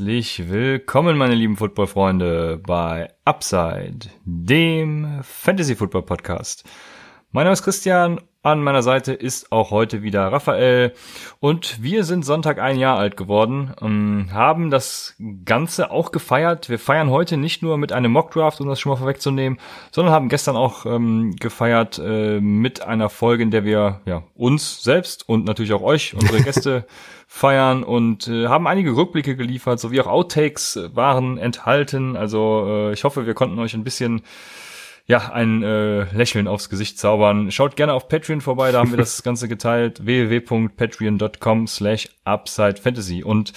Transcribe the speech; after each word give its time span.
Herzlich 0.00 0.48
willkommen, 0.48 1.18
meine 1.18 1.34
lieben 1.34 1.58
Football-Freunde, 1.58 2.58
bei 2.66 3.12
Upside, 3.26 4.08
dem 4.24 5.20
Fantasy-Football-Podcast. 5.22 6.64
Mein 7.32 7.44
Name 7.44 7.52
ist 7.52 7.62
Christian, 7.62 8.18
an 8.42 8.62
meiner 8.62 8.82
Seite 8.82 9.12
ist 9.12 9.52
auch 9.52 9.70
heute 9.70 10.02
wieder 10.02 10.32
Raphael 10.32 10.94
und 11.40 11.82
wir 11.82 12.04
sind 12.04 12.24
Sonntag 12.24 12.58
ein 12.58 12.78
Jahr 12.78 12.96
alt 12.96 13.18
geworden, 13.18 13.74
ähm, 13.82 14.28
haben 14.32 14.70
das 14.70 15.14
Ganze 15.44 15.90
auch 15.90 16.10
gefeiert. 16.10 16.70
Wir 16.70 16.78
feiern 16.78 17.10
heute 17.10 17.36
nicht 17.36 17.62
nur 17.62 17.76
mit 17.76 17.92
einem 17.92 18.12
Mockdraft, 18.12 18.60
um 18.62 18.68
das 18.68 18.80
schon 18.80 18.90
mal 18.90 18.96
vorwegzunehmen, 18.96 19.58
sondern 19.90 20.14
haben 20.14 20.30
gestern 20.30 20.56
auch 20.56 20.86
ähm, 20.86 21.36
gefeiert 21.38 22.00
äh, 22.02 22.40
mit 22.40 22.80
einer 22.82 23.10
Folge, 23.10 23.42
in 23.42 23.50
der 23.50 23.64
wir 23.64 24.00
ja, 24.06 24.22
uns 24.34 24.82
selbst 24.82 25.28
und 25.28 25.44
natürlich 25.44 25.74
auch 25.74 25.82
euch, 25.82 26.14
unsere 26.14 26.42
Gäste, 26.42 26.86
feiern 27.32 27.84
und 27.84 28.26
äh, 28.26 28.48
haben 28.48 28.66
einige 28.66 28.96
Rückblicke 28.96 29.36
geliefert, 29.36 29.78
sowie 29.78 30.00
auch 30.00 30.08
Outtakes 30.08 30.80
waren 30.94 31.38
enthalten. 31.38 32.16
Also 32.16 32.64
äh, 32.66 32.92
ich 32.92 33.04
hoffe, 33.04 33.24
wir 33.24 33.34
konnten 33.34 33.58
euch 33.60 33.74
ein 33.74 33.84
bisschen 33.84 34.22
ja, 35.10 35.32
ein 35.32 35.64
äh, 35.64 36.04
Lächeln 36.14 36.46
aufs 36.46 36.68
Gesicht 36.68 36.96
zaubern. 36.96 37.50
Schaut 37.50 37.74
gerne 37.74 37.94
auf 37.94 38.06
Patreon 38.06 38.40
vorbei, 38.40 38.70
da 38.70 38.78
haben 38.78 38.92
wir 38.92 38.96
das 38.96 39.22
Ganze 39.24 39.48
geteilt. 39.48 40.06
www.patreon.com 40.06 41.66
slash 41.66 42.10
upsidefantasy. 42.24 43.24
Und 43.24 43.52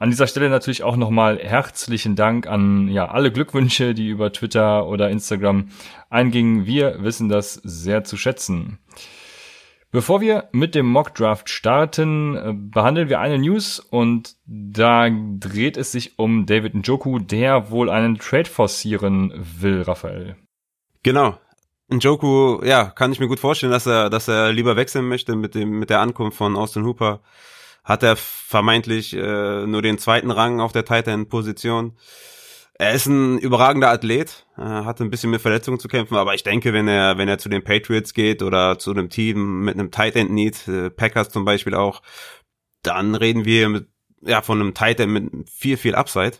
an 0.00 0.10
dieser 0.10 0.26
Stelle 0.26 0.50
natürlich 0.50 0.82
auch 0.82 0.96
nochmal 0.96 1.38
herzlichen 1.38 2.16
Dank 2.16 2.48
an 2.48 2.88
ja 2.88 3.06
alle 3.06 3.30
Glückwünsche, 3.30 3.94
die 3.94 4.08
über 4.08 4.32
Twitter 4.32 4.88
oder 4.88 5.08
Instagram 5.08 5.68
eingingen. 6.10 6.66
Wir 6.66 6.96
wissen 7.04 7.28
das 7.28 7.54
sehr 7.54 8.02
zu 8.02 8.16
schätzen. 8.16 8.80
Bevor 9.92 10.20
wir 10.20 10.48
mit 10.50 10.74
dem 10.74 10.86
Mock 10.86 11.14
Draft 11.14 11.48
starten, 11.48 12.34
äh, 12.34 12.52
behandeln 12.52 13.08
wir 13.08 13.20
eine 13.20 13.38
News 13.38 13.78
und 13.78 14.34
da 14.44 15.08
dreht 15.08 15.76
es 15.76 15.92
sich 15.92 16.18
um 16.18 16.46
David 16.46 16.74
Njoku, 16.74 17.20
der 17.20 17.70
wohl 17.70 17.90
einen 17.90 18.18
Trade 18.18 18.50
forcieren 18.50 19.32
will, 19.36 19.82
Raphael. 19.82 20.34
Genau. 21.06 21.38
Njoku, 21.88 22.64
ja, 22.64 22.86
kann 22.86 23.12
ich 23.12 23.20
mir 23.20 23.28
gut 23.28 23.38
vorstellen, 23.38 23.70
dass 23.70 23.86
er, 23.86 24.10
dass 24.10 24.26
er 24.26 24.52
lieber 24.52 24.74
wechseln 24.74 25.06
möchte 25.06 25.36
mit 25.36 25.54
dem, 25.54 25.78
mit 25.78 25.88
der 25.88 26.00
Ankunft 26.00 26.36
von 26.36 26.56
Austin 26.56 26.84
Hooper. 26.84 27.20
Hat 27.84 28.02
er 28.02 28.16
vermeintlich 28.16 29.14
äh, 29.14 29.66
nur 29.68 29.82
den 29.82 29.98
zweiten 29.98 30.32
Rang 30.32 30.58
auf 30.58 30.72
der 30.72 30.84
Titan-Position. 30.84 31.96
Er 32.74 32.92
ist 32.92 33.06
ein 33.06 33.38
überragender 33.38 33.88
Athlet, 33.88 34.46
äh, 34.58 34.62
hatte 34.62 35.04
ein 35.04 35.10
bisschen 35.10 35.30
mit 35.30 35.40
Verletzungen 35.40 35.78
zu 35.78 35.86
kämpfen, 35.86 36.16
aber 36.16 36.34
ich 36.34 36.42
denke, 36.42 36.72
wenn 36.72 36.88
er, 36.88 37.18
wenn 37.18 37.28
er 37.28 37.38
zu 37.38 37.48
den 37.48 37.62
Patriots 37.62 38.12
geht 38.12 38.42
oder 38.42 38.80
zu 38.80 38.90
einem 38.90 39.08
Team 39.08 39.60
mit 39.60 39.74
einem 39.74 39.92
Tight 39.92 40.16
End 40.16 40.32
Need, 40.32 40.66
äh, 40.66 40.90
Packers 40.90 41.28
zum 41.28 41.44
Beispiel 41.44 41.76
auch, 41.76 42.02
dann 42.82 43.14
reden 43.14 43.44
wir 43.44 43.68
mit, 43.68 43.86
ja, 44.22 44.42
von 44.42 44.60
einem 44.60 44.74
Tight 44.74 44.98
End 44.98 45.12
mit 45.12 45.48
viel, 45.48 45.76
viel 45.76 45.94
Upside. 45.94 46.38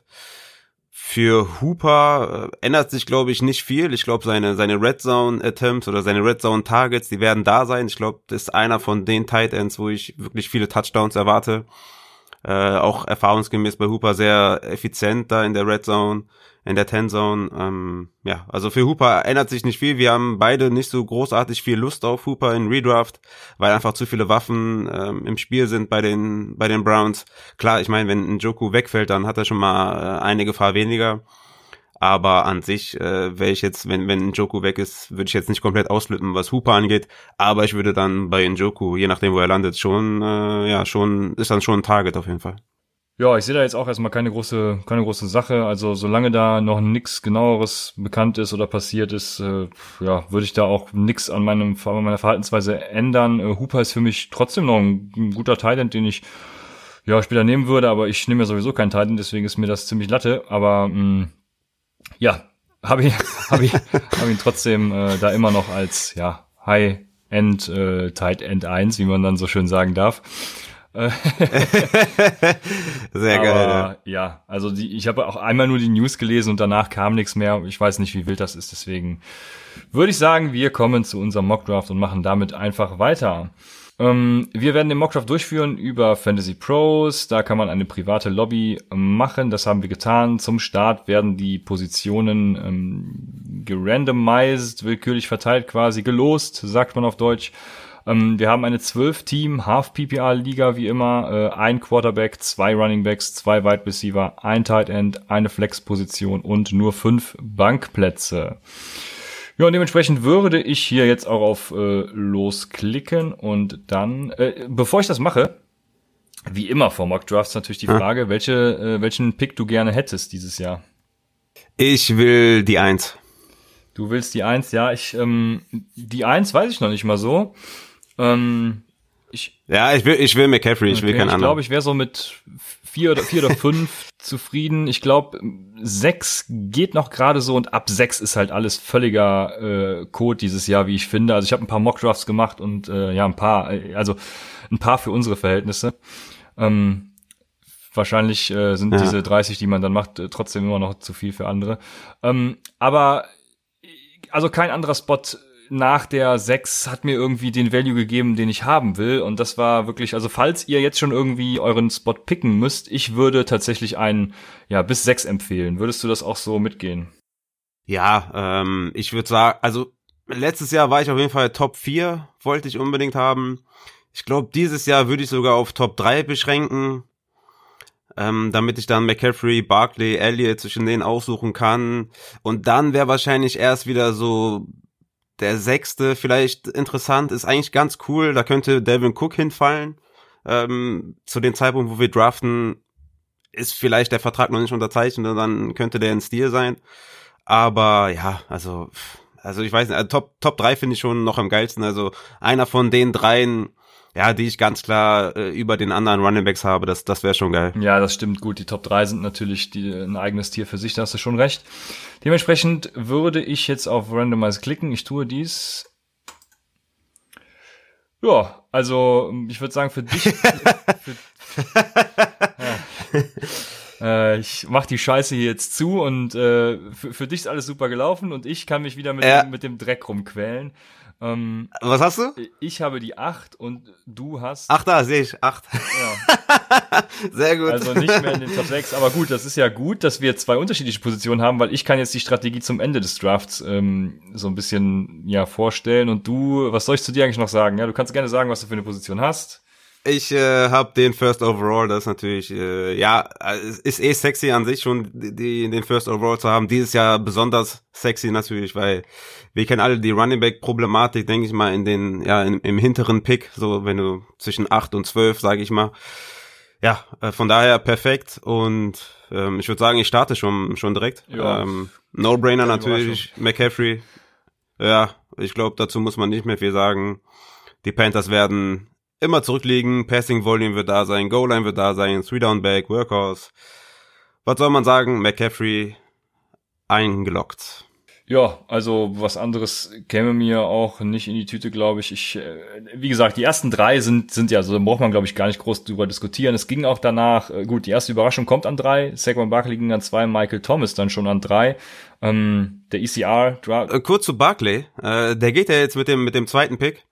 Für 1.09 1.61
Hooper 1.61 2.51
äh, 2.53 2.67
ändert 2.67 2.91
sich, 2.91 3.07
glaube 3.07 3.31
ich, 3.31 3.41
nicht 3.41 3.63
viel. 3.63 3.95
Ich 3.95 4.03
glaube, 4.03 4.25
seine, 4.25 4.57
seine 4.57 4.83
Red 4.83 5.01
Zone 5.01 5.43
Attempts 5.43 5.87
oder 5.87 6.03
seine 6.03 6.23
Red 6.23 6.43
Zone 6.43 6.65
Targets, 6.65 7.09
die 7.09 7.21
werden 7.21 7.45
da 7.45 7.65
sein. 7.65 7.87
Ich 7.87 7.95
glaube, 7.95 8.21
das 8.27 8.43
ist 8.43 8.49
einer 8.55 8.81
von 8.81 9.05
den 9.05 9.25
Tight 9.25 9.53
Ends, 9.53 9.79
wo 9.79 9.89
ich 9.89 10.15
wirklich 10.19 10.51
viele 10.51 10.69
Touchdowns 10.69 11.15
erwarte. 11.15 11.65
Äh, 12.43 12.77
auch 12.79 13.07
erfahrungsgemäß 13.07 13.77
bei 13.77 13.87
Hooper 13.87 14.15
sehr 14.15 14.61
effizient 14.65 15.31
da 15.31 15.45
in 15.45 15.55
der 15.55 15.65
Red 15.65 15.85
Zone, 15.85 16.25
in 16.67 16.77
der 16.77 16.87
Ten 16.87 17.09
Zone. 17.09 17.51
Ähm, 17.57 18.11
ja, 18.25 18.45
also 18.49 18.71
für 18.71 18.85
Hooper 18.85 19.25
ändert 19.25 19.49
sich 19.49 19.65
nicht 19.65 19.79
viel. 19.79 19.99
Wir 19.99 20.13
haben 20.13 20.39
beide 20.39 20.71
nicht 20.71 20.91
so 20.91 21.05
großartig 21.05 21.63
viel 21.63 21.79
Lust 21.79 22.05
auf 22.05 22.27
Hooper 22.27 22.55
in 22.55 22.69
Redraft, 22.69 23.21
weil 23.57 23.73
einfach 23.73 23.95
zu 23.95 24.05
viele 24.05 24.29
Waffen 24.29 24.91
ähm, 24.93 25.27
im 25.27 25.39
Spiel 25.39 25.69
sind 25.69 25.89
bei 25.89 26.03
den 26.03 26.57
bei 26.59 26.69
den 26.69 26.85
Browns. 26.85 27.25
Klar, 27.57 27.81
ich 27.81 27.89
meine, 27.89 28.09
wenn 28.09 28.29
ein 28.29 28.39
Joku 28.39 28.73
wegfällt, 28.73 29.11
dann 29.11 29.27
hat 29.27 29.39
er 29.39 29.45
schon 29.45 29.59
mal 29.59 30.19
äh, 30.19 30.23
eine 30.23 30.45
Gefahr 30.45 30.75
weniger. 30.75 31.23
Aber 31.99 32.45
an 32.45 32.63
sich 32.63 33.01
äh, 33.01 33.39
wäre 33.39 33.51
ich 33.51 33.63
jetzt, 33.63 33.89
wenn, 33.89 34.07
wenn 34.07 34.29
Njoku 34.29 34.63
weg 34.63 34.79
ist, 34.79 35.11
würde 35.13 35.29
ich 35.29 35.33
jetzt 35.33 35.49
nicht 35.49 35.63
komplett 35.63 35.91
ausflippen, 35.91 36.35
was 36.35 36.53
Hooper 36.53 36.73
angeht. 36.73 37.09
Aber 37.39 37.65
ich 37.65 37.75
würde 37.75 37.95
dann 37.95 38.29
bei 38.29 38.47
Njoku, 38.47 38.97
je 38.97 39.07
nachdem, 39.07 39.33
wo 39.33 39.39
er 39.39 39.49
landet, 39.49 39.79
schon, 39.79 40.21
äh, 40.21 40.71
ja, 40.71 40.85
schon, 40.85 41.35
ist 41.35 41.51
dann 41.51 41.63
schon 41.63 41.81
ein 41.81 41.83
Target 41.83 42.17
auf 42.17 42.27
jeden 42.27 42.41
Fall. 42.41 42.57
Ja, 43.19 43.35
ich 43.39 43.47
sehe 43.47 43.55
da 43.55 43.63
jetzt 43.63 43.75
auch 43.75 43.89
erstmal 43.89 44.11
keine 44.11 44.31
große, 44.31 44.81
keine 44.85 45.03
große 45.03 45.27
Sache. 45.27 45.65
Also 45.65 45.95
solange 45.95 46.31
da 46.31 46.61
noch 46.61 46.83
nichts 46.83 47.23
genaueres 47.23 47.95
bekannt 47.97 48.37
ist 48.37 48.53
oder 48.53 48.67
passiert 48.67 49.15
ist, 49.15 49.41
äh, 49.41 49.69
ja, 50.01 50.31
würde 50.31 50.45
ich 50.45 50.53
da 50.53 50.65
auch 50.65 50.93
nichts 50.93 51.31
an 51.31 51.43
meinem 51.43 51.77
an 51.83 52.05
meiner 52.05 52.19
Verhaltensweise 52.19 52.79
ändern. 52.89 53.41
Äh, 53.41 53.57
Hooper 53.59 53.81
ist 53.81 53.93
für 53.93 54.03
mich 54.03 54.29
trotzdem 54.29 54.67
noch 54.67 54.79
ein, 54.79 55.13
ein 55.17 55.31
guter 55.31 55.57
Talent, 55.57 55.95
den 55.95 56.05
ich 56.05 56.23
ja 57.07 57.23
später 57.23 57.43
nehmen 57.43 57.69
würde, 57.69 57.89
aber 57.89 58.07
ich 58.09 58.29
nehme 58.29 58.43
ja 58.43 58.47
sowieso 58.47 58.75
keinen 58.75 58.91
Talent, 58.91 59.19
deswegen 59.19 59.47
ist 59.47 59.57
mir 59.57 59.67
das 59.67 59.87
ziemlich 59.87 60.11
Latte. 60.11 60.45
Aber 60.51 60.89
mh, 60.89 60.95
mm, 60.95 61.33
ja, 62.19 62.43
habe 62.83 63.05
ich, 63.05 63.15
hab 63.51 63.63
ich, 63.63 63.73
hab 64.21 64.29
ihn 64.29 64.39
trotzdem 64.39 64.93
äh, 64.93 65.17
da 65.17 65.31
immer 65.31 65.51
noch 65.51 65.71
als 65.71 66.15
ja 66.17 66.47
High-End 66.67 67.69
äh, 67.71 68.11
Tight 68.11 68.43
End 68.43 68.67
1, 68.67 68.99
wie 68.99 69.07
man 69.07 69.23
dann 69.23 69.39
so 69.39 69.47
schön 69.47 69.69
sagen 69.69 69.95
darf. 69.95 70.21
Sehr 73.13 73.39
geil. 73.39 73.49
Aber, 73.49 73.99
ja. 74.05 74.13
ja, 74.13 74.43
also 74.47 74.71
die, 74.71 74.97
ich 74.97 75.07
habe 75.07 75.27
auch 75.27 75.37
einmal 75.37 75.69
nur 75.69 75.79
die 75.79 75.89
News 75.89 76.17
gelesen 76.17 76.51
und 76.51 76.61
danach 76.61 76.89
kam 76.89 77.15
nichts 77.15 77.37
mehr. 77.37 77.63
Ich 77.67 77.81
weiß 77.81 77.99
nicht, 77.99 78.15
wie 78.15 78.27
wild 78.27 78.41
das 78.41 78.57
ist, 78.57 78.73
deswegen 78.73 79.21
würde 79.93 80.11
ich 80.11 80.19
sagen, 80.19 80.53
wir 80.53 80.71
kommen 80.71 81.05
zu 81.05 81.21
unserem 81.21 81.47
Mockdraft 81.47 81.91
und 81.91 81.99
machen 81.99 82.23
damit 82.23 82.55
einfach 82.55 82.99
weiter. 82.99 83.51
Ähm, 83.99 84.49
wir 84.53 84.75
werden 84.75 84.89
den 84.89 84.99
Mockdraft 84.99 85.31
durchführen 85.31 85.79
über 85.79 86.17
Fantasy 86.17 86.55
Pros. 86.55 87.29
Da 87.29 87.43
kann 87.43 87.57
man 87.57 87.71
eine 87.71 87.85
private 87.85 88.29
Lobby 88.29 88.79
machen. 88.95 89.51
Das 89.51 89.67
haben 89.67 89.83
wir 89.83 89.89
getan. 89.89 90.39
Zum 90.39 90.59
Start 90.59 91.09
werden 91.09 91.37
die 91.37 91.59
Positionen 91.59 92.57
ähm, 92.57 93.65
gerandomized, 93.65 94.85
willkürlich 94.85 95.29
verteilt 95.29 95.67
quasi, 95.67 96.03
gelost, 96.03 96.57
sagt 96.57 96.95
man 96.95 97.05
auf 97.05 97.17
Deutsch. 97.17 97.53
Ähm, 98.07 98.39
wir 98.39 98.49
haben 98.49 98.65
eine 98.65 98.79
12-Team 98.79 99.67
Half-PPR-Liga 99.67 100.77
wie 100.77 100.87
immer. 100.87 101.51
Äh, 101.53 101.57
ein 101.57 101.81
Quarterback, 101.81 102.41
zwei 102.41 102.75
Running 102.75 103.03
Backs, 103.03 103.35
zwei 103.35 103.65
Wide 103.65 103.85
Receiver, 103.85 104.45
ein 104.45 104.65
Tight 104.65 104.89
End, 104.89 105.29
eine 105.31 105.49
Flex-Position 105.49 106.41
und 106.41 106.73
nur 106.73 106.93
fünf 106.93 107.37
Bankplätze. 107.41 108.59
Ja, 109.59 109.67
und 109.67 109.73
dementsprechend 109.73 110.23
würde 110.23 110.61
ich 110.61 110.81
hier 110.81 111.07
jetzt 111.07 111.27
auch 111.27 111.41
auf 111.41 111.73
äh, 111.73 112.03
losklicken 112.13 113.33
und 113.33 113.81
dann, 113.87 114.31
äh, 114.33 114.67
bevor 114.69 115.01
ich 115.01 115.07
das 115.07 115.19
mache, 115.19 115.57
wie 116.51 116.69
immer 116.69 116.91
vor 116.91 117.07
Mock 117.07 117.27
Drafts 117.27 117.55
natürlich 117.55 117.79
die 117.79 117.87
Frage, 117.87 118.23
hm. 118.23 118.29
welche, 118.29 118.53
äh, 118.53 119.01
welchen 119.01 119.37
Pick 119.37 119.57
du 119.57 119.67
gerne 119.67 119.93
hättest 119.93 120.33
dieses 120.33 120.59
Jahr. 120.59 120.85
Ich 121.77 122.17
will 122.17 122.63
die 122.63 122.79
Eins. 122.79 123.17
Du 123.95 124.11
willst 124.11 124.35
die 124.35 124.43
Eins, 124.43 124.73
ja, 124.73 124.93
ich, 124.93 125.15
ähm, 125.15 125.63
die 125.95 126.27
Eins 126.27 126.53
weiß 126.53 126.71
ich 126.71 126.81
noch 126.81 126.91
nicht 126.91 127.05
mal 127.05 127.17
so. 127.17 127.55
Ähm, 128.19 128.83
ich, 129.31 129.61
ja, 129.67 129.95
ich 129.95 130.05
will, 130.05 130.15
ich 130.15 130.35
will 130.37 130.49
McCaffrey, 130.49 130.91
ich 130.91 130.99
okay, 130.99 131.09
will 131.09 131.13
keinen 131.13 131.31
anderen. 131.31 131.41
Ich 131.41 131.45
glaube, 131.45 131.61
ich 131.61 131.71
wäre 131.71 131.83
so 131.83 131.95
mit 131.95 132.35
vier 132.85 133.13
oder 133.13 133.23
vier 133.23 133.45
oder 133.45 133.55
fünf 133.55 134.09
zufrieden. 134.19 134.87
Ich 134.87 135.01
glaube, 135.01 135.41
sechs 135.83 136.47
geht 136.49 136.95
noch 136.95 137.11
gerade 137.11 137.41
so 137.41 137.57
und 137.57 137.75
ab 137.75 137.91
sechs 137.91 138.21
ist 138.21 138.37
halt 138.37 138.51
alles 138.51 138.77
völliger 138.77 140.01
äh, 140.01 140.07
Code 140.07 140.39
dieses 140.39 140.67
Jahr, 140.67 140.87
wie 140.87 140.95
ich 140.95 141.07
finde. 141.07 141.35
Also 141.35 141.47
ich 141.47 141.53
habe 141.53 141.63
ein 141.63 141.67
paar 141.67 141.81
Mockdrafts 141.81 142.25
gemacht 142.25 142.61
und 142.61 142.89
äh, 142.89 143.13
ja, 143.13 143.27
ein 143.27 143.37
paar, 143.37 143.73
äh, 143.73 143.95
also 143.95 144.17
ein 144.71 144.79
paar 144.79 144.99
für 144.99 145.11
unsere 145.11 145.37
Verhältnisse. 145.37 145.95
Ähm, 146.57 147.11
wahrscheinlich 147.93 148.51
äh, 148.51 148.77
sind 148.77 148.93
ja. 148.93 149.01
diese 149.01 149.23
30, 149.23 149.59
die 149.59 149.67
man 149.67 149.83
dann 149.83 149.93
macht, 149.93 150.19
äh, 150.19 150.29
trotzdem 150.29 150.65
immer 150.65 150.79
noch 150.79 150.95
zu 150.95 151.13
viel 151.13 151.33
für 151.33 151.49
andere. 151.49 151.79
Ähm, 152.23 152.59
aber 152.79 153.27
also 154.31 154.49
kein 154.49 154.71
anderer 154.71 154.95
Spot 154.95 155.23
nach 155.71 156.07
der 156.07 156.39
6 156.39 156.89
hat 156.89 157.05
mir 157.05 157.15
irgendwie 157.15 157.51
den 157.51 157.73
Value 157.73 157.95
gegeben, 157.95 158.37
den 158.37 158.49
ich 158.49 158.65
haben 158.65 158.97
will. 158.97 159.21
Und 159.21 159.41
das 159.41 159.59
war 159.59 159.87
wirklich, 159.87 160.15
also 160.15 160.29
falls 160.29 160.69
ihr 160.69 160.81
jetzt 160.81 160.99
schon 160.99 161.13
irgendwie 161.13 161.61
euren 161.61 161.91
Spot 161.91 162.15
picken 162.15 162.59
müsst, 162.59 162.91
ich 162.91 163.15
würde 163.15 163.45
tatsächlich 163.45 163.99
einen, 163.99 164.35
ja, 164.69 164.83
bis 164.83 165.05
6 165.05 165.25
empfehlen. 165.25 165.79
Würdest 165.79 166.03
du 166.03 166.09
das 166.09 166.23
auch 166.23 166.37
so 166.37 166.59
mitgehen? 166.59 167.09
Ja, 167.85 168.33
ähm, 168.63 168.93
ich 168.95 169.13
würde 169.13 169.29
sagen, 169.29 169.59
also 169.63 169.93
letztes 170.27 170.71
Jahr 170.71 170.91
war 170.91 171.03
ich 171.03 171.11
auf 171.11 171.19
jeden 171.19 171.31
Fall 171.31 171.51
Top 171.51 171.77
4, 171.77 172.29
wollte 172.41 172.69
ich 172.69 172.79
unbedingt 172.79 173.15
haben. 173.15 173.65
Ich 174.13 174.25
glaube, 174.25 174.51
dieses 174.55 174.87
Jahr 174.87 175.09
würde 175.09 175.23
ich 175.23 175.29
sogar 175.29 175.55
auf 175.55 175.73
Top 175.73 175.97
3 175.97 176.23
beschränken. 176.23 177.05
Ähm, 178.19 178.51
damit 178.51 178.79
ich 178.79 178.87
dann 178.87 179.05
McCaffrey, 179.05 179.61
Barkley, 179.61 180.17
Elliott 180.17 180.61
zwischen 180.61 180.87
denen 180.87 181.03
aussuchen 181.03 181.53
kann. 181.53 182.11
Und 182.43 182.67
dann 182.67 182.95
wäre 182.95 183.09
wahrscheinlich 183.09 183.59
erst 183.59 183.87
wieder 183.87 184.15
so 184.15 184.67
der 185.41 185.59
sechste 185.59 186.17
vielleicht 186.17 186.69
interessant, 186.69 187.33
ist 187.33 187.45
eigentlich 187.45 187.73
ganz 187.73 187.99
cool. 188.09 188.33
Da 188.35 188.43
könnte 188.43 188.83
Devin 188.83 189.15
Cook 189.17 189.35
hinfallen. 189.35 190.01
Ähm, 190.45 191.17
zu 191.27 191.41
dem 191.41 191.55
Zeitpunkt, 191.55 191.91
wo 191.91 191.99
wir 191.99 192.11
draften, 192.11 192.83
ist 193.53 193.75
vielleicht 193.75 194.13
der 194.13 194.21
Vertrag 194.21 194.51
noch 194.51 194.61
nicht 194.61 194.73
unterzeichnet 194.73 195.27
und 195.27 195.37
dann 195.37 195.75
könnte 195.75 195.99
der 195.99 196.13
ein 196.13 196.21
Stil 196.21 196.51
sein. 196.51 196.77
Aber 197.45 198.11
ja, 198.11 198.43
also, 198.49 198.91
also 199.37 199.63
ich 199.63 199.73
weiß 199.73 199.89
nicht, 199.89 199.97
also 199.97 200.09
Top, 200.09 200.41
Top 200.41 200.57
3 200.57 200.77
finde 200.77 200.95
ich 200.95 201.01
schon 201.01 201.25
noch 201.25 201.39
am 201.39 201.49
geilsten. 201.49 201.83
Also 201.83 202.13
einer 202.41 202.67
von 202.67 202.91
den 202.91 203.13
dreien 203.13 203.71
ja, 204.17 204.33
die 204.33 204.47
ich 204.47 204.57
ganz 204.57 204.83
klar 204.83 205.37
äh, 205.37 205.51
über 205.51 205.77
den 205.77 205.93
anderen 205.93 206.21
Running 206.21 206.45
Backs 206.45 206.65
habe, 206.65 206.87
das, 206.87 207.05
das 207.05 207.23
wäre 207.23 207.35
schon 207.35 207.53
geil. 207.53 207.75
Ja, 207.79 208.01
das 208.01 208.15
stimmt 208.15 208.41
gut. 208.41 208.59
Die 208.59 208.65
Top 208.65 208.83
3 208.83 209.05
sind 209.05 209.21
natürlich 209.21 209.69
die, 209.69 209.93
ein 209.93 210.17
eigenes 210.17 210.51
Tier 210.51 210.67
für 210.67 210.79
sich, 210.79 210.95
da 210.95 211.03
hast 211.03 211.13
du 211.13 211.19
schon 211.19 211.39
recht. 211.39 211.63
Dementsprechend 212.25 212.91
würde 212.95 213.43
ich 213.43 213.69
jetzt 213.69 213.87
auf 213.87 214.11
Randomize 214.11 214.61
klicken. 214.61 214.91
Ich 214.91 215.05
tue 215.05 215.27
dies. 215.27 215.93
Ja, 218.23 218.65
also 218.73 219.35
ich 219.49 219.61
würde 219.61 219.75
sagen, 219.75 219.91
für 219.91 220.03
dich. 220.03 220.23
für, 220.23 221.17
ja. 224.01 224.33
äh, 224.33 224.39
ich 224.39 224.67
mach 224.67 224.87
die 224.87 224.97
Scheiße 224.97 225.35
hier 225.35 225.45
jetzt 225.45 225.77
zu 225.77 226.01
und 226.01 226.35
äh, 226.35 226.79
für, 226.93 227.13
für 227.13 227.27
dich 227.29 227.41
ist 227.41 227.49
alles 227.49 227.67
super 227.67 227.91
gelaufen 227.91 228.33
und 228.33 228.47
ich 228.47 228.67
kann 228.67 228.81
mich 228.81 228.97
wieder 228.97 229.13
mit, 229.13 229.27
ja. 229.27 229.43
dem, 229.43 229.51
mit 229.51 229.63
dem 229.63 229.77
Dreck 229.77 230.09
rumquälen. 230.09 230.73
Ähm, 231.21 231.69
Was 231.81 232.01
hast 232.01 232.19
du? 232.19 232.33
Ich 232.61 232.83
habe 232.83 233.01
die 233.01 233.17
8 233.17 233.57
und 233.57 233.95
du 234.07 234.41
hast. 234.41 234.71
Ach, 234.71 234.85
da 234.85 235.03
sehe 235.05 235.23
ich, 235.23 235.43
8. 235.43 235.65
Ja. 235.73 237.05
Sehr 237.33 237.57
gut. 237.57 237.71
Also 237.71 237.95
nicht 237.95 238.23
mehr 238.23 238.35
in 238.35 238.41
den 238.41 238.55
Top 238.55 238.67
6. 238.67 238.95
Aber 238.95 239.11
gut, 239.11 239.31
das 239.31 239.45
ist 239.47 239.57
ja 239.57 239.69
gut, 239.69 240.05
dass 240.05 240.21
wir 240.21 240.37
zwei 240.37 240.57
unterschiedliche 240.59 241.01
Positionen 241.01 241.41
haben, 241.41 241.59
weil 241.59 241.73
ich 241.73 241.85
kann 241.85 241.99
jetzt 241.99 242.13
die 242.13 242.21
Strategie 242.21 242.61
zum 242.61 242.81
Ende 242.81 243.01
des 243.01 243.19
Drafts 243.19 243.63
ähm, 243.63 244.21
so 244.35 244.49
ein 244.49 244.55
bisschen 244.55 245.23
ja 245.27 245.47
vorstellen. 245.47 246.09
Und 246.09 246.27
du, 246.29 246.71
was 246.73 246.85
soll 246.85 246.97
ich 246.97 247.03
zu 247.03 247.13
dir 247.13 247.25
eigentlich 247.25 247.39
noch 247.39 247.49
sagen? 247.49 247.79
Ja, 247.79 247.87
du 247.87 247.93
kannst 247.93 248.13
gerne 248.13 248.29
sagen, 248.29 248.51
was 248.51 248.61
du 248.61 248.67
für 248.67 248.75
eine 248.75 248.83
Position 248.83 249.21
hast. 249.21 249.63
Ich 250.07 250.31
äh, 250.31 250.69
habe 250.71 250.93
den 250.95 251.13
First 251.13 251.43
Overall, 251.43 251.89
das 251.89 252.01
ist 252.01 252.07
natürlich, 252.07 252.51
äh, 252.53 252.97
ja, 252.97 253.29
ist 253.83 254.01
eh 254.01 254.13
sexy 254.13 254.51
an 254.53 254.65
sich 254.65 254.81
schon, 254.81 255.11
die, 255.13 255.69
den 255.69 255.83
First 255.83 256.09
Overall 256.09 256.39
zu 256.39 256.49
haben. 256.49 256.69
Dieses 256.69 256.93
Jahr 256.93 257.19
besonders 257.19 257.85
sexy 257.93 258.31
natürlich, 258.31 258.75
weil 258.77 259.03
wir 259.53 259.67
kennen 259.67 259.81
alle 259.81 259.99
die 259.99 260.13
Running 260.13 260.39
Back 260.39 260.61
Problematik, 260.61 261.27
denke 261.27 261.47
ich 261.47 261.53
mal, 261.53 261.75
in 261.75 261.85
den, 261.85 262.23
ja, 262.23 262.45
in, 262.45 262.61
im 262.61 262.79
hinteren 262.79 263.23
Pick, 263.23 263.51
so 263.57 263.85
wenn 263.85 263.97
du 263.97 264.23
zwischen 264.39 264.71
acht 264.71 264.95
und 264.95 265.07
zwölf, 265.07 265.41
sage 265.41 265.63
ich 265.63 265.71
mal. 265.71 265.91
Ja, 266.83 267.05
äh, 267.21 267.33
von 267.33 267.49
daher 267.49 267.79
perfekt 267.79 268.39
und 268.43 269.17
ähm, 269.33 269.59
ich 269.59 269.67
würde 269.67 269.81
sagen, 269.81 269.99
ich 269.99 270.07
starte 270.07 270.37
schon 270.37 270.77
schon 270.77 270.95
direkt. 270.95 271.25
Ja. 271.29 271.63
Ähm, 271.63 271.91
No-Brainer 272.13 272.67
natürlich, 272.67 273.33
McCaffrey. 273.37 274.03
Ja, 274.79 275.11
ich 275.39 275.55
glaube, 275.55 275.75
dazu 275.77 276.01
muss 276.01 276.17
man 276.17 276.29
nicht 276.29 276.45
mehr 276.45 276.59
viel 276.59 276.73
sagen. 276.73 277.21
Die 277.85 277.93
Panthers 277.93 278.31
werden 278.31 278.89
immer 279.21 279.43
zurückliegen, 279.43 280.07
Passing 280.07 280.45
Volume 280.45 280.75
wird 280.75 280.89
da 280.89 281.05
sein, 281.05 281.29
Goal 281.29 281.49
Line 281.51 281.65
wird 281.65 281.79
da 281.79 281.95
sein, 281.95 282.23
Three 282.23 282.39
Down 282.39 282.63
Back, 282.63 282.91
Workhouse. 282.91 283.51
Was 284.45 284.59
soll 284.59 284.71
man 284.71 284.85
sagen? 284.85 285.21
McCaffrey 285.21 285.97
eingeloggt. 286.89 287.87
Ja, 288.29 288.59
also 288.67 289.13
was 289.15 289.37
anderes 289.37 289.93
käme 290.09 290.33
mir 290.33 290.63
auch 290.63 290.99
nicht 290.99 291.29
in 291.29 291.35
die 291.35 291.47
Tüte, 291.47 291.71
glaube 291.71 292.01
ich. 292.01 292.11
Ich, 292.11 292.35
äh, 292.35 292.59
wie 292.93 293.09
gesagt, 293.09 293.37
die 293.37 293.45
ersten 293.45 293.71
drei 293.71 294.01
sind 294.01 294.33
sind 294.33 294.51
ja, 294.51 294.65
so 294.65 294.73
also 294.73 294.79
da 294.81 294.85
braucht 294.85 294.99
man 294.99 295.13
glaube 295.13 295.29
ich 295.29 295.37
gar 295.37 295.47
nicht 295.47 295.61
groß 295.61 295.85
drüber 295.85 296.09
diskutieren. 296.09 296.53
Es 296.53 296.67
ging 296.67 296.85
auch 296.85 296.99
danach. 296.99 297.51
Äh, 297.51 297.67
gut, 297.67 297.87
die 297.87 297.93
erste 297.93 298.11
Überraschung 298.11 298.45
kommt 298.45 298.67
an 298.67 298.77
drei. 298.77 299.15
Saquon 299.15 299.49
Barkley 299.49 299.77
ging 299.77 299.93
an 299.93 300.01
zwei, 300.01 300.27
Michael 300.27 300.61
Thomas 300.61 300.95
dann 300.95 301.09
schon 301.09 301.29
an 301.29 301.41
drei. 301.41 301.77
Ähm, 302.21 302.83
der 302.91 303.01
ECR. 303.01 303.61
Äh, 303.65 304.01
kurz 304.01 304.25
zu 304.25 304.37
Barkley, 304.37 304.87
äh, 305.01 305.37
der 305.37 305.53
geht 305.53 305.69
ja 305.69 305.77
jetzt 305.77 305.95
mit 305.95 306.09
dem 306.09 306.25
mit 306.25 306.35
dem 306.35 306.49
zweiten 306.49 306.79
Pick. 306.79 307.06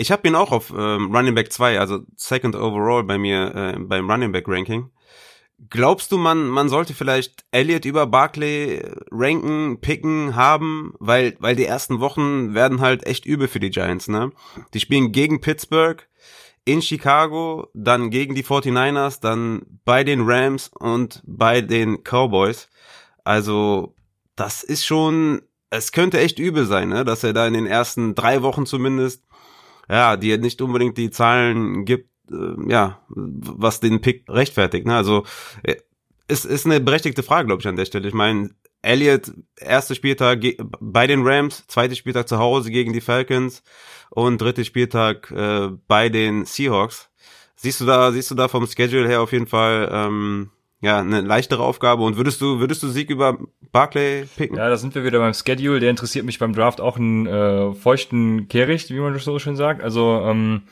Ich 0.00 0.12
habe 0.12 0.28
ihn 0.28 0.36
auch 0.36 0.52
auf 0.52 0.70
ähm, 0.70 1.14
Running 1.14 1.34
Back 1.34 1.52
2, 1.52 1.80
also 1.80 2.00
Second 2.16 2.54
Overall 2.54 3.02
bei 3.02 3.18
mir 3.18 3.52
äh, 3.54 3.78
beim 3.80 4.08
Running 4.08 4.30
Back 4.30 4.44
Ranking. 4.46 4.90
Glaubst 5.70 6.12
du, 6.12 6.18
man, 6.18 6.46
man 6.46 6.68
sollte 6.68 6.94
vielleicht 6.94 7.44
Elliott 7.50 7.84
über 7.84 8.06
Barkley 8.06 8.80
ranken, 9.10 9.80
picken, 9.80 10.36
haben, 10.36 10.94
weil, 11.00 11.36
weil 11.40 11.56
die 11.56 11.64
ersten 11.64 11.98
Wochen 11.98 12.54
werden 12.54 12.80
halt 12.80 13.08
echt 13.08 13.26
übel 13.26 13.48
für 13.48 13.58
die 13.58 13.70
Giants, 13.70 14.06
ne? 14.06 14.30
Die 14.72 14.78
spielen 14.78 15.10
gegen 15.10 15.40
Pittsburgh, 15.40 16.08
in 16.64 16.80
Chicago, 16.80 17.66
dann 17.74 18.10
gegen 18.10 18.36
die 18.36 18.44
49ers, 18.44 19.20
dann 19.20 19.62
bei 19.84 20.04
den 20.04 20.30
Rams 20.30 20.70
und 20.78 21.22
bei 21.26 21.60
den 21.60 22.04
Cowboys. 22.04 22.68
Also, 23.24 23.96
das 24.36 24.62
ist 24.62 24.86
schon, 24.86 25.42
es 25.70 25.90
könnte 25.90 26.20
echt 26.20 26.38
übel 26.38 26.66
sein, 26.66 26.90
ne? 26.90 27.04
Dass 27.04 27.24
er 27.24 27.32
da 27.32 27.48
in 27.48 27.54
den 27.54 27.66
ersten 27.66 28.14
drei 28.14 28.42
Wochen 28.42 28.64
zumindest 28.64 29.27
ja, 29.88 30.16
die 30.16 30.36
nicht 30.38 30.60
unbedingt 30.60 30.98
die 30.98 31.10
Zahlen 31.10 31.84
gibt, 31.84 32.10
äh, 32.30 32.70
ja, 32.70 33.02
was 33.08 33.80
den 33.80 34.00
Pick 34.00 34.24
rechtfertigt. 34.28 34.86
Ne? 34.86 34.94
Also 34.94 35.24
äh, 35.62 35.76
ist, 36.28 36.44
ist 36.44 36.66
eine 36.66 36.80
berechtigte 36.80 37.22
Frage, 37.22 37.46
glaube 37.46 37.60
ich, 37.60 37.68
an 37.68 37.76
der 37.76 37.86
Stelle. 37.86 38.08
Ich 38.08 38.14
meine, 38.14 38.50
Elliott, 38.82 39.32
erster 39.56 39.94
Spieltag 39.94 40.44
bei 40.80 41.06
den 41.06 41.26
Rams, 41.26 41.66
zweiter 41.66 41.94
Spieltag 41.94 42.28
zu 42.28 42.38
Hause 42.38 42.70
gegen 42.70 42.92
die 42.92 43.00
Falcons 43.00 43.62
und 44.10 44.40
dritter 44.40 44.64
Spieltag 44.64 45.30
äh, 45.30 45.68
bei 45.88 46.08
den 46.08 46.44
Seahawks. 46.44 47.10
Siehst 47.56 47.80
du 47.80 47.86
da, 47.86 48.12
siehst 48.12 48.30
du 48.30 48.34
da 48.36 48.46
vom 48.46 48.66
Schedule 48.66 49.08
her 49.08 49.20
auf 49.20 49.32
jeden 49.32 49.48
Fall 49.48 49.88
ähm, 49.90 50.50
ja, 50.80 51.00
eine 51.00 51.20
leichtere 51.20 51.62
Aufgabe. 51.62 52.04
Und 52.04 52.16
würdest 52.16 52.40
du, 52.40 52.60
würdest 52.60 52.82
du 52.82 52.88
Sieg 52.88 53.10
über 53.10 53.38
Barclay 53.72 54.26
picken? 54.36 54.56
Ja, 54.56 54.68
da 54.68 54.76
sind 54.76 54.94
wir 54.94 55.04
wieder 55.04 55.18
beim 55.18 55.34
Schedule. 55.34 55.80
Der 55.80 55.90
interessiert 55.90 56.24
mich 56.24 56.38
beim 56.38 56.52
Draft 56.52 56.80
auch 56.80 56.96
einen 56.96 57.26
äh, 57.26 57.74
feuchten 57.74 58.48
Kehricht, 58.48 58.90
wie 58.90 59.00
man 59.00 59.12
das 59.12 59.24
so 59.24 59.38
schön 59.38 59.56
sagt. 59.56 59.82
Also 59.82 60.22
ähm, 60.24 60.62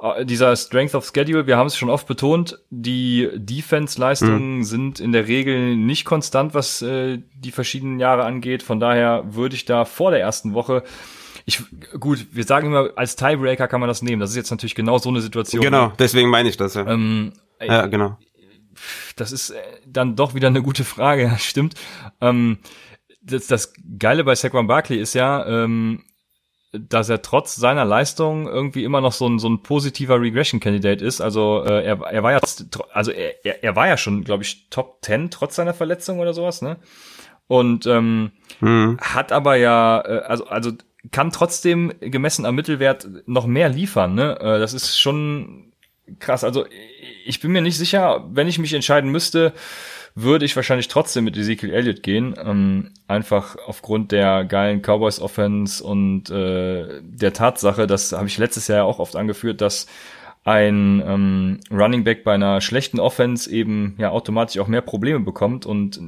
äh, 0.00 0.26
dieser 0.26 0.54
Strength 0.54 0.94
of 0.94 1.10
Schedule, 1.12 1.46
wir 1.46 1.56
haben 1.56 1.68
es 1.68 1.76
schon 1.76 1.88
oft 1.88 2.06
betont, 2.06 2.58
die 2.68 3.30
Defense-Leistungen 3.34 4.58
mhm. 4.58 4.64
sind 4.64 5.00
in 5.00 5.12
der 5.12 5.26
Regel 5.28 5.76
nicht 5.76 6.04
konstant, 6.04 6.52
was 6.52 6.82
äh, 6.82 7.18
die 7.34 7.52
verschiedenen 7.52 8.00
Jahre 8.00 8.24
angeht. 8.24 8.62
Von 8.62 8.80
daher 8.80 9.24
würde 9.34 9.54
ich 9.54 9.64
da 9.64 9.86
vor 9.86 10.10
der 10.10 10.20
ersten 10.20 10.54
Woche 10.54 10.82
ich, 11.44 11.60
gut, 11.98 12.28
wir 12.30 12.44
sagen 12.44 12.68
immer, 12.68 12.90
als 12.94 13.16
Tiebreaker 13.16 13.66
kann 13.66 13.80
man 13.80 13.88
das 13.88 14.00
nehmen. 14.00 14.20
Das 14.20 14.30
ist 14.30 14.36
jetzt 14.36 14.52
natürlich 14.52 14.76
genau 14.76 14.98
so 14.98 15.08
eine 15.08 15.20
Situation. 15.20 15.60
Genau, 15.60 15.92
deswegen 15.98 16.30
meine 16.30 16.48
ich 16.48 16.56
das, 16.56 16.74
ja. 16.74 16.86
Ähm, 16.86 17.32
ja, 17.60 17.86
genau 17.86 18.16
das 19.16 19.32
ist 19.32 19.50
äh, 19.50 19.60
dann 19.86 20.16
doch 20.16 20.34
wieder 20.34 20.48
eine 20.48 20.62
gute 20.62 20.84
Frage, 20.84 21.22
ja, 21.24 21.38
stimmt. 21.38 21.74
Ähm, 22.20 22.58
das, 23.22 23.46
das 23.46 23.72
Geile 23.98 24.24
bei 24.24 24.34
Saquon 24.34 24.66
Barkley 24.66 24.98
ist 24.98 25.14
ja, 25.14 25.46
ähm, 25.46 26.04
dass 26.72 27.10
er 27.10 27.20
trotz 27.20 27.54
seiner 27.54 27.84
Leistung 27.84 28.48
irgendwie 28.48 28.84
immer 28.84 29.00
noch 29.00 29.12
so 29.12 29.28
ein, 29.28 29.38
so 29.38 29.48
ein 29.48 29.62
positiver 29.62 30.20
Regression-Candidate 30.20 31.04
ist. 31.04 31.20
Also 31.20 31.62
äh, 31.64 31.84
er, 31.84 32.00
er 32.00 32.22
war 32.22 32.32
ja, 32.32 32.40
also 32.92 33.10
er, 33.10 33.62
er 33.62 33.76
war 33.76 33.88
ja 33.88 33.96
schon, 33.96 34.24
glaube 34.24 34.42
ich, 34.42 34.70
Top 34.70 34.98
10 35.02 35.30
trotz 35.30 35.56
seiner 35.56 35.74
Verletzung 35.74 36.18
oder 36.18 36.32
sowas, 36.32 36.62
ne? 36.62 36.78
Und 37.46 37.86
ähm, 37.86 38.32
mhm. 38.60 38.96
hat 39.00 39.32
aber 39.32 39.56
ja, 39.56 40.00
äh, 40.00 40.20
also, 40.20 40.46
also 40.46 40.72
kann 41.10 41.30
trotzdem 41.30 41.92
gemessen 42.00 42.46
am 42.46 42.54
Mittelwert 42.54 43.08
noch 43.26 43.46
mehr 43.46 43.68
liefern, 43.68 44.14
ne? 44.14 44.38
Äh, 44.40 44.58
das 44.58 44.72
ist 44.72 44.98
schon 44.98 45.71
krass. 46.18 46.44
Also 46.44 46.66
ich 47.24 47.40
bin 47.40 47.52
mir 47.52 47.62
nicht 47.62 47.78
sicher, 47.78 48.24
wenn 48.30 48.48
ich 48.48 48.58
mich 48.58 48.74
entscheiden 48.74 49.10
müsste, 49.10 49.52
würde 50.14 50.44
ich 50.44 50.56
wahrscheinlich 50.56 50.88
trotzdem 50.88 51.24
mit 51.24 51.36
Ezekiel 51.36 51.72
Elliott 51.72 52.02
gehen. 52.02 52.34
Ähm, 52.38 52.90
einfach 53.08 53.56
aufgrund 53.66 54.12
der 54.12 54.44
geilen 54.44 54.82
Cowboys 54.82 55.20
Offense 55.20 55.82
und 55.82 56.30
äh, 56.30 57.00
der 57.02 57.32
Tatsache, 57.32 57.86
das 57.86 58.12
habe 58.12 58.26
ich 58.26 58.38
letztes 58.38 58.68
Jahr 58.68 58.84
auch 58.84 58.98
oft 58.98 59.16
angeführt, 59.16 59.60
dass 59.60 59.86
ein 60.44 61.02
ähm, 61.06 61.60
Running 61.70 62.04
Back 62.04 62.24
bei 62.24 62.34
einer 62.34 62.60
schlechten 62.60 62.98
Offense 62.98 63.50
eben 63.50 63.94
ja 63.98 64.10
automatisch 64.10 64.60
auch 64.60 64.66
mehr 64.66 64.80
Probleme 64.80 65.20
bekommt 65.20 65.66
und 65.66 66.00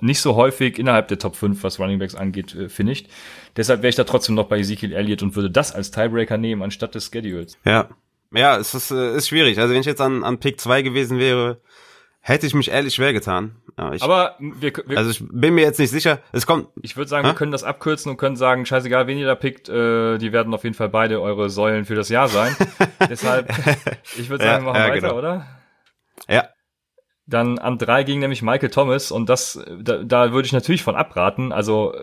nicht 0.00 0.20
so 0.20 0.36
häufig 0.36 0.78
innerhalb 0.78 1.08
der 1.08 1.18
Top 1.18 1.34
5, 1.34 1.64
was 1.64 1.80
Running 1.80 1.98
Backs 1.98 2.14
angeht, 2.14 2.54
äh, 2.54 2.68
finisht. 2.68 3.08
Deshalb 3.56 3.82
wäre 3.82 3.88
ich 3.88 3.96
da 3.96 4.04
trotzdem 4.04 4.36
noch 4.36 4.46
bei 4.46 4.58
Ezekiel 4.58 4.92
Elliott 4.92 5.22
und 5.22 5.34
würde 5.34 5.50
das 5.50 5.72
als 5.72 5.90
Tiebreaker 5.90 6.38
nehmen 6.38 6.62
anstatt 6.62 6.94
des 6.94 7.10
Schedules. 7.10 7.58
Ja, 7.64 7.88
ja, 8.32 8.56
es 8.56 8.74
ist, 8.74 8.90
äh, 8.90 9.16
ist 9.16 9.28
schwierig. 9.28 9.58
Also 9.58 9.74
wenn 9.74 9.80
ich 9.80 9.86
jetzt 9.86 10.00
an, 10.00 10.24
an 10.24 10.38
Pick 10.38 10.60
2 10.60 10.82
gewesen 10.82 11.18
wäre, 11.18 11.60
hätte 12.20 12.46
ich 12.46 12.54
mich 12.54 12.70
ehrlich 12.70 12.94
schwer 12.94 13.12
getan. 13.12 13.56
Ja, 13.78 13.92
ich, 13.92 14.02
Aber 14.02 14.36
wir, 14.38 14.72
wir, 14.86 14.98
also 14.98 15.10
ich 15.10 15.22
bin 15.30 15.54
mir 15.54 15.62
jetzt 15.62 15.78
nicht 15.78 15.90
sicher. 15.90 16.20
Es 16.32 16.46
kommt. 16.46 16.68
Ich 16.82 16.96
würde 16.96 17.08
sagen, 17.08 17.26
ha? 17.26 17.32
wir 17.32 17.34
können 17.34 17.52
das 17.52 17.64
abkürzen 17.64 18.10
und 18.10 18.18
können 18.18 18.36
sagen, 18.36 18.66
scheißegal, 18.66 19.06
wen 19.06 19.18
ihr 19.18 19.26
da 19.26 19.34
pickt, 19.34 19.68
äh, 19.68 20.18
die 20.18 20.32
werden 20.32 20.52
auf 20.54 20.64
jeden 20.64 20.74
Fall 20.74 20.90
beide 20.90 21.20
eure 21.20 21.50
Säulen 21.50 21.84
für 21.84 21.94
das 21.94 22.08
Jahr 22.08 22.28
sein. 22.28 22.54
Deshalb, 23.08 23.50
ich 24.18 24.28
würde 24.28 24.44
sagen, 24.44 24.64
wir 24.64 24.72
machen 24.72 24.82
ja, 24.82 24.88
weiter, 24.88 25.08
genau. 25.08 25.18
oder? 25.18 25.46
Ja. 26.28 26.48
Dann 27.26 27.58
an 27.58 27.78
drei 27.78 28.02
ging 28.02 28.18
nämlich 28.18 28.42
Michael 28.42 28.70
Thomas 28.70 29.10
und 29.10 29.28
das, 29.28 29.64
da, 29.80 30.02
da 30.02 30.32
würde 30.32 30.46
ich 30.46 30.52
natürlich 30.52 30.82
von 30.82 30.96
abraten. 30.96 31.52
Also 31.52 31.94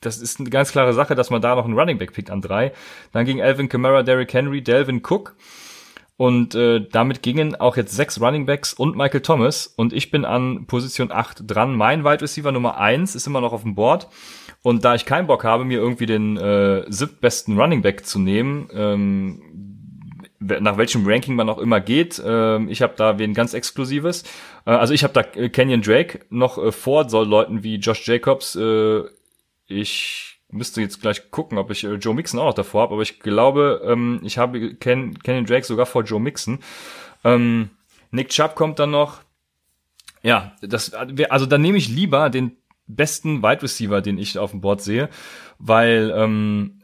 das 0.00 0.18
ist 0.18 0.40
eine 0.40 0.50
ganz 0.50 0.72
klare 0.72 0.94
Sache, 0.94 1.14
dass 1.14 1.30
man 1.30 1.42
da 1.42 1.54
noch 1.54 1.64
einen 1.64 1.78
Running 1.78 1.98
Back 1.98 2.12
pickt 2.12 2.30
an 2.30 2.40
drei. 2.40 2.72
Dann 3.12 3.26
ging 3.26 3.40
Alvin 3.42 3.68
Kamara, 3.68 4.02
Derrick 4.02 4.32
Henry, 4.32 4.62
Delvin 4.62 5.02
Cook. 5.06 5.36
Und 6.16 6.54
äh, 6.54 6.86
damit 6.90 7.22
gingen 7.22 7.54
auch 7.54 7.76
jetzt 7.76 7.96
sechs 7.96 8.20
Running 8.20 8.44
Backs 8.44 8.74
und 8.74 8.94
Michael 8.94 9.22
Thomas. 9.22 9.66
Und 9.66 9.92
ich 9.92 10.10
bin 10.10 10.24
an 10.24 10.66
Position 10.66 11.10
8 11.10 11.44
dran. 11.46 11.74
Mein 11.74 12.04
Wide 12.04 12.20
Receiver 12.20 12.52
Nummer 12.52 12.78
1 12.78 13.14
ist 13.14 13.26
immer 13.26 13.40
noch 13.40 13.52
auf 13.52 13.62
dem 13.62 13.74
Board. 13.74 14.08
Und 14.62 14.84
da 14.84 14.94
ich 14.94 15.06
keinen 15.06 15.26
Bock 15.26 15.44
habe, 15.44 15.64
mir 15.64 15.78
irgendwie 15.78 16.06
den 16.06 16.36
äh, 16.36 16.84
siebtbesten 16.88 17.58
Running 17.58 17.80
Back 17.80 18.04
zu 18.04 18.18
nehmen, 18.18 18.68
ähm, 18.74 19.42
nach 20.40 20.78
welchem 20.78 21.06
Ranking 21.06 21.34
man 21.34 21.48
auch 21.48 21.58
immer 21.58 21.80
geht, 21.80 22.18
äh, 22.18 22.58
ich 22.64 22.82
habe 22.82 22.94
da 22.96 23.18
wen 23.18 23.34
ganz 23.34 23.54
Exklusives. 23.54 24.24
Äh, 24.66 24.72
also 24.72 24.92
ich 24.92 25.04
habe 25.04 25.14
da 25.14 25.22
Kenyon 25.22 25.82
Drake 25.82 26.20
noch 26.30 26.58
äh, 26.58 26.72
vor 26.72 27.08
so 27.08 27.22
Leuten 27.22 27.62
wie 27.62 27.76
Josh 27.76 28.06
Jacobs, 28.06 28.56
äh, 28.56 29.02
ich 29.70 30.40
müsste 30.50 30.80
jetzt 30.80 31.00
gleich 31.00 31.30
gucken, 31.30 31.58
ob 31.58 31.70
ich 31.70 31.84
äh, 31.84 31.94
Joe 31.94 32.14
Mixon 32.14 32.40
auch 32.40 32.46
noch 32.46 32.54
davor 32.54 32.82
habe, 32.82 32.94
aber 32.94 33.02
ich 33.02 33.20
glaube, 33.20 33.82
ähm, 33.84 34.20
ich 34.24 34.38
habe 34.38 34.74
Ken, 34.74 35.18
Kenyon 35.18 35.46
Drake 35.46 35.64
sogar 35.64 35.86
vor 35.86 36.02
Joe 36.02 36.20
Mixon. 36.20 36.58
Ähm, 37.24 37.70
Nick 38.10 38.30
Chubb 38.30 38.54
kommt 38.54 38.78
dann 38.78 38.90
noch. 38.90 39.20
Ja, 40.22 40.56
das, 40.60 40.92
also 40.92 41.46
dann 41.46 41.62
nehme 41.62 41.78
ich 41.78 41.88
lieber 41.88 42.28
den 42.28 42.56
besten 42.86 43.42
Wide 43.42 43.62
Receiver, 43.62 44.00
den 44.00 44.18
ich 44.18 44.38
auf 44.38 44.50
dem 44.50 44.60
Board 44.60 44.82
sehe, 44.82 45.08
weil 45.58 46.12
ähm, 46.14 46.79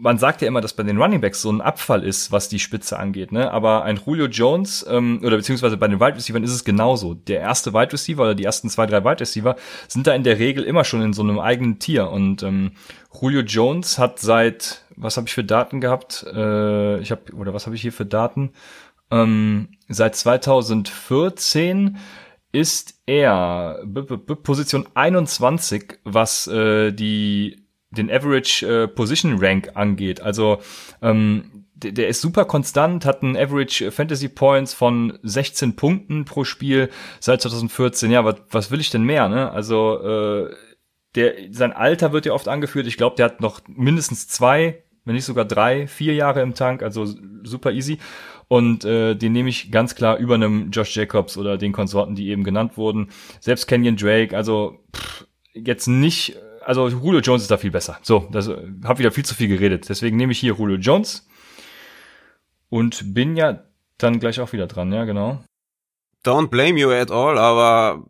man 0.00 0.16
sagt 0.16 0.42
ja 0.42 0.48
immer, 0.48 0.60
dass 0.60 0.74
bei 0.74 0.84
den 0.84 1.00
Running 1.00 1.20
Backs 1.20 1.42
so 1.42 1.50
ein 1.50 1.60
Abfall 1.60 2.04
ist, 2.04 2.30
was 2.30 2.48
die 2.48 2.60
Spitze 2.60 2.98
angeht, 2.98 3.32
ne? 3.32 3.50
Aber 3.50 3.82
ein 3.82 4.00
Julio 4.04 4.26
Jones 4.26 4.86
ähm, 4.88 5.20
oder 5.24 5.36
beziehungsweise 5.36 5.76
bei 5.76 5.88
den 5.88 5.98
Wide 5.98 6.14
Receivers 6.14 6.44
ist 6.44 6.54
es 6.54 6.64
genauso. 6.64 7.14
Der 7.14 7.40
erste 7.40 7.74
Wide 7.74 7.92
Receiver 7.92 8.22
oder 8.22 8.34
die 8.36 8.44
ersten 8.44 8.70
zwei, 8.70 8.86
drei 8.86 9.04
Wide 9.04 9.20
Receiver 9.20 9.56
sind 9.88 10.06
da 10.06 10.14
in 10.14 10.22
der 10.22 10.38
Regel 10.38 10.62
immer 10.62 10.84
schon 10.84 11.02
in 11.02 11.12
so 11.12 11.22
einem 11.22 11.40
eigenen 11.40 11.80
Tier. 11.80 12.10
Und 12.10 12.44
ähm, 12.44 12.72
Julio 13.20 13.40
Jones 13.40 13.98
hat 13.98 14.20
seit, 14.20 14.84
was 14.94 15.16
habe 15.16 15.26
ich 15.26 15.34
für 15.34 15.44
Daten 15.44 15.80
gehabt? 15.80 16.24
Äh, 16.32 17.00
ich 17.00 17.10
habe 17.10 17.34
oder 17.34 17.52
was 17.52 17.66
habe 17.66 17.74
ich 17.74 17.82
hier 17.82 17.92
für 17.92 18.06
Daten? 18.06 18.52
Ähm, 19.10 19.70
seit 19.88 20.14
2014 20.14 21.96
ist 22.52 23.00
er 23.06 23.80
B 23.84 24.00
-B 24.02 24.14
-B 24.14 24.36
Position 24.36 24.86
21, 24.94 25.98
was 26.04 26.46
äh, 26.46 26.92
die 26.92 27.67
den 27.90 28.10
Average 28.10 28.66
äh, 28.66 28.88
Position 28.88 29.38
Rank 29.38 29.70
angeht. 29.74 30.20
Also 30.20 30.58
ähm, 31.00 31.64
der, 31.74 31.92
der 31.92 32.08
ist 32.08 32.20
super 32.20 32.44
konstant, 32.44 33.04
hat 33.04 33.22
einen 33.22 33.36
Average 33.36 33.90
Fantasy 33.90 34.28
Points 34.28 34.74
von 34.74 35.18
16 35.22 35.76
Punkten 35.76 36.24
pro 36.24 36.44
Spiel 36.44 36.90
seit 37.20 37.40
2014. 37.40 38.10
Ja, 38.10 38.24
was, 38.24 38.36
was 38.50 38.70
will 38.70 38.80
ich 38.80 38.90
denn 38.90 39.04
mehr? 39.04 39.28
Ne? 39.28 39.50
Also 39.50 40.02
äh, 40.02 40.54
der, 41.14 41.34
sein 41.50 41.72
Alter 41.72 42.12
wird 42.12 42.26
ja 42.26 42.32
oft 42.32 42.48
angeführt. 42.48 42.86
Ich 42.86 42.96
glaube, 42.96 43.16
der 43.16 43.26
hat 43.26 43.40
noch 43.40 43.60
mindestens 43.68 44.28
zwei, 44.28 44.82
wenn 45.04 45.14
nicht 45.14 45.24
sogar 45.24 45.44
drei, 45.44 45.86
vier 45.86 46.14
Jahre 46.14 46.42
im 46.42 46.54
Tank. 46.54 46.82
Also 46.82 47.06
super 47.42 47.72
easy. 47.72 47.98
Und 48.48 48.84
äh, 48.84 49.14
den 49.14 49.32
nehme 49.32 49.50
ich 49.50 49.70
ganz 49.70 49.94
klar 49.94 50.16
über 50.16 50.34
einem 50.34 50.70
Josh 50.70 50.96
Jacobs 50.96 51.36
oder 51.36 51.58
den 51.58 51.72
Konsorten, 51.72 52.14
die 52.14 52.28
eben 52.28 52.44
genannt 52.44 52.76
wurden. 52.76 53.10
Selbst 53.40 53.66
Kenyon 53.66 53.96
Drake, 53.96 54.34
also 54.36 54.80
pff, 54.96 55.26
jetzt 55.54 55.86
nicht 55.86 56.36
also 56.68 56.86
Julio 56.88 57.20
Jones 57.20 57.42
ist 57.42 57.50
da 57.50 57.56
viel 57.56 57.70
besser. 57.70 57.98
So, 58.02 58.28
das 58.30 58.46
habe 58.46 58.98
wieder 58.98 59.10
viel 59.10 59.24
zu 59.24 59.34
viel 59.34 59.48
geredet. 59.48 59.88
Deswegen 59.88 60.18
nehme 60.18 60.32
ich 60.32 60.38
hier 60.38 60.54
Julio 60.54 60.76
Jones 60.76 61.26
und 62.68 63.14
bin 63.14 63.36
ja 63.36 63.64
dann 63.96 64.20
gleich 64.20 64.38
auch 64.38 64.52
wieder 64.52 64.66
dran, 64.66 64.92
ja, 64.92 65.06
genau. 65.06 65.42
Don't 66.26 66.48
blame 66.48 66.78
you 66.78 66.90
at 66.90 67.10
all, 67.10 67.38
aber 67.38 68.04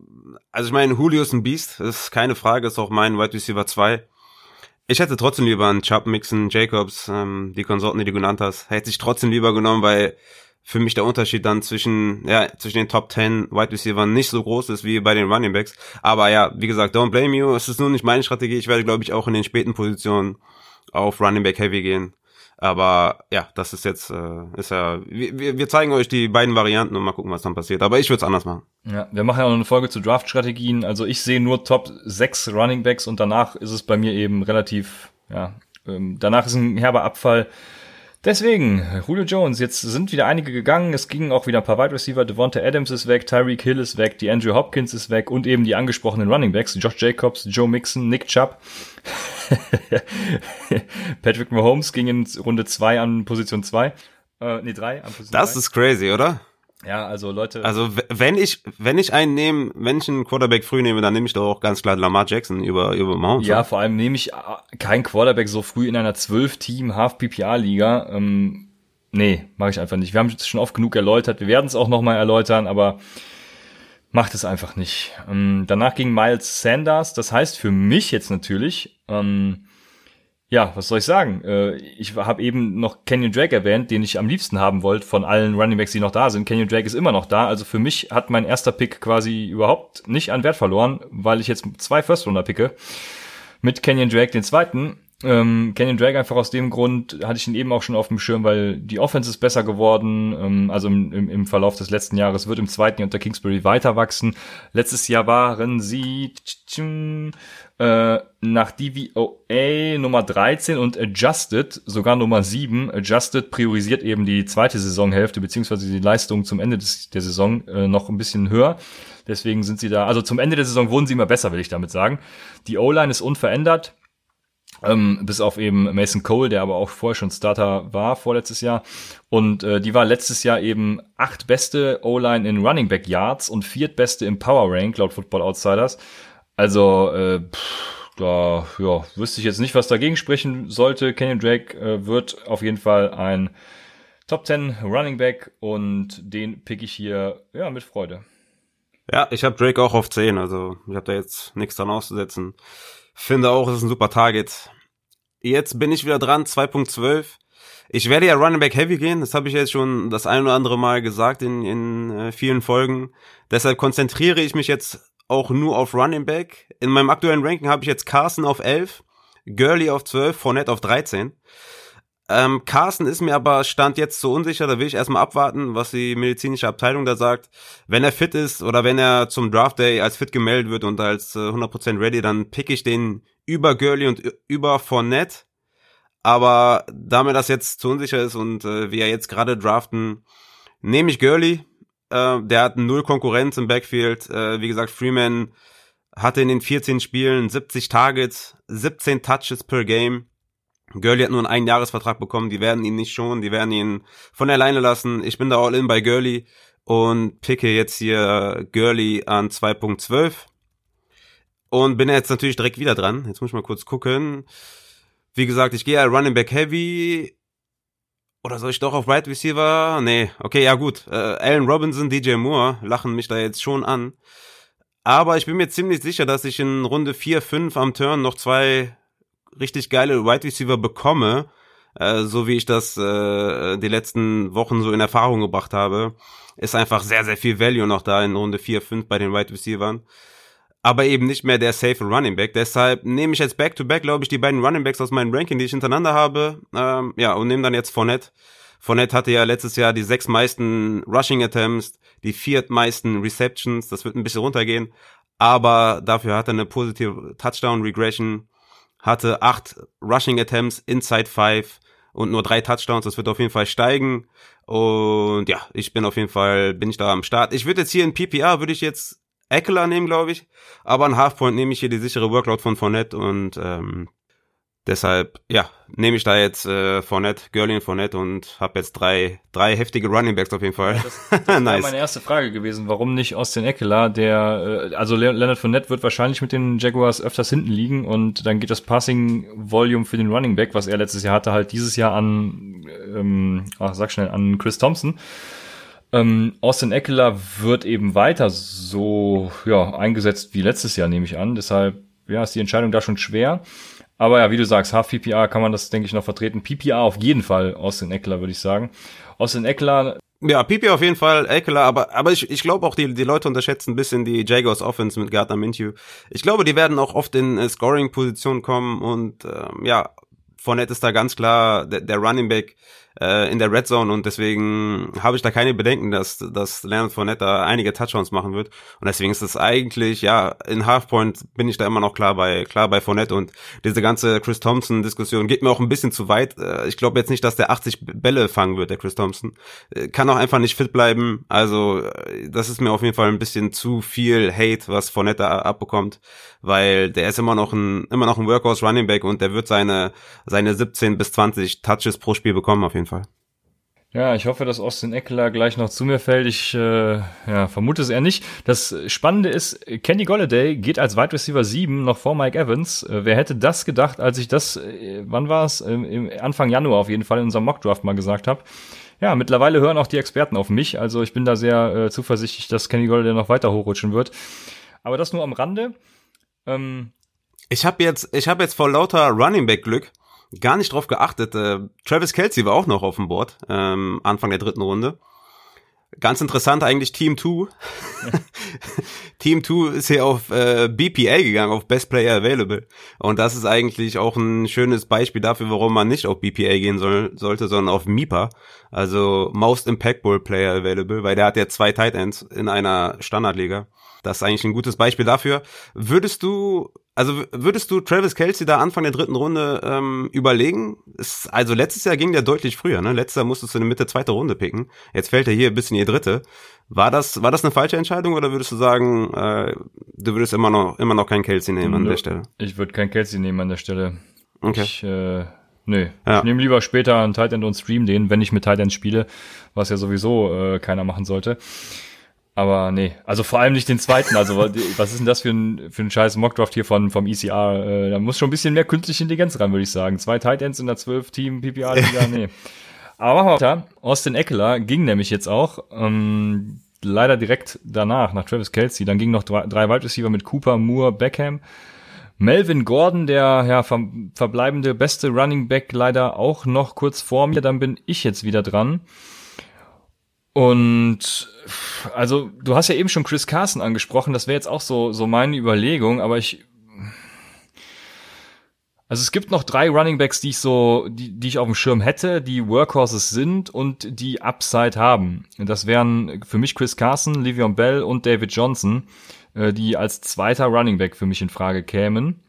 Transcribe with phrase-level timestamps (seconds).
[0.51, 3.65] also ich meine, Julio ist ein Beast, ist keine Frage, ist auch mein Wide Receiver
[3.65, 4.03] 2.
[4.89, 8.71] Ich hätte trotzdem lieber einen Chubb, Mixon, Jacobs, ähm, die Konsorten, die du genannt hast,
[8.71, 10.17] hätte ich trotzdem lieber genommen, weil
[10.71, 14.43] für mich der Unterschied dann zwischen, ja, zwischen den Top 10 Wide Receiver nicht so
[14.43, 15.75] groß ist wie bei den Running Backs.
[16.03, 17.55] Aber ja, wie gesagt, don't blame you.
[17.55, 18.59] Es ist nur nicht meine Strategie.
[18.59, 20.37] Ich werde, glaube ich, auch in den späten Positionen
[20.93, 22.13] auf Running Back Heavy gehen.
[22.59, 26.97] Aber ja, das ist jetzt, äh, ist ja, wir, wir zeigen euch die beiden Varianten
[26.97, 27.81] und mal gucken, was dann passiert.
[27.81, 28.61] Aber ich würde es anders machen.
[28.85, 30.85] Ja, wir machen ja noch eine Folge zu Draft-Strategien.
[30.85, 34.43] Also ich sehe nur Top 6 Running Backs und danach ist es bei mir eben
[34.43, 35.55] relativ, ja,
[35.87, 37.47] ähm, danach ist ein herber Abfall.
[38.25, 41.93] Deswegen, Julio Jones, jetzt sind wieder einige gegangen, es gingen auch wieder ein paar Wide
[41.93, 45.47] Receiver, Devonta Adams ist weg, Tyreek Hill ist weg, die Andrew Hopkins ist weg und
[45.47, 48.59] eben die angesprochenen Running Backs, Josh Jacobs, Joe Mixon, Nick Chubb.
[51.23, 53.93] Patrick Mahomes ging in Runde 2 an Position 2.
[54.41, 55.59] Äh, nee, 3 an Position Das zwei.
[55.61, 56.41] ist crazy, oder?
[56.87, 57.65] Ja, also Leute.
[57.65, 61.27] Also wenn ich wenn ich einen nehme, wenn ich einen Quarterback früh nehme, dann nehme
[61.27, 63.47] ich doch auch ganz klar Lamar Jackson über über Mahomes.
[63.47, 67.19] Ja, vor allem nehme ich äh, keinen Quarterback so früh in einer 12 Team Half
[67.19, 68.09] PPA Liga.
[68.11, 68.69] Ähm,
[69.11, 70.13] nee, mache ich einfach nicht.
[70.13, 71.41] Wir haben es schon oft genug erläutert.
[71.41, 72.99] Wir werden es auch noch mal erläutern, aber
[74.13, 75.11] macht es einfach nicht.
[75.29, 77.13] Ähm, danach ging Miles Sanders.
[77.13, 79.01] Das heißt für mich jetzt natürlich.
[79.09, 79.65] Ähm,
[80.51, 81.43] ja, was soll ich sagen?
[81.45, 85.25] Äh, ich habe eben noch Kenyon Drake erwähnt, den ich am liebsten haben wollte von
[85.25, 86.47] allen Running Backs, die noch da sind.
[86.47, 87.47] Kenyon Drake ist immer noch da.
[87.49, 91.49] Also für mich hat mein erster Pick quasi überhaupt nicht an Wert verloren, weil ich
[91.49, 92.75] jetzt zwei First-Runder picke.
[93.61, 94.97] Mit Kenyon Drake den zweiten.
[95.25, 98.21] Ähm, Kenyon Drake einfach aus dem Grund hatte ich ihn eben auch schon auf dem
[98.21, 100.33] Schirm, weil die Offense ist besser geworden.
[100.33, 103.65] Ähm, also im, im, im Verlauf des letzten Jahres wird im zweiten Jahr unter Kingsbury
[103.65, 104.37] weiter wachsen.
[104.73, 106.33] Letztes Jahr waren sie
[107.79, 112.91] äh, nach DVOA Nummer 13 und Adjusted sogar Nummer 7.
[112.91, 117.87] Adjusted priorisiert eben die zweite Saisonhälfte beziehungsweise die Leistung zum Ende des, der Saison äh,
[117.87, 118.79] noch ein bisschen höher.
[119.29, 121.69] Deswegen sind sie da, also zum Ende der Saison wurden sie immer besser, will ich
[121.69, 122.19] damit sagen.
[122.67, 123.95] Die O-Line ist unverändert.
[124.83, 128.83] Ähm, bis auf eben Mason Cole, der aber auch vorher schon Starter war, vorletztes Jahr.
[129.29, 133.65] Und äh, die war letztes Jahr eben acht beste O-Line in Running Back Yards und
[133.65, 135.99] viertbeste im Power Rank laut Football Outsiders.
[136.59, 141.15] Also, äh, pff, da ja, wüsste ich jetzt nicht, was dagegen sprechen sollte.
[141.15, 143.51] Kenyon Drake äh, wird auf jeden Fall ein
[144.27, 148.25] Top 10 Running Back und den pick ich hier ja mit Freude.
[149.13, 152.55] Ja, ich habe Drake auch auf 10, also ich habe da jetzt nichts dran auszusetzen.
[153.15, 154.69] Finde auch, es ist ein super Target.
[155.41, 157.25] Jetzt bin ich wieder dran, 2.12.
[157.89, 160.55] Ich werde ja Running Back Heavy gehen, das habe ich jetzt schon das ein oder
[160.55, 163.13] andere Mal gesagt in, in äh, vielen Folgen.
[163.49, 166.75] Deshalb konzentriere ich mich jetzt auch nur auf Running Back.
[166.81, 169.05] In meinem aktuellen Ranking habe ich jetzt Carson auf 11,
[169.47, 171.33] Gurley auf 12, Fournette auf 13.
[172.31, 175.93] Ähm, Carson ist mir aber Stand jetzt so unsicher, da will ich erstmal abwarten, was
[175.93, 177.49] die medizinische Abteilung da sagt.
[177.87, 181.01] Wenn er fit ist oder wenn er zum Draft Day als fit gemeldet wird und
[181.01, 185.45] als äh, 100% ready, dann pick ich den über Gurley und über Fournette.
[186.23, 190.27] Aber da mir das jetzt zu unsicher ist und äh, wir jetzt gerade draften,
[190.83, 191.65] nehme ich Gurley,
[192.11, 194.29] äh, der hat null Konkurrenz im Backfield.
[194.31, 195.53] Äh, wie gesagt, Freeman
[196.17, 200.27] hatte in den 14 Spielen 70 Targets, 17 Touches per Game.
[200.93, 204.49] Gurley hat nur einen Einjahresvertrag bekommen, die werden ihn nicht schonen, die werden ihn von
[204.49, 205.23] alleine lassen.
[205.23, 206.47] Ich bin da all in bei Gurley
[206.85, 210.33] und picke jetzt hier Gurley an 2.12.
[211.69, 213.25] und bin jetzt natürlich direkt wieder dran.
[213.27, 214.47] Jetzt muss ich mal kurz gucken.
[215.35, 217.38] Wie gesagt, ich gehe ja Running Back Heavy.
[218.45, 220.01] Oder soll ich doch auf Right Receiver?
[220.03, 221.07] Nee, okay, ja gut.
[221.11, 224.13] Äh, Allen Robinson, DJ Moore lachen mich da jetzt schon an.
[225.05, 228.35] Aber ich bin mir ziemlich sicher, dass ich in Runde 4, 5 am Turn noch
[228.35, 228.97] zwei
[229.59, 231.51] richtig geile Wide Receiver bekomme,
[231.95, 236.15] äh, so wie ich das äh, die letzten Wochen so in Erfahrung gebracht habe,
[236.57, 239.53] ist einfach sehr, sehr viel Value noch da in Runde 4, 5 bei den Wide
[239.53, 240.01] Receivers.
[240.83, 242.55] Aber eben nicht mehr der safe Running Back.
[242.55, 245.65] Deshalb nehme ich jetzt back-to-back, glaube ich, die beiden Running Backs aus meinem Ranking, die
[245.65, 246.61] ich hintereinander habe.
[246.75, 248.31] Ähm, ja, und nehme dann jetzt Fournette.
[248.81, 253.89] Fournette hatte ja letztes Jahr die sechs meisten Rushing Attempts, die viertmeisten Receptions.
[253.89, 254.93] Das wird ein bisschen runtergehen.
[255.39, 258.49] Aber dafür hat er eine positive Touchdown Regression
[259.01, 261.81] hatte acht Rushing Attempts inside five
[262.13, 263.05] und nur drei Touchdowns.
[263.05, 264.27] Das wird auf jeden Fall steigen.
[264.67, 267.53] Und ja, ich bin auf jeden Fall, bin ich da am Start.
[267.53, 270.47] Ich würde jetzt hier in PPR, würde ich jetzt Eckler nehmen, glaube ich.
[270.85, 274.09] Aber ein Halfpoint nehme ich hier die sichere Workload von Fournette und ähm,
[274.89, 279.39] Deshalb, ja, nehme ich da jetzt äh, Fournette, Gurley und Fournette und habe jetzt drei,
[279.53, 280.97] drei heftige Running Backs auf jeden Fall.
[280.97, 281.65] Ja, das, das nice.
[281.65, 286.03] wäre meine erste Frage gewesen, warum nicht Austin Eckler, der, äh, also Leonard Fournette wird
[286.03, 290.57] wahrscheinlich mit den Jaguars öfters hinten liegen und dann geht das Passing-Volume für den Running
[290.57, 294.57] Back, was er letztes Jahr hatte, halt dieses Jahr an, ähm, ach, sag schnell, an
[294.57, 295.19] Chris Thompson.
[296.13, 301.55] Ähm, Austin Eckler wird eben weiter so ja, eingesetzt wie letztes Jahr, nehme ich an.
[301.55, 303.63] Deshalb ja, ist die Entscheidung da schon schwer.
[304.17, 306.63] Aber ja, wie du sagst, Half PPR kann man das, denke ich, noch vertreten.
[306.63, 308.91] PPR auf jeden Fall Austin Eckler, würde ich sagen.
[309.39, 310.19] Austin Eckler.
[310.41, 313.49] Ja, PPR auf jeden Fall, Eckler, aber, aber ich, ich glaube auch, die, die Leute
[313.49, 315.93] unterschätzen ein bisschen die Jaguars Offense mit Gardner Minshew.
[316.31, 320.11] Ich glaube, die werden auch oft in äh, Scoring-Positionen kommen und ähm, ja,
[320.57, 322.77] Fournette ist da ganz klar der, der Running Back
[323.21, 327.13] äh, in der Red Zone und deswegen habe ich da keine Bedenken, dass, dass Leonard
[327.13, 328.69] Fournette da einige Touchdowns machen wird
[329.01, 332.65] und deswegen ist es eigentlich, ja, in Halfpoint bin ich da immer noch klar bei,
[332.65, 333.53] klar bei Fournette und
[333.85, 336.59] diese ganze Chris Thompson Diskussion geht mir auch ein bisschen zu weit.
[336.59, 339.55] Äh, ich glaube jetzt nicht, dass der 80 Bälle fangen wird, der Chris Thompson.
[339.91, 343.29] Äh, kann auch einfach nicht fit bleiben, also äh, das ist mir auf jeden Fall
[343.29, 346.21] ein bisschen zu viel Hate, was Fournette abbekommt,
[346.63, 349.67] weil der ist immer noch ein, immer noch ein Workhorse Running Back und der wird
[349.67, 350.13] seine,
[350.47, 353.08] seine 17 bis 20 Touches pro Spiel bekommen auf jeden Fall.
[354.11, 356.47] Ja, ich hoffe, dass Austin Eckler gleich noch zu mir fällt.
[356.47, 358.43] Ich äh, ja, vermute es eher nicht.
[358.65, 363.03] Das Spannende ist, Kenny Golladay geht als Wide Receiver 7 noch vor Mike Evans.
[363.03, 365.83] Äh, wer hätte das gedacht, als ich das, äh, wann war es?
[365.83, 368.63] Ähm, Anfang Januar auf jeden Fall in unserem Mockdraft mal gesagt habe.
[369.21, 370.99] Ja, mittlerweile hören auch die Experten auf mich.
[370.99, 374.31] Also ich bin da sehr äh, zuversichtlich, dass Kenny Golladay noch weiter hochrutschen wird.
[375.03, 375.93] Aber das nur am Rande.
[376.67, 377.13] Ähm,
[377.69, 380.11] ich habe jetzt, ich habe jetzt vor lauter Running Back Glück
[380.61, 381.55] gar nicht drauf geachtet.
[381.55, 385.19] Äh, Travis Kelsey war auch noch auf dem Board, ähm, Anfang der dritten Runde.
[386.21, 387.69] Ganz interessant eigentlich Team 2.
[389.39, 392.89] Team 2 ist hier auf äh, BPA gegangen, auf Best Player Available.
[393.19, 396.99] Und das ist eigentlich auch ein schönes Beispiel dafür, warum man nicht auf BPA gehen
[396.99, 398.49] soll, sollte, sondern auf MIPA.
[398.91, 403.87] Also Most Impactful Player Available, weil der hat ja zwei Tight Ends in einer Standardliga.
[404.23, 405.63] Das ist eigentlich ein gutes Beispiel dafür.
[405.95, 410.99] Würdest du also würdest du Travis Kelsey da Anfang der dritten Runde ähm, überlegen?
[411.17, 413.13] Ist, also letztes Jahr ging der deutlich früher, ne?
[413.13, 414.89] Letztes Jahr musstest du in der Mitte zweite Runde picken.
[415.13, 416.43] Jetzt fällt er hier ein bisschen in die dritte.
[416.89, 419.75] War das, war das eine falsche Entscheidung oder würdest du sagen, äh,
[420.15, 422.43] du würdest immer noch, immer noch keinen Kelsey nehmen an der Stelle?
[422.59, 424.19] Ich würde keinen Kelsey nehmen an der Stelle.
[424.61, 424.83] Okay.
[424.83, 425.45] Ich, äh,
[425.87, 426.07] nö.
[426.25, 426.39] Ja.
[426.39, 428.93] Ich nehme lieber später einen Tight End und stream den, wenn ich mit Tight End
[428.93, 429.27] spiele,
[429.75, 431.59] was ja sowieso äh, keiner machen sollte.
[432.59, 434.35] Aber nee, also vor allem nicht den zweiten.
[434.35, 437.85] Also was ist denn das für ein, für ein scheiß Mockdraft hier von, vom ECR?
[437.87, 440.19] Äh, da muss schon ein bisschen mehr künstliche Intelligenz ran, würde ich sagen.
[440.19, 442.49] Zwei Tight Ends in der 12-Team PPR-Liga, nee.
[443.17, 443.87] Aber weiter.
[444.01, 445.85] Austin Eckler ging nämlich jetzt auch.
[445.93, 449.07] Ähm, leider direkt danach, nach Travis Kelsey.
[449.07, 451.61] Dann gingen noch drei, drei Wide Receiver mit Cooper, Moore, Beckham.
[452.39, 454.01] Melvin Gordon, der ja, ver
[454.35, 457.61] verbleibende beste Running Back, leider auch noch kurz vor mir.
[457.61, 458.99] Dann bin ich jetzt wieder dran.
[460.59, 461.49] Und
[462.17, 465.29] also du hast ja eben schon Chris Carson angesprochen, das wäre jetzt auch so so
[465.29, 466.65] meine Überlegung, aber ich
[469.09, 471.77] also es gibt noch drei Running Backs, die ich so, die, die ich auf dem
[471.77, 475.47] Schirm hätte, die Workhorses sind und die Upside haben.
[475.59, 479.05] Das wären für mich Chris Carson, Le'Veon Bell und David Johnson,
[479.55, 482.41] äh, die als zweiter Running Back für mich in Frage kämen.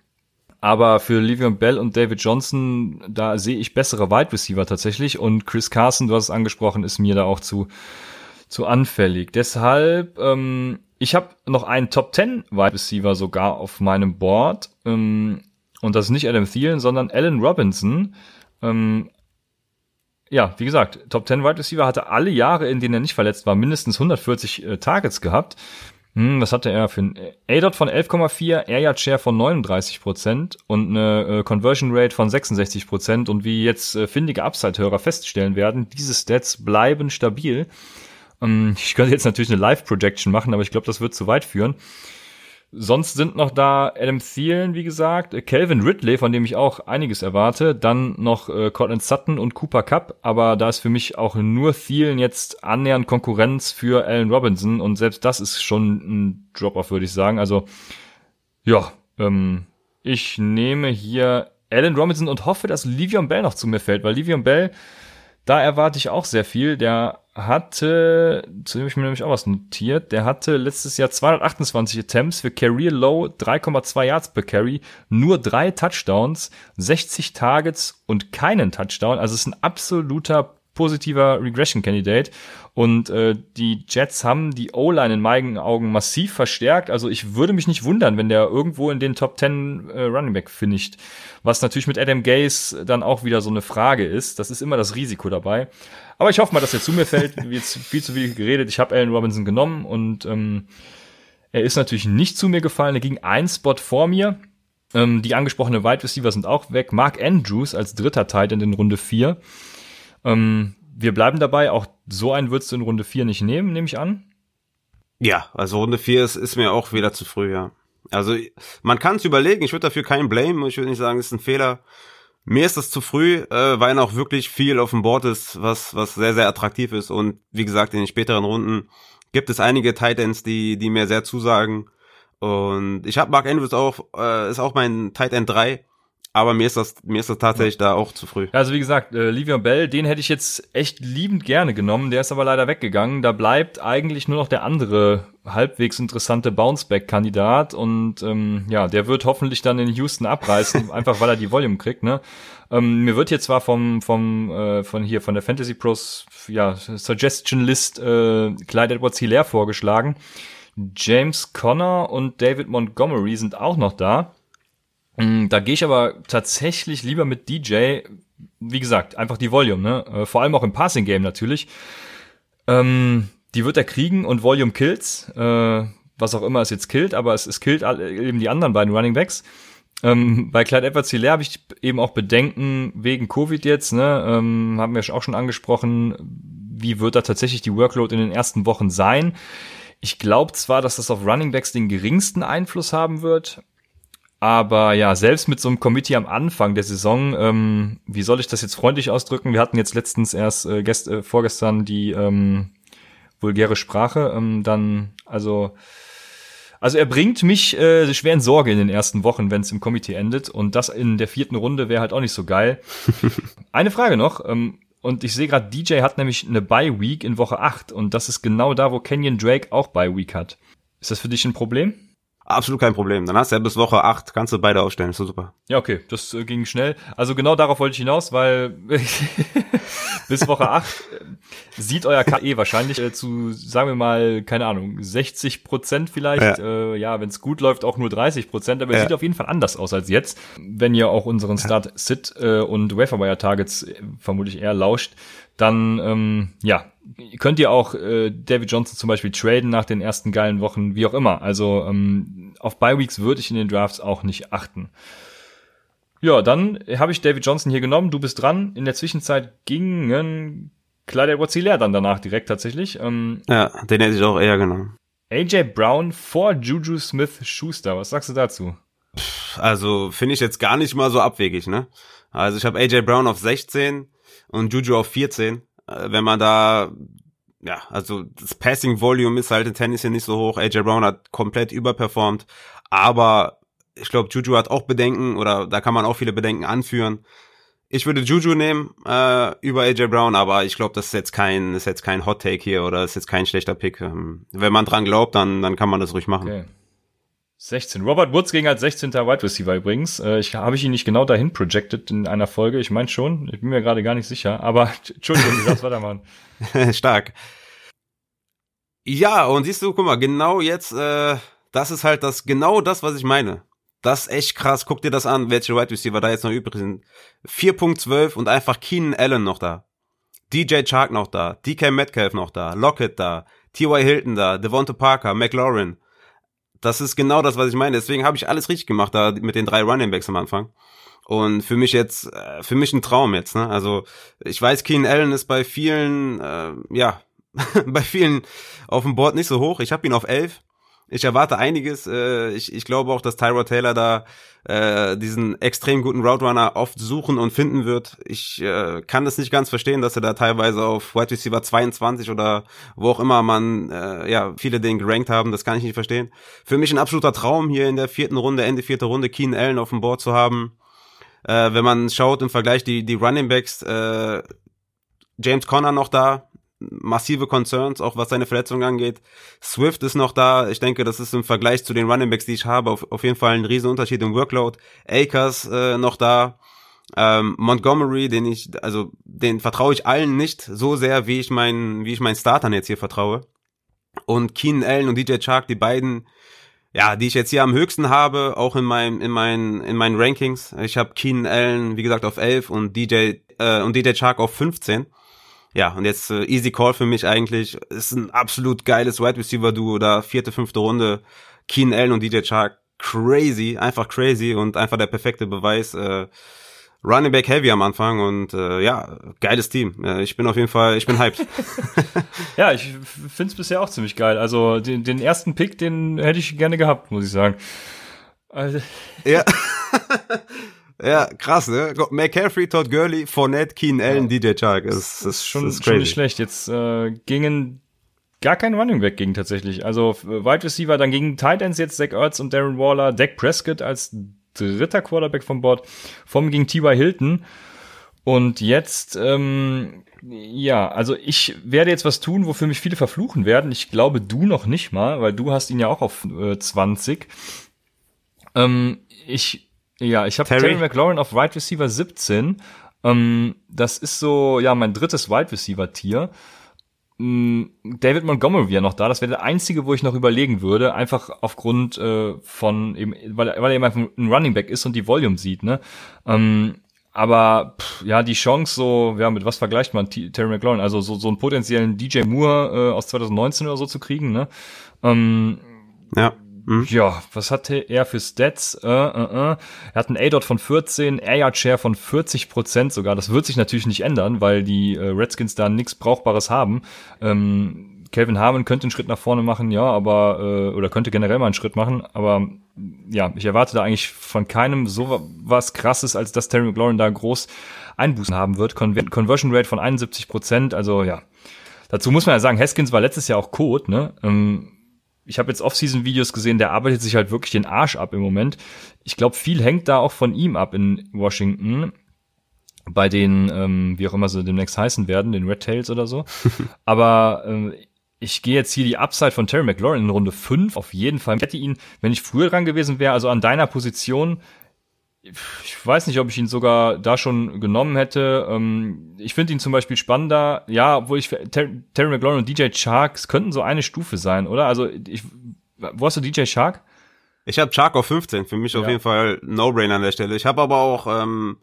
[0.62, 5.18] Aber für Livion Bell und David Johnson, da sehe ich bessere Wide Receiver tatsächlich.
[5.18, 7.68] Und Chris Carson, du hast es angesprochen, ist mir da auch zu,
[8.50, 9.32] zu anfällig.
[9.32, 14.70] Deshalb, ähm, ich habe noch einen Top 10 Wide Receiver sogar auf meinem Board.
[14.86, 15.44] Ähm,
[15.82, 18.16] und das ist nicht Adam Thielen, sondern Allen Robinson.
[18.62, 19.10] Ähm,
[20.30, 23.46] ja, wie gesagt, Top 10 Wide Receiver hatte alle Jahre, in denen er nicht verletzt
[23.46, 25.56] war, mindestens 140 äh, Targets gehabt.
[26.16, 30.90] Hm, was hatte er für ein A-Dot von 11,4, Air Yard Share von 39% und
[30.90, 36.14] eine äh, Conversion Rate von 66% und wie jetzt äh, findige Upside-Hörer feststellen werden, diese
[36.14, 37.68] Stats bleiben stabil.
[38.42, 41.46] Ähm, ich könnte jetzt natürlich eine Live-Projection machen, aber ich glaube, das wird zu weit
[41.46, 41.76] führen.
[42.72, 47.24] Sonst sind noch da Adam Thielen, wie gesagt, Calvin Ridley, von dem ich auch einiges
[47.24, 51.34] erwarte, dann noch äh, Cortland Sutton und Cooper Cup, aber da ist für mich auch
[51.34, 56.92] nur Thielen jetzt annähernd Konkurrenz für Allen Robinson und selbst das ist schon ein Drop-off,
[56.92, 57.40] würde ich sagen.
[57.40, 57.66] Also
[58.64, 59.66] ja, ähm,
[60.04, 64.14] ich nehme hier Allen Robinson und hoffe, dass Livion Bell noch zu mir fällt, weil
[64.14, 64.70] Livion Bell
[65.46, 66.78] da erwarte ich auch sehr viel.
[66.78, 72.00] Der hatte, zu dem ich mir nämlich auch was notiert, der hatte letztes Jahr 228
[72.00, 78.72] Attempts für Career Low, 3,2 Yards per Carry, nur drei Touchdowns, 60 Targets und keinen
[78.72, 79.20] Touchdown.
[79.20, 82.32] Also ist ein absoluter positiver Regression-Candidate.
[82.80, 86.90] Und äh, die Jets haben die O-Line in meinen Augen massiv verstärkt.
[86.90, 90.32] Also ich würde mich nicht wundern, wenn der irgendwo in den Top 10 äh, Running
[90.32, 90.96] Back finisht.
[91.44, 94.40] Was natürlich mit Adam Gase dann auch wieder so eine Frage ist.
[94.40, 95.68] Das ist immer das Risiko dabei.
[96.20, 97.36] Aber ich hoffe mal, dass er zu mir fällt.
[97.50, 98.70] Jetzt viel zu viel geredet.
[98.70, 100.68] Ich habe Allen Robinson genommen und ähm,
[101.52, 102.96] er ist natürlich nicht zu mir gefallen.
[102.96, 104.40] Er ging ein Spot vor mir.
[104.94, 106.94] Ähm, die angesprochene Wide Receiver sind auch weg.
[106.94, 109.36] Mark Andrews als dritter Tight in Runde 4.
[110.24, 113.88] Ähm, wir bleiben dabei, auch so einen würdest du in Runde 4 nicht nehmen, nehme
[113.88, 114.26] ich an.
[115.20, 117.72] Ja, also Runde 4 ist, ist mir auch wieder zu früh, ja.
[118.12, 118.36] Also
[118.82, 121.32] man kann es überlegen, ich würde dafür keinen blame, ich würde nicht sagen, es ist
[121.32, 121.80] ein Fehler.
[122.44, 125.96] Mir ist das zu früh, äh, weil noch wirklich viel auf dem Board ist, was,
[125.96, 127.12] was sehr, sehr attraktiv ist.
[127.12, 128.90] Und wie gesagt, in den späteren Runden
[129.32, 131.90] gibt es einige Titans, die, die mir sehr zusagen.
[132.40, 135.86] Und ich habe Mark Andrews auch, äh, ist auch mein Tight End 3.
[136.32, 138.48] Aber mir ist das, mir ist das tatsächlich da auch zu früh.
[138.52, 142.12] Also wie gesagt, äh, Livion Bell, den hätte ich jetzt echt liebend gerne genommen.
[142.12, 143.24] Der ist aber leider weggegangen.
[143.24, 149.26] Da bleibt eigentlich nur noch der andere halbwegs interessante Bounceback-Kandidat und ähm, ja, der wird
[149.26, 152.04] hoffentlich dann in Houston abreißen, einfach weil er die Volume kriegt.
[152.04, 152.22] Ne?
[152.70, 156.76] Ähm, mir wird hier zwar vom vom äh, von hier von der Fantasy Pros ja
[156.76, 160.16] Suggestion List äh, Clyde Edwards Hilaire vorgeschlagen.
[160.96, 164.36] James Conner und David Montgomery sind auch noch da.
[165.20, 168.00] Mm, da gehe ich aber tatsächlich lieber mit DJ,
[168.60, 170.06] wie gesagt, einfach die Volume, ne?
[170.08, 171.68] Äh, vor allem auch im Passing Game natürlich.
[172.68, 175.84] Ähm, die wird er kriegen und Volume kills, äh,
[176.18, 179.14] was auch immer es jetzt killt, aber es, es killt eben die anderen beiden Running
[179.14, 179.44] Backs.
[180.04, 184.24] Ähm, bei Clyde Edwards Hilaire habe ich eben auch Bedenken wegen Covid jetzt, ne?
[184.26, 186.16] Ähm, haben wir auch schon angesprochen,
[186.72, 189.34] wie wird da tatsächlich die Workload in den ersten Wochen sein?
[190.00, 193.62] Ich glaube zwar, dass das auf Running Backs den geringsten Einfluss haben wird,
[194.40, 198.48] aber ja, selbst mit so einem Committee am Anfang der Saison, ähm, wie soll ich
[198.48, 199.52] das jetzt freundlich ausdrücken?
[199.52, 202.72] Wir hatten jetzt letztens erst äh, gest äh, vorgestern die ähm,
[203.42, 204.34] vulgäre Sprache.
[204.36, 205.76] Ähm, dann, also,
[206.80, 209.82] also er bringt mich äh, schwer in Sorge in den ersten Wochen, wenn es im
[209.82, 210.48] Committee endet.
[210.48, 212.80] Und das in der vierten Runde wäre halt auch nicht so geil.
[213.74, 214.48] Eine Frage noch.
[214.48, 218.14] Ähm, und ich sehe gerade, DJ hat nämlich eine Bye Week in Woche 8 und
[218.14, 220.58] das ist genau da, wo Kenyon Drake auch Bye Week hat.
[221.00, 221.94] Ist das für dich ein Problem?
[222.50, 223.28] Absolut kein Problem.
[223.28, 225.54] Dann hast du ja bis Woche 8, kannst du beide aufstellen, ist so super.
[225.68, 226.96] Ja, okay, das äh, ging schnell.
[227.16, 228.70] Also genau darauf wollte ich hinaus, weil
[230.28, 231.26] bis Woche 8 äh,
[231.80, 236.58] sieht euer KE wahrscheinlich äh, zu, sagen wir mal, keine Ahnung, 60 Prozent vielleicht.
[236.58, 239.02] Ja, äh, ja wenn es gut läuft, auch nur 30 Prozent, aber ja.
[239.02, 240.40] sieht auf jeden Fall anders aus als jetzt.
[240.58, 245.14] Wenn ihr auch unseren Start-Sit äh, und Waferwire-Targets äh, vermutlich eher lauscht,
[245.56, 246.86] dann ähm, ja,
[247.40, 251.06] könnt ihr auch äh, David Johnson zum Beispiel traden nach den ersten geilen Wochen, wie
[251.06, 251.42] auch immer.
[251.42, 254.90] Also ähm, auf Bye Weeks würde ich in den Drafts auch nicht achten.
[256.22, 258.12] Ja, dann habe ich David Johnson hier genommen.
[258.12, 258.74] Du bist dran.
[258.76, 260.72] In der Zwischenzeit gingen
[261.08, 263.00] Clyde Edwards dann danach direkt tatsächlich.
[263.00, 264.98] Ähm, ja, den hätte ich auch eher genommen.
[265.32, 267.98] AJ Brown vor Juju Smith Schuster.
[267.98, 268.76] Was sagst du dazu?
[269.58, 271.88] Also finde ich jetzt gar nicht mal so abwegig, ne?
[272.32, 274.08] Also ich habe AJ Brown auf 16
[274.50, 275.62] und Juju auf 14.
[275.90, 276.92] Äh, wenn man da,
[277.62, 280.58] ja, also das Passing Volume ist halt in Tennis hier nicht so hoch.
[280.58, 282.46] AJ Brown hat komplett überperformt,
[282.90, 283.60] aber
[283.96, 287.26] ich glaube, Juju hat auch Bedenken oder da kann man auch viele Bedenken anführen.
[287.90, 291.74] Ich würde Juju nehmen äh, über AJ Brown, aber ich glaube, das ist jetzt kein,
[291.74, 294.00] ist jetzt kein Hot Take hier oder ist jetzt kein schlechter Pick.
[294.00, 296.48] Ähm, wenn man dran glaubt, dann, dann kann man das ruhig machen.
[296.48, 296.66] Okay.
[297.62, 298.04] 16.
[298.04, 299.14] Robert Woods ging als 16.
[299.14, 300.22] Wide Receiver übrigens.
[300.22, 302.80] Äh, ich habe ich ihn nicht genau dahin projected in einer Folge.
[302.80, 303.50] Ich meine schon.
[303.54, 304.64] Ich bin mir gerade gar nicht sicher.
[304.64, 306.22] Aber Entschuldigung, ich sag's weitermachen.
[306.94, 307.34] Stark.
[309.04, 311.36] Ja, und siehst du, guck mal, genau jetzt, äh,
[311.74, 313.64] das ist halt das, genau das, was ich meine.
[314.02, 314.86] Das ist echt krass.
[314.86, 317.04] Guck dir das an, welche Wide Receiver da jetzt noch übrig sind.
[317.46, 319.86] 4.12 und einfach Keenan Allen noch da.
[320.54, 321.56] DJ Chark noch da.
[321.66, 322.74] DK Metcalf noch da.
[322.74, 323.46] Lockett da.
[323.74, 324.02] T.Y.
[324.02, 325.98] Hilton da, Devonta Parker, McLaurin.
[326.82, 327.98] Das ist genau das, was ich meine.
[327.98, 330.70] Deswegen habe ich alles richtig gemacht da mit den drei Running Backs am Anfang.
[331.26, 333.56] Und für mich jetzt, äh, für mich ein Traum jetzt.
[333.56, 333.70] Ne?
[333.70, 334.04] Also
[334.40, 337.22] ich weiß, Keen Allen ist bei vielen, äh, ja,
[337.86, 338.42] bei vielen
[338.88, 339.80] auf dem Board nicht so hoch.
[339.80, 340.62] Ich habe ihn auf elf.
[341.10, 342.08] Ich erwarte einiges.
[342.08, 344.26] Äh, ich, ich glaube auch, dass Tyrod Taylor da
[344.66, 348.18] äh, diesen extrem guten Route Runner oft suchen und finden wird.
[348.26, 352.30] Ich äh, kann das nicht ganz verstehen, dass er da teilweise auf Wide Receiver 22
[352.30, 352.64] oder
[352.96, 355.52] wo auch immer man äh, ja viele den gerankt haben.
[355.52, 356.32] Das kann ich nicht verstehen.
[356.66, 359.80] Für mich ein absoluter Traum hier in der vierten Runde, Ende vierte Runde, Keen Allen
[359.80, 360.78] auf dem Board zu haben.
[361.44, 364.44] Äh, wenn man schaut im Vergleich die die Running Backs, äh,
[365.38, 366.49] James Conner noch da,
[366.80, 369.22] massive Concerns, auch was seine Verletzung angeht.
[369.62, 370.70] Swift ist noch da.
[370.70, 373.24] Ich denke, das ist im Vergleich zu den Running Backs, die ich habe, auf, auf
[373.24, 374.80] jeden Fall ein riesen Unterschied im Workload.
[375.08, 376.60] Akers äh, noch da.
[377.18, 382.06] Ähm, Montgomery, den ich, also den vertraue ich allen nicht so sehr, wie ich meinen,
[382.06, 383.42] wie ich meinen Startern jetzt hier vertraue.
[384.26, 386.28] Und Keenan Allen und DJ Chark, die beiden,
[386.94, 390.22] ja, die ich jetzt hier am höchsten habe, auch in meinem, in meinen, in meinen
[390.22, 390.76] Rankings.
[390.82, 394.54] Ich habe Keenan Allen, wie gesagt, auf 11 und DJ äh, und DJ Chark auf
[394.54, 395.08] 15
[395.80, 397.78] ja, und jetzt äh, easy call für mich eigentlich.
[397.90, 401.22] Ist ein absolut geiles Wide Receiver Duo da, vierte, fünfte Runde.
[401.70, 405.94] Keen Allen und DJ Chark, crazy, einfach crazy und einfach der perfekte Beweis.
[405.94, 406.28] Äh,
[407.02, 410.04] Running Back Heavy am Anfang und äh, ja, geiles Team.
[410.04, 411.48] Äh, ich bin auf jeden Fall, ich bin hyped.
[412.58, 412.94] ja, ich
[413.34, 414.38] find's bisher auch ziemlich geil.
[414.38, 417.56] Also den, den ersten Pick, den hätte ich gerne gehabt, muss ich sagen.
[418.50, 418.82] Also
[419.24, 419.46] ja.
[421.02, 421.94] Ja, krass, ne?
[422.12, 424.40] McCaffrey, Todd Gurley, Fournette, Keen Allen, ja.
[424.40, 424.86] DJ Chark.
[424.86, 426.40] Das, das, ist schon, das ist schon nicht schlecht.
[426.40, 427.82] Jetzt äh, gingen
[428.42, 429.86] gar kein Running Back ging tatsächlich.
[429.86, 433.82] Also Wide Receiver, dann gingen Tight Ends jetzt Zach Ertz und Darren Waller, Dak Prescott
[433.82, 434.16] als
[434.54, 435.88] dritter Quarterback vom Board.
[436.26, 436.96] Vom ging T.Y.
[436.96, 437.46] Hilton.
[438.26, 443.72] Und jetzt, ähm, ja, also ich werde jetzt was tun, wofür mich viele verfluchen werden.
[443.72, 447.28] Ich glaube, du noch nicht mal, weil du hast ihn ja auch auf äh, 20.
[448.56, 449.69] Ähm, ich
[450.00, 450.62] ja, ich habe Terry?
[450.62, 452.58] Terry McLaurin auf Wide Receiver 17.
[453.04, 456.30] Ähm, das ist so, ja, mein drittes Wide Receiver Tier.
[457.20, 459.08] Ähm, David Montgomery ja noch da.
[459.08, 463.48] Das wäre der einzige, wo ich noch überlegen würde, einfach aufgrund äh, von eben, weil,
[463.48, 465.80] weil er eben einfach ein Running Back ist und die Volume sieht, ne?
[466.26, 466.76] Ähm,
[467.12, 470.80] aber pff, ja, die Chance so, ja, mit was vergleicht man T Terry McLaurin?
[470.80, 474.48] Also so, so einen potenziellen DJ Moore äh, aus 2019 oder so zu kriegen, ne?
[475.04, 475.60] Ähm,
[476.16, 476.34] ja
[476.66, 476.86] Mhm.
[476.90, 478.76] Ja, was hatte er für Stats?
[478.84, 479.56] Äh, äh, äh.
[479.56, 483.16] Er hat einen A-Dot von 14, Air Share von 40 Prozent sogar.
[483.16, 486.82] Das wird sich natürlich nicht ändern, weil die äh, Redskins da nichts Brauchbares haben.
[487.22, 491.38] Ähm, Calvin Harmon könnte einen Schritt nach vorne machen, ja, aber äh, oder könnte generell
[491.38, 492.48] mal einen Schritt machen, aber
[493.10, 497.10] ja, ich erwarte da eigentlich von keinem so was krasses, als dass Terry McLaurin da
[497.10, 497.48] groß
[497.98, 498.76] Einbußen haben wird.
[498.76, 501.22] Con Conversion Rate von 71 Prozent, also ja.
[501.90, 504.14] Dazu muss man ja sagen, Haskins war letztes Jahr auch Code, ne?
[504.24, 504.72] Ähm,
[505.30, 508.58] ich habe jetzt Off-Season-Videos gesehen, der arbeitet sich halt wirklich den Arsch ab im Moment.
[509.04, 511.94] Ich glaube, viel hängt da auch von ihm ab in Washington.
[512.90, 516.26] Bei den, ähm, wie auch immer sie demnächst heißen werden, den Red Tails oder so.
[516.86, 517.86] Aber äh,
[518.20, 521.36] ich gehe jetzt hier die Upside von Terry McLaurin in Runde 5 auf jeden Fall.
[521.36, 524.40] Ich hätte ihn, wenn ich früher dran gewesen wäre, also an deiner Position,
[525.64, 528.48] ich weiß nicht, ob ich ihn sogar da schon genommen hätte.
[528.50, 530.64] Ähm, ich finde ihn zum Beispiel spannender.
[530.68, 534.66] Ja, obwohl ich Terry, Terry McLaurin und DJ Sharks könnten so eine Stufe sein, oder?
[534.66, 535.24] Also ich,
[535.78, 536.84] wo hast du DJ Shark?
[537.46, 538.46] Ich habe Shark auf 15.
[538.46, 538.82] Für mich ja.
[538.82, 540.36] auf jeden Fall No-Brain an der Stelle.
[540.36, 541.58] Ich habe aber auch, ähm,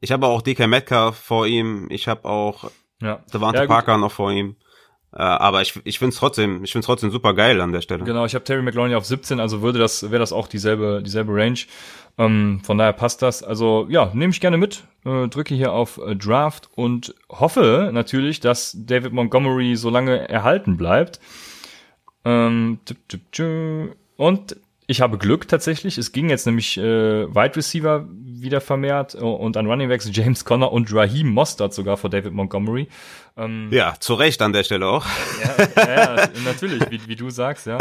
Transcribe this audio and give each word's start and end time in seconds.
ich 0.00 0.12
habe 0.12 0.26
auch 0.26 0.42
DK 0.42 0.66
Metcalf 0.66 1.16
vor 1.16 1.46
ihm. 1.46 1.88
Ich 1.90 2.08
habe 2.08 2.28
auch 2.28 2.70
ja. 3.02 3.20
Devante 3.32 3.60
ja, 3.60 3.66
Parker 3.66 3.98
noch 3.98 4.12
vor 4.12 4.32
ihm. 4.32 4.56
Äh, 5.16 5.22
aber 5.22 5.62
ich, 5.62 5.80
ich 5.84 5.98
finde 5.98 6.12
es 6.12 6.18
trotzdem, 6.18 6.62
ich 6.62 6.72
finde 6.72 6.84
trotzdem 6.84 7.10
super 7.10 7.32
geil 7.32 7.60
an 7.62 7.72
der 7.72 7.80
Stelle. 7.80 8.04
Genau, 8.04 8.26
ich 8.26 8.34
habe 8.34 8.44
Terry 8.44 8.60
McLaurin 8.60 8.94
auf 8.94 9.06
17, 9.06 9.40
also 9.40 9.62
würde 9.62 9.78
das, 9.78 10.10
wäre 10.10 10.18
das 10.18 10.32
auch 10.32 10.46
dieselbe, 10.46 11.02
dieselbe 11.02 11.34
Range. 11.34 11.58
Ähm, 12.18 12.60
von 12.62 12.76
daher 12.76 12.92
passt 12.92 13.22
das. 13.22 13.42
Also 13.42 13.86
ja, 13.88 14.10
nehme 14.12 14.30
ich 14.30 14.40
gerne 14.40 14.58
mit, 14.58 14.84
äh, 15.06 15.26
drücke 15.28 15.54
hier 15.54 15.72
auf 15.72 15.98
äh, 15.98 16.14
Draft 16.16 16.68
und 16.74 17.14
hoffe 17.30 17.90
natürlich, 17.94 18.40
dass 18.40 18.76
David 18.78 19.14
Montgomery 19.14 19.76
so 19.76 19.88
lange 19.88 20.28
erhalten 20.28 20.76
bleibt. 20.76 21.18
Ähm, 22.26 22.78
und 24.16 24.56
ich 24.86 25.00
habe 25.00 25.16
Glück 25.16 25.48
tatsächlich. 25.48 25.96
Es 25.96 26.12
ging 26.12 26.28
jetzt 26.28 26.44
nämlich 26.44 26.76
äh, 26.76 26.82
Wide 27.34 27.56
Receiver 27.56 28.06
wieder 28.40 28.60
vermehrt 28.60 29.14
äh, 29.14 29.18
und 29.18 29.56
an 29.56 29.66
Running 29.66 29.88
Backs 29.88 30.08
James 30.12 30.44
Conner 30.44 30.72
und 30.72 30.92
Raheem 30.92 31.28
Mostert 31.28 31.74
sogar 31.74 31.96
vor 31.96 32.10
David 32.10 32.32
Montgomery. 32.32 32.88
Ähm, 33.36 33.68
ja, 33.70 33.94
zu 33.98 34.14
Recht 34.14 34.40
an 34.42 34.52
der 34.52 34.64
Stelle 34.64 34.86
auch. 34.86 35.06
Ja, 35.76 35.86
ja 35.86 36.28
natürlich, 36.44 36.90
wie, 36.90 37.06
wie 37.06 37.16
du 37.16 37.30
sagst, 37.30 37.66
ja. 37.66 37.78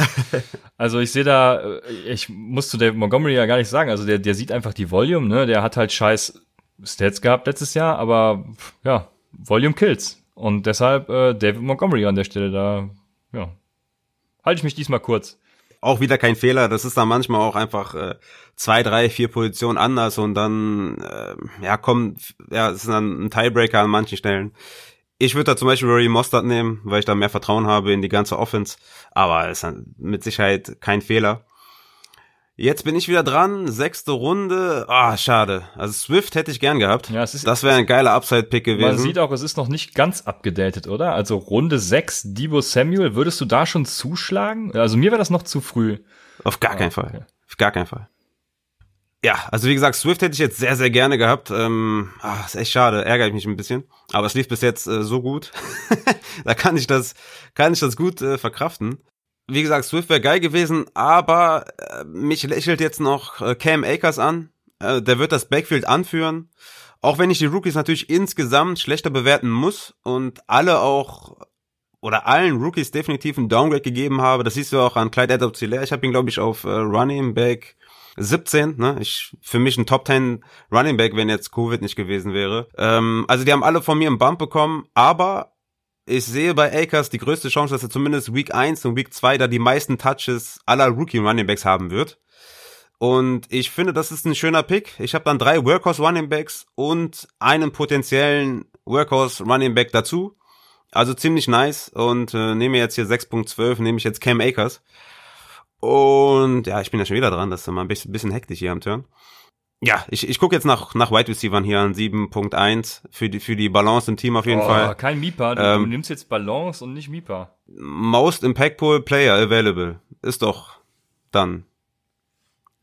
Also 0.78 1.00
ich 1.00 1.12
sehe 1.12 1.24
da, 1.24 1.60
äh, 1.60 1.82
ich 2.08 2.30
muss 2.30 2.70
zu 2.70 2.78
David 2.78 2.98
Montgomery 2.98 3.36
ja 3.36 3.46
gar 3.46 3.58
nicht 3.58 3.70
sagen, 3.70 3.90
also 3.90 4.06
der, 4.06 4.20
der 4.20 4.36
sieht 4.36 4.52
einfach 4.52 4.74
die 4.74 4.92
Volume, 4.92 5.28
ne? 5.28 5.46
Der 5.46 5.62
hat 5.64 5.78
halt 5.78 5.92
scheiß 5.92 6.42
Stats 6.84 7.22
gehabt 7.22 7.48
letztes 7.48 7.74
Jahr, 7.74 7.98
aber 7.98 8.46
ja, 8.84 9.08
Volume 9.32 9.76
kills. 9.76 10.22
Und 10.34 10.66
deshalb 10.66 11.10
äh, 11.10 11.34
David 11.34 11.62
Montgomery 11.62 12.06
an 12.06 12.16
der 12.16 12.26
Stelle 12.26 12.52
da, 12.52 12.90
ja. 13.32 13.50
Halte 14.44 14.60
ich 14.60 14.64
mich 14.64 14.76
diesmal 14.76 15.00
kurz 15.00 15.40
auch 15.86 16.00
wieder 16.00 16.18
kein 16.18 16.36
Fehler. 16.36 16.68
Das 16.68 16.84
ist 16.84 16.98
dann 16.98 17.08
manchmal 17.08 17.42
auch 17.42 17.56
einfach 17.56 17.94
äh, 17.94 18.16
zwei, 18.56 18.84
drei, 18.84 19.10
vier 19.10 19.28
Positionen 19.28 19.78
anders 19.78 20.18
und 20.18 20.34
dann 20.34 20.98
äh, 20.98 21.36
ja 21.64 21.78
kommt, 21.78 22.36
ja, 22.50 22.70
es 22.72 22.84
ist 22.84 22.90
dann 22.90 23.26
ein 23.26 23.30
Tiebreaker 23.30 23.82
an 23.82 23.90
manchen 23.90 24.18
Stellen. 24.18 24.54
Ich 25.18 25.36
würde 25.36 25.52
da 25.52 25.58
zum 25.58 25.68
Beispiel 25.68 25.90
Rory 25.90 26.10
Mostert 26.10 26.44
nehmen, 26.44 26.82
weil 26.84 27.00
ich 27.00 27.06
da 27.06 27.16
mehr 27.16 27.30
Vertrauen 27.30 27.68
habe 27.68 27.94
in 27.94 28.02
die 28.02 28.10
ganze 28.10 28.38
Offense. 28.38 28.78
Aber 29.12 29.48
es 29.48 29.64
ist 29.64 29.76
mit 29.98 30.24
Sicherheit 30.24 30.78
kein 30.82 31.02
Fehler. 31.02 31.46
Jetzt 32.58 32.86
bin 32.86 32.96
ich 32.96 33.10
wieder 33.10 33.22
dran, 33.22 33.70
sechste 33.70 34.14
Runde. 34.14 34.86
Ah, 34.88 35.18
schade. 35.18 35.64
Also 35.76 35.92
Swift 35.92 36.36
hätte 36.36 36.52
ich 36.52 36.62
gern 36.62 36.80
gehabt. 36.80 37.10
Ja, 37.10 37.22
es 37.22 37.36
ist, 37.36 37.46
das 37.46 37.64
wäre 37.64 37.76
ein 37.76 37.86
geiler 37.86 38.14
Upside-Pick 38.14 38.64
gewesen. 38.64 38.88
Man 38.88 38.98
sieht 38.98 39.20
auch, 39.20 39.34
es 39.34 39.42
ist 39.42 39.58
noch 39.58 39.68
nicht 39.68 39.94
ganz 39.94 40.22
abgedatet, 40.22 40.88
oder? 40.88 41.14
Also 41.14 41.36
Runde 41.36 41.80
sechs, 41.80 42.22
Debo 42.24 42.62
Samuel, 42.62 43.14
würdest 43.14 43.42
du 43.42 43.46
da 43.46 43.66
schon 43.66 43.86
zuschlagen? 43.86 44.74
Also 44.74 44.96
mir 44.96 45.12
wäre 45.12 45.20
das 45.20 45.30
noch 45.30 45.44
zu 45.44 45.60
früh. 45.60 45.98
Auf 46.46 46.62
gar 46.62 46.72
ah, 46.72 46.76
keinen 46.76 46.92
Fall. 46.92 47.08
Okay. 47.14 47.26
Auf 47.46 47.58
gar 47.58 47.72
keinen 47.72 47.88
Fall. 47.88 48.08
Ja, 49.22 49.36
also 49.52 49.68
wie 49.68 49.74
gesagt, 49.74 49.98
Swift 49.98 50.22
hätte 50.22 50.34
ich 50.34 50.40
jetzt 50.40 50.58
sehr, 50.58 50.78
sehr 50.78 50.90
gerne 50.90 51.18
gehabt. 51.18 51.52
Ähm, 51.52 52.12
ach, 52.22 52.46
ist 52.46 52.56
echt 52.56 52.72
schade, 52.72 53.04
ärgere 53.04 53.28
ich 53.28 53.34
mich 53.34 53.46
ein 53.46 53.58
bisschen. 53.58 53.84
Aber 54.14 54.28
es 54.28 54.34
lief 54.34 54.48
bis 54.48 54.62
jetzt 54.62 54.88
äh, 54.88 55.04
so 55.04 55.22
gut. 55.22 55.52
da 56.46 56.54
kann 56.54 56.78
ich 56.78 56.88
das, 56.88 57.16
kann 57.54 57.74
ich 57.74 57.82
das 57.82 57.98
gut 57.98 58.22
äh, 58.22 58.38
verkraften 58.38 59.00
wie 59.48 59.62
gesagt, 59.62 59.86
Swift 59.86 60.10
wäre 60.10 60.22
geil 60.22 60.40
gewesen, 60.40 60.86
aber 60.94 61.66
äh, 61.78 62.04
mich 62.06 62.44
lächelt 62.44 62.82
jetzt 62.82 63.00
noch 63.00 63.42
äh, 63.42 63.56
Cam 63.56 63.84
Akers 63.84 64.20
an. 64.20 64.50
Äh, 64.80 65.02
der 65.02 65.20
wird 65.20 65.32
das 65.32 65.50
Backfield 65.50 65.88
anführen. 65.88 66.50
Auch 67.02 67.20
wenn 67.20 67.30
ich 67.30 67.38
die 67.38 67.46
Rookies 67.46 67.76
natürlich 67.76 68.10
insgesamt 68.10 68.80
schlechter 68.80 69.12
bewerten 69.12 69.50
muss 69.50 69.94
und 70.04 70.40
alle 70.48 70.80
auch 70.80 71.38
oder 72.02 72.28
allen 72.28 72.62
Rookies 72.62 72.92
definitiv 72.92 73.38
einen 73.38 73.50
Downgrade 73.50 73.82
gegeben 73.82 74.22
habe. 74.22 74.44
Das 74.44 74.54
siehst 74.56 74.72
du 74.72 74.80
auch 74.80 74.96
an 74.96 75.12
Clyde 75.12 75.34
edwards 75.34 75.62
Ich 75.62 75.92
habe 75.92 76.06
ihn, 76.06 76.12
glaube 76.12 76.30
ich, 76.30 76.40
auf 76.40 76.64
äh, 76.64 76.70
Running 76.70 77.34
Back 77.34 77.76
17, 78.18 78.78
ne? 78.78 78.98
Ich, 79.00 79.36
für 79.42 79.60
mich 79.60 79.78
ein 79.78 79.86
Top 79.86 80.08
10 80.08 80.44
Running 80.72 80.98
Back, 80.98 81.16
wenn 81.16 81.30
jetzt 81.30 81.52
Covid 81.52 81.82
nicht 81.82 81.96
gewesen 81.96 82.34
wäre. 82.34 82.68
Ähm, 82.78 83.26
also 83.28 83.44
die 83.44 83.52
haben 83.52 83.64
alle 83.64 83.82
von 83.82 83.98
mir 83.98 84.08
einen 84.08 84.20
Bump 84.20 84.40
bekommen, 84.40 84.86
aber 84.94 85.55
ich 86.06 86.26
sehe 86.26 86.54
bei 86.54 86.72
Akers 86.72 87.10
die 87.10 87.18
größte 87.18 87.50
Chance, 87.50 87.74
dass 87.74 87.84
er 87.84 87.90
zumindest 87.90 88.34
Week 88.34 88.54
1 88.54 88.86
und 88.86 88.96
Week 88.96 89.14
2 89.14 89.38
da 89.38 89.48
die 89.48 89.60
meisten 89.60 89.98
Touches 89.98 90.60
aller 90.66 90.88
Rookie 90.88 91.18
Running 91.18 91.48
Backs 91.48 91.66
haben 91.66 91.90
wird. 91.90 92.20
Und 92.98 93.48
ich 93.52 93.72
finde, 93.72 93.92
das 93.92 94.12
ist 94.12 94.26
ein 94.26 94.36
schöner 94.36 94.64
Pick. 94.64 95.00
Ich 95.00 95.16
habe 95.16 95.26
dann 95.26 95.40
drei 95.40 95.64
Workhorse 95.66 96.02
Running 96.02 96.30
Backs 96.30 96.66
und 96.76 97.28
einen 97.40 97.72
potenziellen 97.72 98.66
Workhorse 98.86 99.44
Running 99.44 99.76
Back 99.76 99.92
dazu. 99.92 100.38
Also 100.92 101.14
ziemlich 101.14 101.48
nice 101.48 101.90
und 101.90 102.34
äh, 102.34 102.56
nehme 102.56 102.78
jetzt 102.78 102.96
hier 102.96 103.06
6.12, 103.06 103.82
nehme 103.82 103.98
ich 103.98 104.06
jetzt 104.06 104.22
Cam 104.22 104.40
Akers. 104.40 104.82
Und 105.82 106.68
ja, 106.68 106.80
ich 106.82 106.90
bin 106.90 107.00
ja 107.00 107.06
schon 107.06 107.18
wieder 107.18 107.32
dran, 107.32 107.50
das 107.50 107.62
ist 107.62 107.68
immer 107.68 107.82
ein 107.82 107.88
bisschen, 107.88 108.12
bisschen 108.12 108.32
hektisch 108.32 108.60
hier 108.60 108.72
am 108.72 108.80
Turn. 108.80 109.06
Ja, 109.82 110.06
ich, 110.10 110.28
ich 110.28 110.40
gucke 110.40 110.56
jetzt 110.56 110.66
nach, 110.66 110.96
nach 110.96 111.12
Wide 111.12 111.28
Receivers 111.28 111.64
hier 111.66 111.80
an 111.80 111.94
7.1 111.94 113.02
für 113.12 113.30
die, 113.30 113.40
für 113.40 113.56
die 113.56 113.70
Balance 113.70 114.10
im 114.10 114.18
Team 114.18 114.38
auf 114.38 114.46
jeden 114.46 114.62
oh, 114.62 114.66
Fall. 114.66 114.96
Kein 114.96 115.20
Mipa, 115.20 115.56
du, 115.56 115.62
ähm, 115.62 115.84
du, 115.84 115.88
nimmst 115.88 116.10
jetzt 116.10 116.30
Balance 116.30 116.84
und 116.84 116.94
nicht 116.94 117.10
Mipa. 117.10 117.56
Most 117.68 118.44
Impactful 118.44 119.02
Player 119.02 119.36
Available. 119.36 120.00
Ist 120.22 120.42
doch 120.42 120.80
dann. 121.32 121.66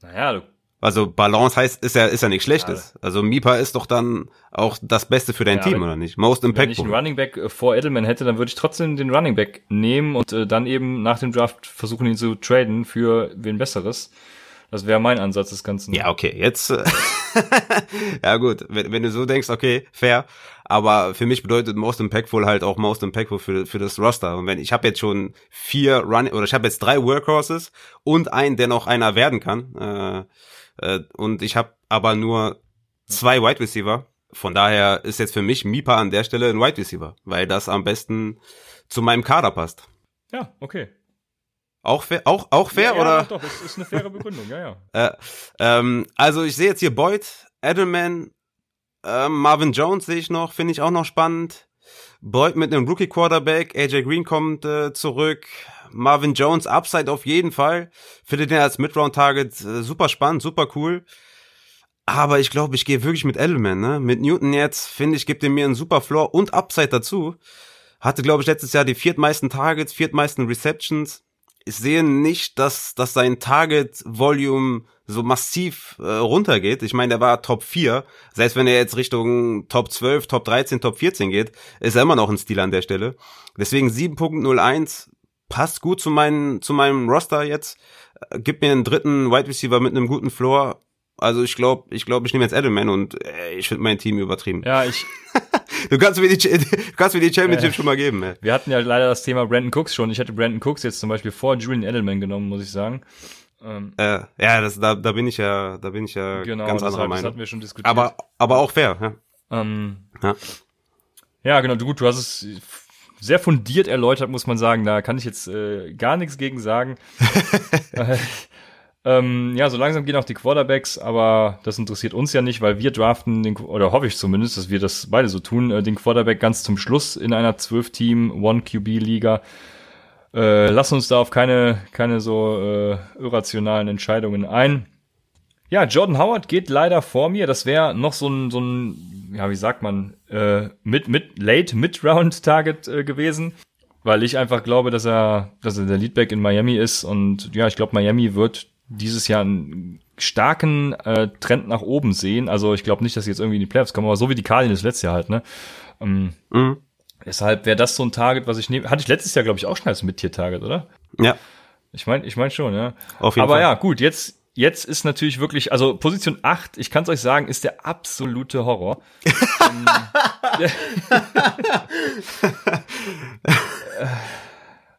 Naja, 0.03 0.35
du. 0.35 0.43
Also 0.83 1.07
Balance 1.07 1.55
heißt, 1.55 1.85
ist 1.85 1.95
ja, 1.95 2.07
ist 2.07 2.25
ja 2.25 2.29
nichts 2.29 2.45
Schlechtes. 2.45 2.93
Ja. 2.95 3.01
Also 3.03 3.23
Mipa 3.23 3.55
ist 3.55 3.77
doch 3.77 3.87
dann 3.87 4.29
auch 4.51 4.79
das 4.83 5.07
Beste 5.07 5.33
für 5.33 5.45
dein 5.45 5.59
ja, 5.59 5.63
Team, 5.63 5.81
oder 5.81 5.95
nicht? 5.95 6.19
Most 6.19 6.43
Impactful. 6.43 6.67
Wenn 6.67 6.73
ich 6.73 6.81
einen 6.81 6.93
Running 6.93 7.17
Back 7.17 7.37
äh, 7.37 7.49
vor 7.49 7.77
Edelman 7.77 8.05
hätte, 8.05 8.25
dann 8.25 8.37
würde 8.37 8.49
ich 8.49 8.57
trotzdem 8.57 8.97
den 8.97 9.15
Running 9.15 9.37
Back 9.37 9.63
nehmen 9.69 10.17
und 10.17 10.33
äh, 10.33 10.45
dann 10.45 10.67
eben 10.67 11.03
nach 11.03 11.21
dem 11.21 11.31
Draft 11.31 11.69
versuchen, 11.69 12.07
ihn 12.07 12.17
zu 12.17 12.35
traden 12.35 12.85
für 12.85 13.33
wen 13.37 13.59
Besseres. 13.59 14.11
Das 14.73 14.87
wäre 14.87 14.99
mein 14.99 15.19
Ansatz 15.19 15.51
des 15.51 15.65
Ganzen. 15.65 15.93
Ja, 15.93 16.09
okay, 16.09 16.35
jetzt. 16.35 16.71
Äh, 16.71 16.83
ja, 18.25 18.39
gut, 18.39 18.65
wenn, 18.71 18.91
wenn, 18.91 19.03
du 19.03 19.11
so 19.11 19.27
denkst, 19.27 19.51
okay, 19.51 19.87
fair. 19.93 20.25
Aber 20.65 21.15
für 21.15 21.27
mich 21.27 21.43
bedeutet 21.43 21.77
Most 21.77 22.01
Impactful 22.01 22.47
halt 22.47 22.65
auch 22.65 22.79
Most 22.79 23.03
Impactful 23.03 23.39
für, 23.39 23.67
für 23.67 23.79
das 23.79 23.99
Roster. 23.99 24.35
Und 24.39 24.47
wenn 24.47 24.59
ich 24.59 24.73
habe 24.73 24.89
jetzt 24.89 24.99
schon 24.99 25.35
vier 25.51 25.99
Run 25.99 26.27
oder 26.29 26.45
ich 26.45 26.55
habe 26.55 26.67
jetzt 26.67 26.79
drei 26.79 27.03
Workhorses 27.03 27.71
und 28.03 28.33
einen, 28.33 28.57
der 28.57 28.67
noch 28.67 28.87
einer 28.87 29.15
werden 29.15 29.41
kann. 29.41 29.77
Äh, 29.77 30.25
äh, 30.79 31.01
und 31.19 31.43
ich 31.43 31.55
habe 31.55 31.75
aber 31.91 32.15
nur 32.15 32.63
zwei 33.05 33.43
Wide 33.43 33.61
Receiver. 33.61 34.07
Von 34.33 34.55
daher 34.55 35.05
ist 35.05 35.19
jetzt 35.19 35.35
für 35.35 35.43
mich 35.43 35.67
Mipa 35.67 35.97
an 35.97 36.11
der 36.11 36.25
Stelle 36.25 36.49
ein 36.49 36.59
Wide 36.59 36.79
Receiver, 36.79 37.15
weil 37.25 37.47
das 37.47 37.69
am 37.69 37.85
besten 37.85 38.41
zu 38.89 39.03
meinem 39.03 39.23
Kader 39.23 39.51
passt. 39.51 39.87
Ja, 40.33 40.55
okay. 40.61 40.89
Auch 41.83 42.05
fair, 42.05 42.23
auch, 42.25 42.47
auch 42.51 42.71
fair 42.71 42.95
ja, 42.95 43.01
oder? 43.01 43.17
Ja, 43.17 43.23
doch, 43.25 43.41
doch, 43.41 43.43
ist, 43.43 43.63
ist 43.63 43.77
eine 43.77 43.85
faire 43.85 44.09
Begründung, 44.09 44.49
ja, 44.49 44.59
ja. 44.59 44.77
äh, 45.09 45.17
ähm, 45.59 46.07
also 46.15 46.45
ich 46.45 46.55
sehe 46.55 46.69
jetzt 46.69 46.81
hier 46.81 46.95
Boyd, 46.95 47.27
Edelman, 47.61 48.31
äh, 49.05 49.29
Marvin 49.29 49.73
Jones 49.73 50.07
sehe 50.07 50.17
ich 50.17 50.31
noch, 50.31 50.53
finde 50.53 50.73
ich 50.73 50.81
auch 50.81 50.93
noch 50.93 51.05
spannend. 51.05 51.69
Boyd 52.21 52.55
mit 52.55 52.73
einem 52.73 52.87
Rookie 52.87 53.09
Quarterback, 53.09 53.77
AJ 53.77 54.05
Green 54.05 54.25
kommt 54.25 54.65
äh, 54.65 54.93
zurück. 54.93 55.45
Marvin 55.91 56.35
Jones 56.35 56.69
Upside 56.69 57.11
auf 57.11 57.27
jeden 57.27 57.51
Fall. 57.51 57.91
Finde 58.25 58.47
den 58.47 58.61
als 58.61 58.79
Midround 58.79 59.17
Target 59.17 59.61
äh, 59.61 59.83
super 59.83 60.09
spannend, 60.09 60.41
super 60.41 60.69
cool. 60.77 61.05
Aber 62.07 62.39
ich 62.39 62.51
glaube, 62.51 62.77
ich 62.77 62.85
gehe 62.85 63.03
wirklich 63.03 63.25
mit 63.25 63.37
Edelman, 63.37 63.81
ne? 63.81 64.01
Mit 64.01 64.21
Newton 64.21 64.53
jetzt, 64.53 64.87
finde 64.87 65.17
ich, 65.17 65.27
gibt 65.27 65.43
er 65.43 65.51
mir 65.51 65.65
einen 65.65 65.75
super 65.75 66.01
Floor 66.01 66.33
und 66.33 66.55
Upside 66.55 66.89
dazu. 66.89 67.37
Hatte, 68.01 68.23
glaube 68.23 68.43
ich, 68.43 68.47
letztes 68.47 68.73
Jahr 68.73 68.85
die 68.85 68.95
viertmeisten 68.95 69.51
Targets, 69.51 69.93
viertmeisten 69.93 70.47
Receptions 70.47 71.25
ich 71.65 71.77
sehe 71.77 72.03
nicht, 72.03 72.59
dass, 72.59 72.95
dass 72.95 73.13
sein 73.13 73.39
Target-Volume 73.39 74.83
so 75.07 75.23
massiv 75.23 75.97
äh, 75.99 76.05
runtergeht. 76.05 76.83
Ich 76.83 76.95
meine, 76.95 77.11
der 77.11 77.21
war 77.21 77.43
Top 77.43 77.63
4. 77.63 78.05
Selbst 78.33 78.57
wenn 78.57 78.67
er 78.67 78.77
jetzt 78.77 78.97
Richtung 78.97 79.69
Top 79.69 79.91
12, 79.91 80.27
Top 80.27 80.45
13, 80.45 80.81
Top 80.81 80.99
14 80.99 81.31
geht, 81.31 81.53
ist 81.81 81.97
er 81.97 82.03
immer 82.03 82.17
noch 82.17 82.31
ein 82.31 82.39
Stil 82.39 82.61
an 82.61 82.71
der 82.71 82.83
Stelle. 82.83 83.17
Deswegen 83.59 83.89
7.01 83.89 85.09
passt 85.49 85.81
gut 85.81 86.01
zu, 86.01 86.11
meinen, 86.11 86.63
zu 86.63 86.73
meinem 86.73 87.09
Roster 87.09 87.43
jetzt. 87.43 87.79
Äh, 88.31 88.41
gibt 88.41 88.63
mir 88.63 88.73
einen 88.73 88.85
dritten 88.85 89.31
Wide 89.31 89.49
Receiver 89.49 89.81
mit 89.81 89.95
einem 89.95 90.07
guten 90.07 90.31
Floor. 90.31 90.81
Also 91.19 91.43
ich 91.43 91.55
glaube, 91.55 91.95
ich 91.95 92.07
glaube, 92.07 92.27
ich 92.27 92.33
nehme 92.33 92.45
jetzt 92.45 92.55
Edelman 92.55 92.89
und 92.89 93.23
äh, 93.25 93.55
ich 93.55 93.69
finde 93.69 93.83
mein 93.83 93.99
Team 93.99 94.19
übertrieben. 94.19 94.63
Ja, 94.65 94.85
ich. 94.85 95.05
du 95.91 95.99
kannst 95.99 96.21
mir 96.21 96.29
die, 96.29 96.37
du 96.59 96.93
kannst 96.97 97.15
mir 97.15 97.21
die 97.21 97.33
Championship 97.33 97.71
äh, 97.71 97.73
schon 97.73 97.85
mal 97.85 97.97
geben. 97.97 98.23
Ey. 98.23 98.35
Wir 98.41 98.53
hatten 98.53 98.71
ja 98.71 98.79
leider 98.79 99.09
das 99.09 99.23
Thema 99.23 99.47
Brandon 99.47 99.73
Cooks 99.75 99.95
schon. 99.95 100.11
Ich 100.11 100.19
hätte 100.19 100.33
Brandon 100.33 100.61
Cooks 100.63 100.83
jetzt 100.83 101.01
zum 101.01 101.09
Beispiel 101.09 101.31
vor 101.31 101.57
Julian 101.57 101.83
Edelman 101.83 102.21
genommen, 102.21 102.49
muss 102.49 102.63
ich 102.63 102.71
sagen. 102.71 103.03
Ähm, 103.65 103.93
äh, 103.97 104.21
ja, 104.39 104.61
das, 104.61 104.81
da, 104.81 104.95
da 104.95 105.13
bin 105.13 105.27
ich 105.27 105.37
ja, 105.37 105.79
da 105.79 105.91
bin 105.91 106.05
ich 106.05 106.15
ja 106.15 106.43
genau, 106.43 106.67
ganz 106.67 106.83
anderer 106.83 107.09
Meinung. 107.09 107.23
Das 107.23 107.25
hatten 107.31 107.39
wir 107.39 107.47
schon 107.47 107.61
diskutiert. 107.61 107.87
Aber, 107.89 108.17
aber 108.39 108.59
auch 108.59 108.73
fair. 108.73 108.97
Ja. 109.51 109.61
Ähm, 109.61 109.99
ja. 110.23 110.35
ja, 111.45 111.61
genau. 111.61 111.77
Du 111.77 111.87
gut, 111.87 112.01
du 112.01 112.07
hast 112.07 112.19
es 112.19 112.47
sehr 113.21 113.39
fundiert 113.39 113.87
erläutert, 113.87 114.31
muss 114.31 114.47
man 114.47 114.59
sagen. 114.59 114.85
Da 114.85 115.01
kann 115.01 115.17
ich 115.17 115.25
jetzt 115.25 115.47
äh, 115.47 115.95
gar 115.95 116.17
nichts 116.17 116.39
gegen 116.39 116.61
sagen. 116.61 116.97
Ähm, 119.05 119.55
ja, 119.57 119.69
so 119.69 119.77
langsam 119.79 120.05
gehen 120.05 120.15
auch 120.15 120.25
die 120.25 120.35
Quarterbacks, 120.35 120.97
aber 120.97 121.59
das 121.65 121.79
interessiert 121.79 122.15
uns 122.15 122.33
ja 122.33 122.41
nicht, 122.41 122.61
weil 122.61 122.79
wir 122.79 122.93
draften, 122.93 123.43
den, 123.43 123.57
oder 123.57 123.91
hoffe 123.91 124.07
ich 124.07 124.17
zumindest, 124.17 124.57
dass 124.57 124.71
wir 124.71 124.79
das 124.79 125.09
beide 125.11 125.29
so 125.29 125.41
tun, 125.41 125.73
äh, 125.73 125.83
den 125.83 125.97
Quarterback 125.97 126.39
ganz 126.39 126.63
zum 126.63 126.77
Schluss 126.77 127.17
in 127.17 127.33
einer 127.33 127.57
12-Team 127.57 128.45
One-QB-Liga. 128.45 129.43
Äh, 130.35 130.71
lassen 130.71 130.95
uns 130.95 131.09
da 131.09 131.19
auf 131.19 131.31
keine, 131.31 131.83
keine 131.91 132.21
so 132.21 132.59
äh, 132.61 132.99
irrationalen 133.19 133.89
Entscheidungen 133.89 134.45
ein. 134.45 134.87
Ja, 135.69 135.85
Jordan 135.85 136.19
Howard 136.19 136.49
geht 136.49 136.69
leider 136.69 137.03
vor 137.03 137.29
mir. 137.29 137.47
Das 137.47 137.67
wäre 137.67 137.95
noch 137.95 138.13
so 138.13 138.29
ein, 138.29 138.51
so 138.51 138.61
ein, 138.61 139.33
ja, 139.35 139.51
wie 139.51 139.57
sagt 139.57 139.83
man, 139.83 140.15
äh, 140.29 140.69
mit, 140.85 141.09
mit, 141.09 141.43
late 141.43 141.77
Mid-Round-Target 141.77 142.89
äh, 142.89 143.05
gewesen 143.05 143.53
weil 144.05 144.25
ich 144.25 144.37
einfach 144.37 144.65
glaube, 144.65 144.91
dass 144.91 145.05
er, 145.05 145.53
dass 145.63 145.79
er 145.79 145.87
der 145.87 145.97
Leadback 145.97 146.33
in 146.33 146.41
Miami 146.41 146.77
ist 146.77 147.05
und 147.05 147.55
ja, 147.55 147.69
ich 147.69 147.77
glaube, 147.77 147.95
Miami 147.95 148.35
wird 148.35 148.67
dieses 148.97 149.29
Jahr 149.29 149.43
einen 149.43 150.01
starken 150.19 150.93
äh, 150.93 151.29
Trend 151.41 151.69
nach 151.69 151.83
oben 151.83 152.13
sehen. 152.13 152.49
Also 152.49 152.75
ich 152.75 152.85
glaube 152.85 153.03
nicht, 153.03 153.17
dass 153.17 153.25
sie 153.25 153.31
jetzt 153.31 153.41
irgendwie 153.41 153.57
in 153.57 153.61
die 153.61 153.67
Playoffs 153.67 153.93
kommen, 153.93 154.07
aber 154.07 154.17
so 154.17 154.29
wie 154.29 154.35
die 154.35 154.43
Cardinals 154.43 154.83
letztes 154.83 155.03
Jahr 155.03 155.15
halt, 155.15 155.31
ne? 155.31 155.43
Ähm, 156.01 156.35
mhm. 156.51 156.79
Deshalb 157.25 157.67
wäre 157.67 157.77
das 157.77 157.97
so 157.97 158.05
ein 158.05 158.13
Target, 158.13 158.47
was 158.47 158.59
ich 158.59 158.69
nehme. 158.69 158.91
Hatte 158.91 159.03
ich 159.03 159.09
letztes 159.09 159.35
Jahr, 159.35 159.45
glaube 159.45 159.59
ich, 159.59 159.67
auch 159.67 159.77
schon 159.77 159.89
als 159.89 160.03
Mit-Tier-Target, 160.03 160.63
oder? 160.63 160.89
Ja. 161.21 161.37
Ich 161.93 162.07
meine, 162.07 162.25
ich 162.27 162.37
meine 162.37 162.51
schon, 162.51 162.75
ja. 162.75 162.95
Auf 163.19 163.37
jeden 163.37 163.45
aber 163.45 163.55
Fall. 163.55 163.63
ja, 163.63 163.75
gut, 163.75 164.01
jetzt, 164.01 164.41
jetzt 164.55 164.85
ist 164.85 165.05
natürlich 165.05 165.39
wirklich, 165.39 165.73
also 165.73 165.97
Position 165.97 166.39
8, 166.43 166.79
ich 166.79 166.91
kann 166.91 167.05
es 167.05 167.09
euch 167.09 167.21
sagen, 167.21 167.49
ist 167.49 167.65
der 167.65 167.87
absolute 167.87 168.65
Horror. 168.65 169.03
ähm, 169.25 169.87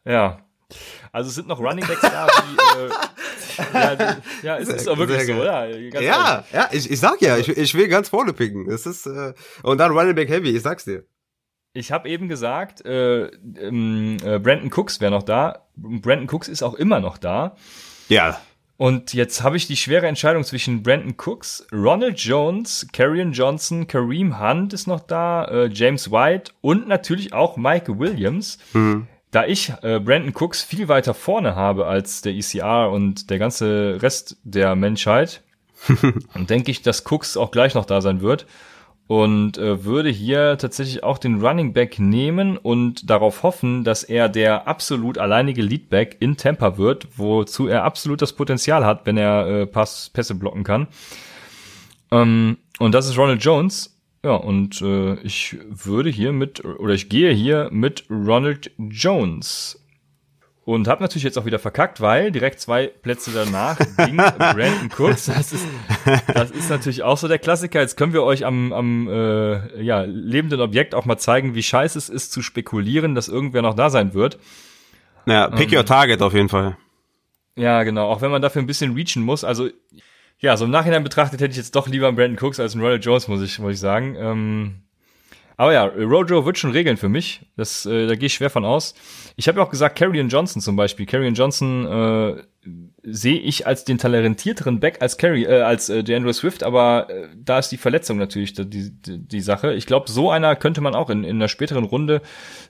ja. 0.04 0.38
Also 1.14 1.28
es 1.28 1.36
sind 1.36 1.46
noch 1.46 1.60
Running 1.60 1.86
Backs 1.86 2.00
da, 2.00 2.26
die, 2.26 2.80
äh, 2.80 3.72
ja, 3.72 3.94
die, 3.94 4.46
ja, 4.46 4.58
es 4.58 4.68
ist 4.68 4.88
auch 4.88 4.98
wirklich 4.98 5.24
so, 5.24 5.44
ja, 5.44 5.64
ehrlich. 5.64 5.94
ja, 5.94 6.44
ich, 6.72 6.90
ich 6.90 6.98
sag 6.98 7.22
ja, 7.22 7.38
ich, 7.38 7.48
ich 7.48 7.72
will 7.76 7.86
ganz 7.86 8.08
vorne 8.08 8.32
picken. 8.32 8.68
Das 8.68 8.84
ist 8.84 9.06
äh, 9.06 9.32
und 9.62 9.78
dann 9.78 9.92
Running 9.92 10.16
Back 10.16 10.28
Heavy, 10.28 10.50
ich 10.50 10.62
sag's 10.62 10.84
dir. 10.86 11.04
Ich 11.72 11.92
habe 11.92 12.08
eben 12.08 12.28
gesagt, 12.28 12.84
äh, 12.84 13.26
ähm, 13.26 14.16
äh, 14.24 14.40
Brandon 14.40 14.72
Cooks 14.72 15.00
wäre 15.00 15.12
noch 15.12 15.22
da. 15.22 15.68
Brandon 15.76 16.28
Cooks 16.28 16.48
ist 16.48 16.64
auch 16.64 16.74
immer 16.74 16.98
noch 16.98 17.16
da. 17.16 17.54
Ja. 18.08 18.40
Und 18.76 19.14
jetzt 19.14 19.44
habe 19.44 19.56
ich 19.56 19.68
die 19.68 19.76
schwere 19.76 20.08
Entscheidung 20.08 20.42
zwischen 20.42 20.82
Brandon 20.82 21.14
Cooks, 21.16 21.64
Ronald 21.72 22.18
Jones, 22.18 22.88
Karrion 22.92 23.30
Johnson, 23.30 23.86
Kareem 23.86 24.40
Hunt 24.40 24.72
ist 24.72 24.88
noch 24.88 24.98
da, 24.98 25.44
äh, 25.44 25.70
James 25.72 26.10
White 26.10 26.50
und 26.60 26.88
natürlich 26.88 27.32
auch 27.32 27.56
Mike 27.56 28.00
Williams. 28.00 28.58
Mhm 28.72 29.06
da 29.34 29.44
ich 29.44 29.72
äh, 29.82 29.98
Brandon 29.98 30.32
Cooks 30.32 30.62
viel 30.62 30.86
weiter 30.86 31.12
vorne 31.12 31.56
habe 31.56 31.86
als 31.86 32.22
der 32.22 32.34
ECR 32.34 32.90
und 32.90 33.30
der 33.30 33.38
ganze 33.40 33.98
Rest 34.00 34.36
der 34.44 34.76
Menschheit, 34.76 35.42
denke 36.36 36.70
ich, 36.70 36.82
dass 36.82 37.04
Cooks 37.10 37.36
auch 37.36 37.50
gleich 37.50 37.74
noch 37.74 37.84
da 37.84 38.00
sein 38.00 38.20
wird 38.20 38.46
und 39.08 39.58
äh, 39.58 39.84
würde 39.84 40.08
hier 40.08 40.56
tatsächlich 40.56 41.02
auch 41.02 41.18
den 41.18 41.44
Running 41.44 41.72
Back 41.72 41.98
nehmen 41.98 42.56
und 42.56 43.10
darauf 43.10 43.42
hoffen, 43.42 43.82
dass 43.82 44.04
er 44.04 44.28
der 44.28 44.68
absolut 44.68 45.18
alleinige 45.18 45.62
Leadback 45.62 46.16
in 46.20 46.36
Tampa 46.36 46.78
wird, 46.78 47.08
wozu 47.16 47.66
er 47.66 47.82
absolut 47.82 48.22
das 48.22 48.32
Potenzial 48.32 48.86
hat, 48.86 49.04
wenn 49.04 49.16
er 49.16 49.46
äh, 49.46 49.66
Pass, 49.66 50.10
Pässe 50.10 50.36
blocken 50.36 50.62
kann. 50.62 50.86
Ähm, 52.12 52.58
und 52.78 52.94
das 52.94 53.08
ist 53.08 53.18
Ronald 53.18 53.44
Jones. 53.44 53.93
Ja, 54.24 54.36
und 54.36 54.80
äh, 54.80 55.16
ich 55.16 55.58
würde 55.68 56.08
hier 56.08 56.32
mit, 56.32 56.64
oder 56.64 56.94
ich 56.94 57.10
gehe 57.10 57.30
hier 57.32 57.68
mit 57.70 58.04
Ronald 58.08 58.70
Jones. 58.78 59.78
Und 60.64 60.88
habe 60.88 61.02
natürlich 61.02 61.24
jetzt 61.24 61.36
auch 61.36 61.44
wieder 61.44 61.58
verkackt, 61.58 62.00
weil 62.00 62.32
direkt 62.32 62.58
zwei 62.58 62.86
Plätze 62.86 63.32
danach 63.34 63.76
ging 63.98 64.16
Brandon 64.16 64.88
Cooks. 64.96 65.26
Das 65.26 65.52
ist, 65.52 65.66
das 66.32 66.50
ist 66.52 66.70
natürlich 66.70 67.02
auch 67.02 67.18
so 67.18 67.28
der 67.28 67.38
Klassiker. 67.38 67.82
Jetzt 67.82 67.98
können 67.98 68.14
wir 68.14 68.22
euch 68.22 68.46
am, 68.46 68.72
am 68.72 69.06
äh, 69.08 69.82
ja, 69.82 70.04
lebenden 70.04 70.62
Objekt 70.62 70.94
auch 70.94 71.04
mal 71.04 71.18
zeigen, 71.18 71.54
wie 71.54 71.62
scheiße 71.62 71.98
es 71.98 72.08
ist 72.08 72.32
zu 72.32 72.40
spekulieren, 72.40 73.14
dass 73.14 73.28
irgendwer 73.28 73.60
noch 73.60 73.74
da 73.74 73.90
sein 73.90 74.14
wird. 74.14 74.38
Ja, 75.26 75.48
pick 75.48 75.70
ähm, 75.70 75.78
your 75.80 75.84
target 75.84 76.22
auf 76.22 76.32
jeden 76.32 76.48
Fall. 76.48 76.78
Ja, 77.56 77.82
genau. 77.82 78.08
Auch 78.08 78.22
wenn 78.22 78.30
man 78.30 78.40
dafür 78.40 78.62
ein 78.62 78.66
bisschen 78.66 78.94
reachen 78.94 79.22
muss. 79.22 79.44
Also 79.44 79.68
ja, 80.38 80.56
so 80.56 80.64
im 80.64 80.70
Nachhinein 80.70 81.04
betrachtet 81.04 81.40
hätte 81.40 81.52
ich 81.52 81.56
jetzt 81.56 81.74
doch 81.74 81.88
lieber 81.88 82.08
einen 82.08 82.16
Brandon 82.16 82.38
Cooks 82.44 82.60
als 82.60 82.74
einen 82.74 82.82
Royal 82.84 83.00
Jones, 83.00 83.28
muss 83.28 83.42
ich, 83.42 83.58
muss 83.58 83.74
ich 83.74 83.80
sagen. 83.80 84.16
Ähm, 84.18 84.82
aber 85.56 85.72
ja, 85.72 85.84
Rojo 85.84 86.44
wird 86.44 86.58
schon 86.58 86.72
regeln 86.72 86.96
für 86.96 87.08
mich. 87.08 87.46
Das, 87.56 87.86
äh, 87.86 88.06
da 88.06 88.14
gehe 88.14 88.26
ich 88.26 88.34
schwer 88.34 88.50
von 88.50 88.64
aus. 88.64 88.94
Ich 89.36 89.48
habe 89.48 89.58
ja 89.58 89.64
auch 89.64 89.70
gesagt, 89.70 89.96
Carrion 89.96 90.28
Johnson 90.28 90.60
zum 90.60 90.76
Beispiel. 90.76 91.06
Carrion 91.06 91.34
Johnson 91.34 91.86
äh, 91.86 92.42
sehe 93.02 93.38
ich 93.38 93.66
als 93.66 93.84
den 93.84 93.98
talentierteren 93.98 94.80
Back 94.80 95.02
als 95.02 95.18
Carry, 95.18 95.44
äh, 95.44 95.60
als 95.60 95.88
äh, 95.90 96.02
DeAndre 96.02 96.32
Swift, 96.32 96.62
aber 96.62 97.10
äh, 97.10 97.28
da 97.36 97.58
ist 97.58 97.68
die 97.68 97.76
Verletzung 97.76 98.16
natürlich 98.16 98.54
die, 98.54 98.68
die, 98.68 99.18
die 99.18 99.40
Sache. 99.40 99.74
Ich 99.74 99.86
glaube, 99.86 100.10
so 100.10 100.30
einer 100.30 100.56
könnte 100.56 100.80
man 100.80 100.94
auch 100.94 101.10
in, 101.10 101.24
in 101.24 101.36
einer 101.36 101.48
späteren 101.48 101.84
Runde, 101.84 102.22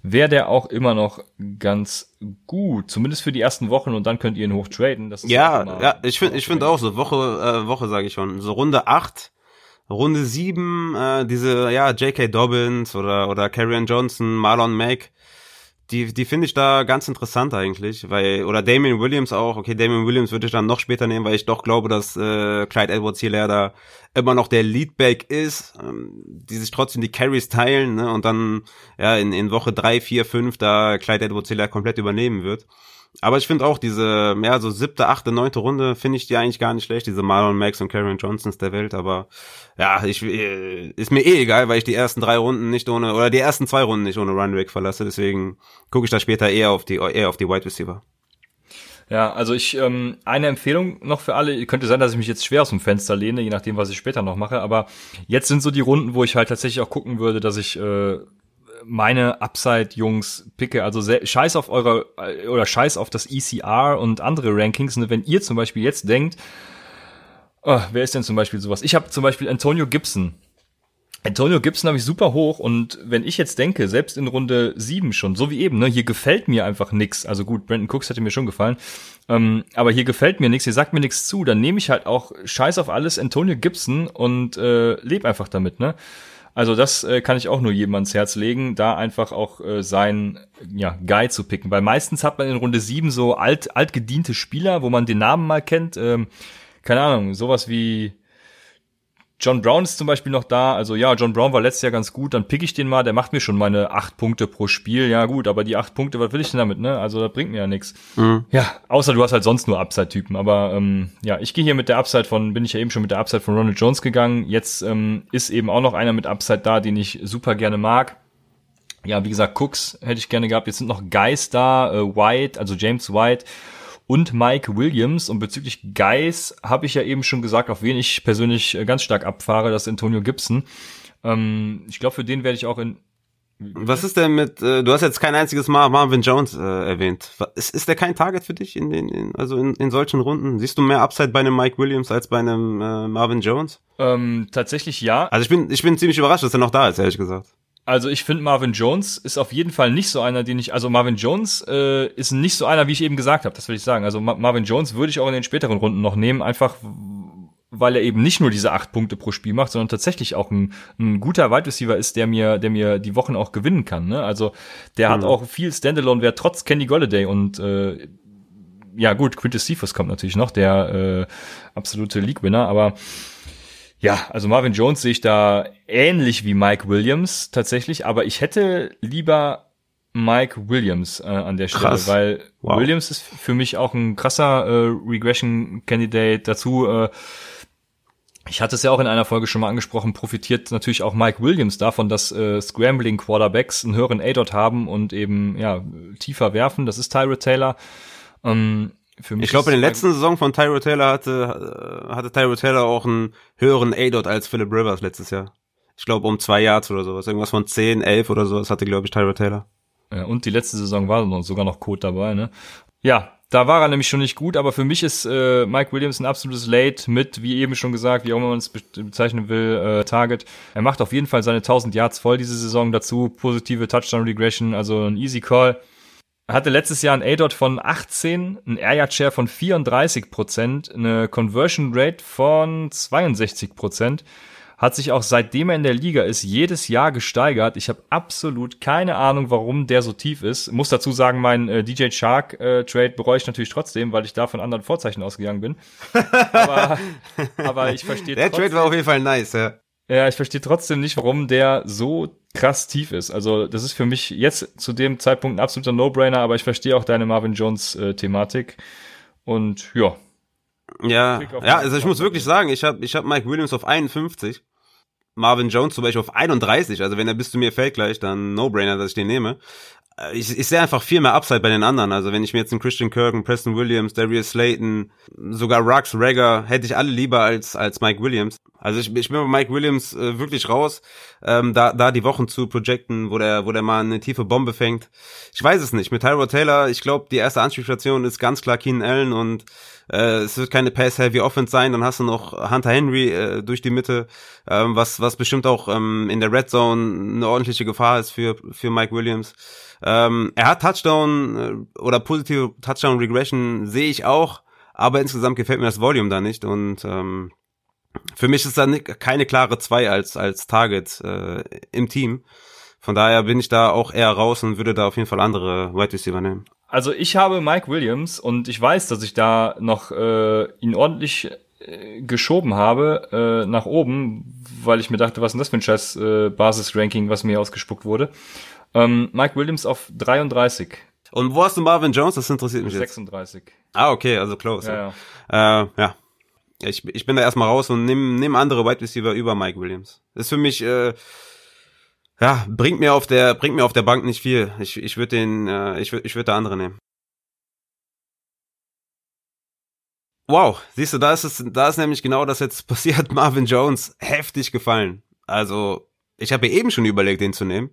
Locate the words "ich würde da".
346.26-346.56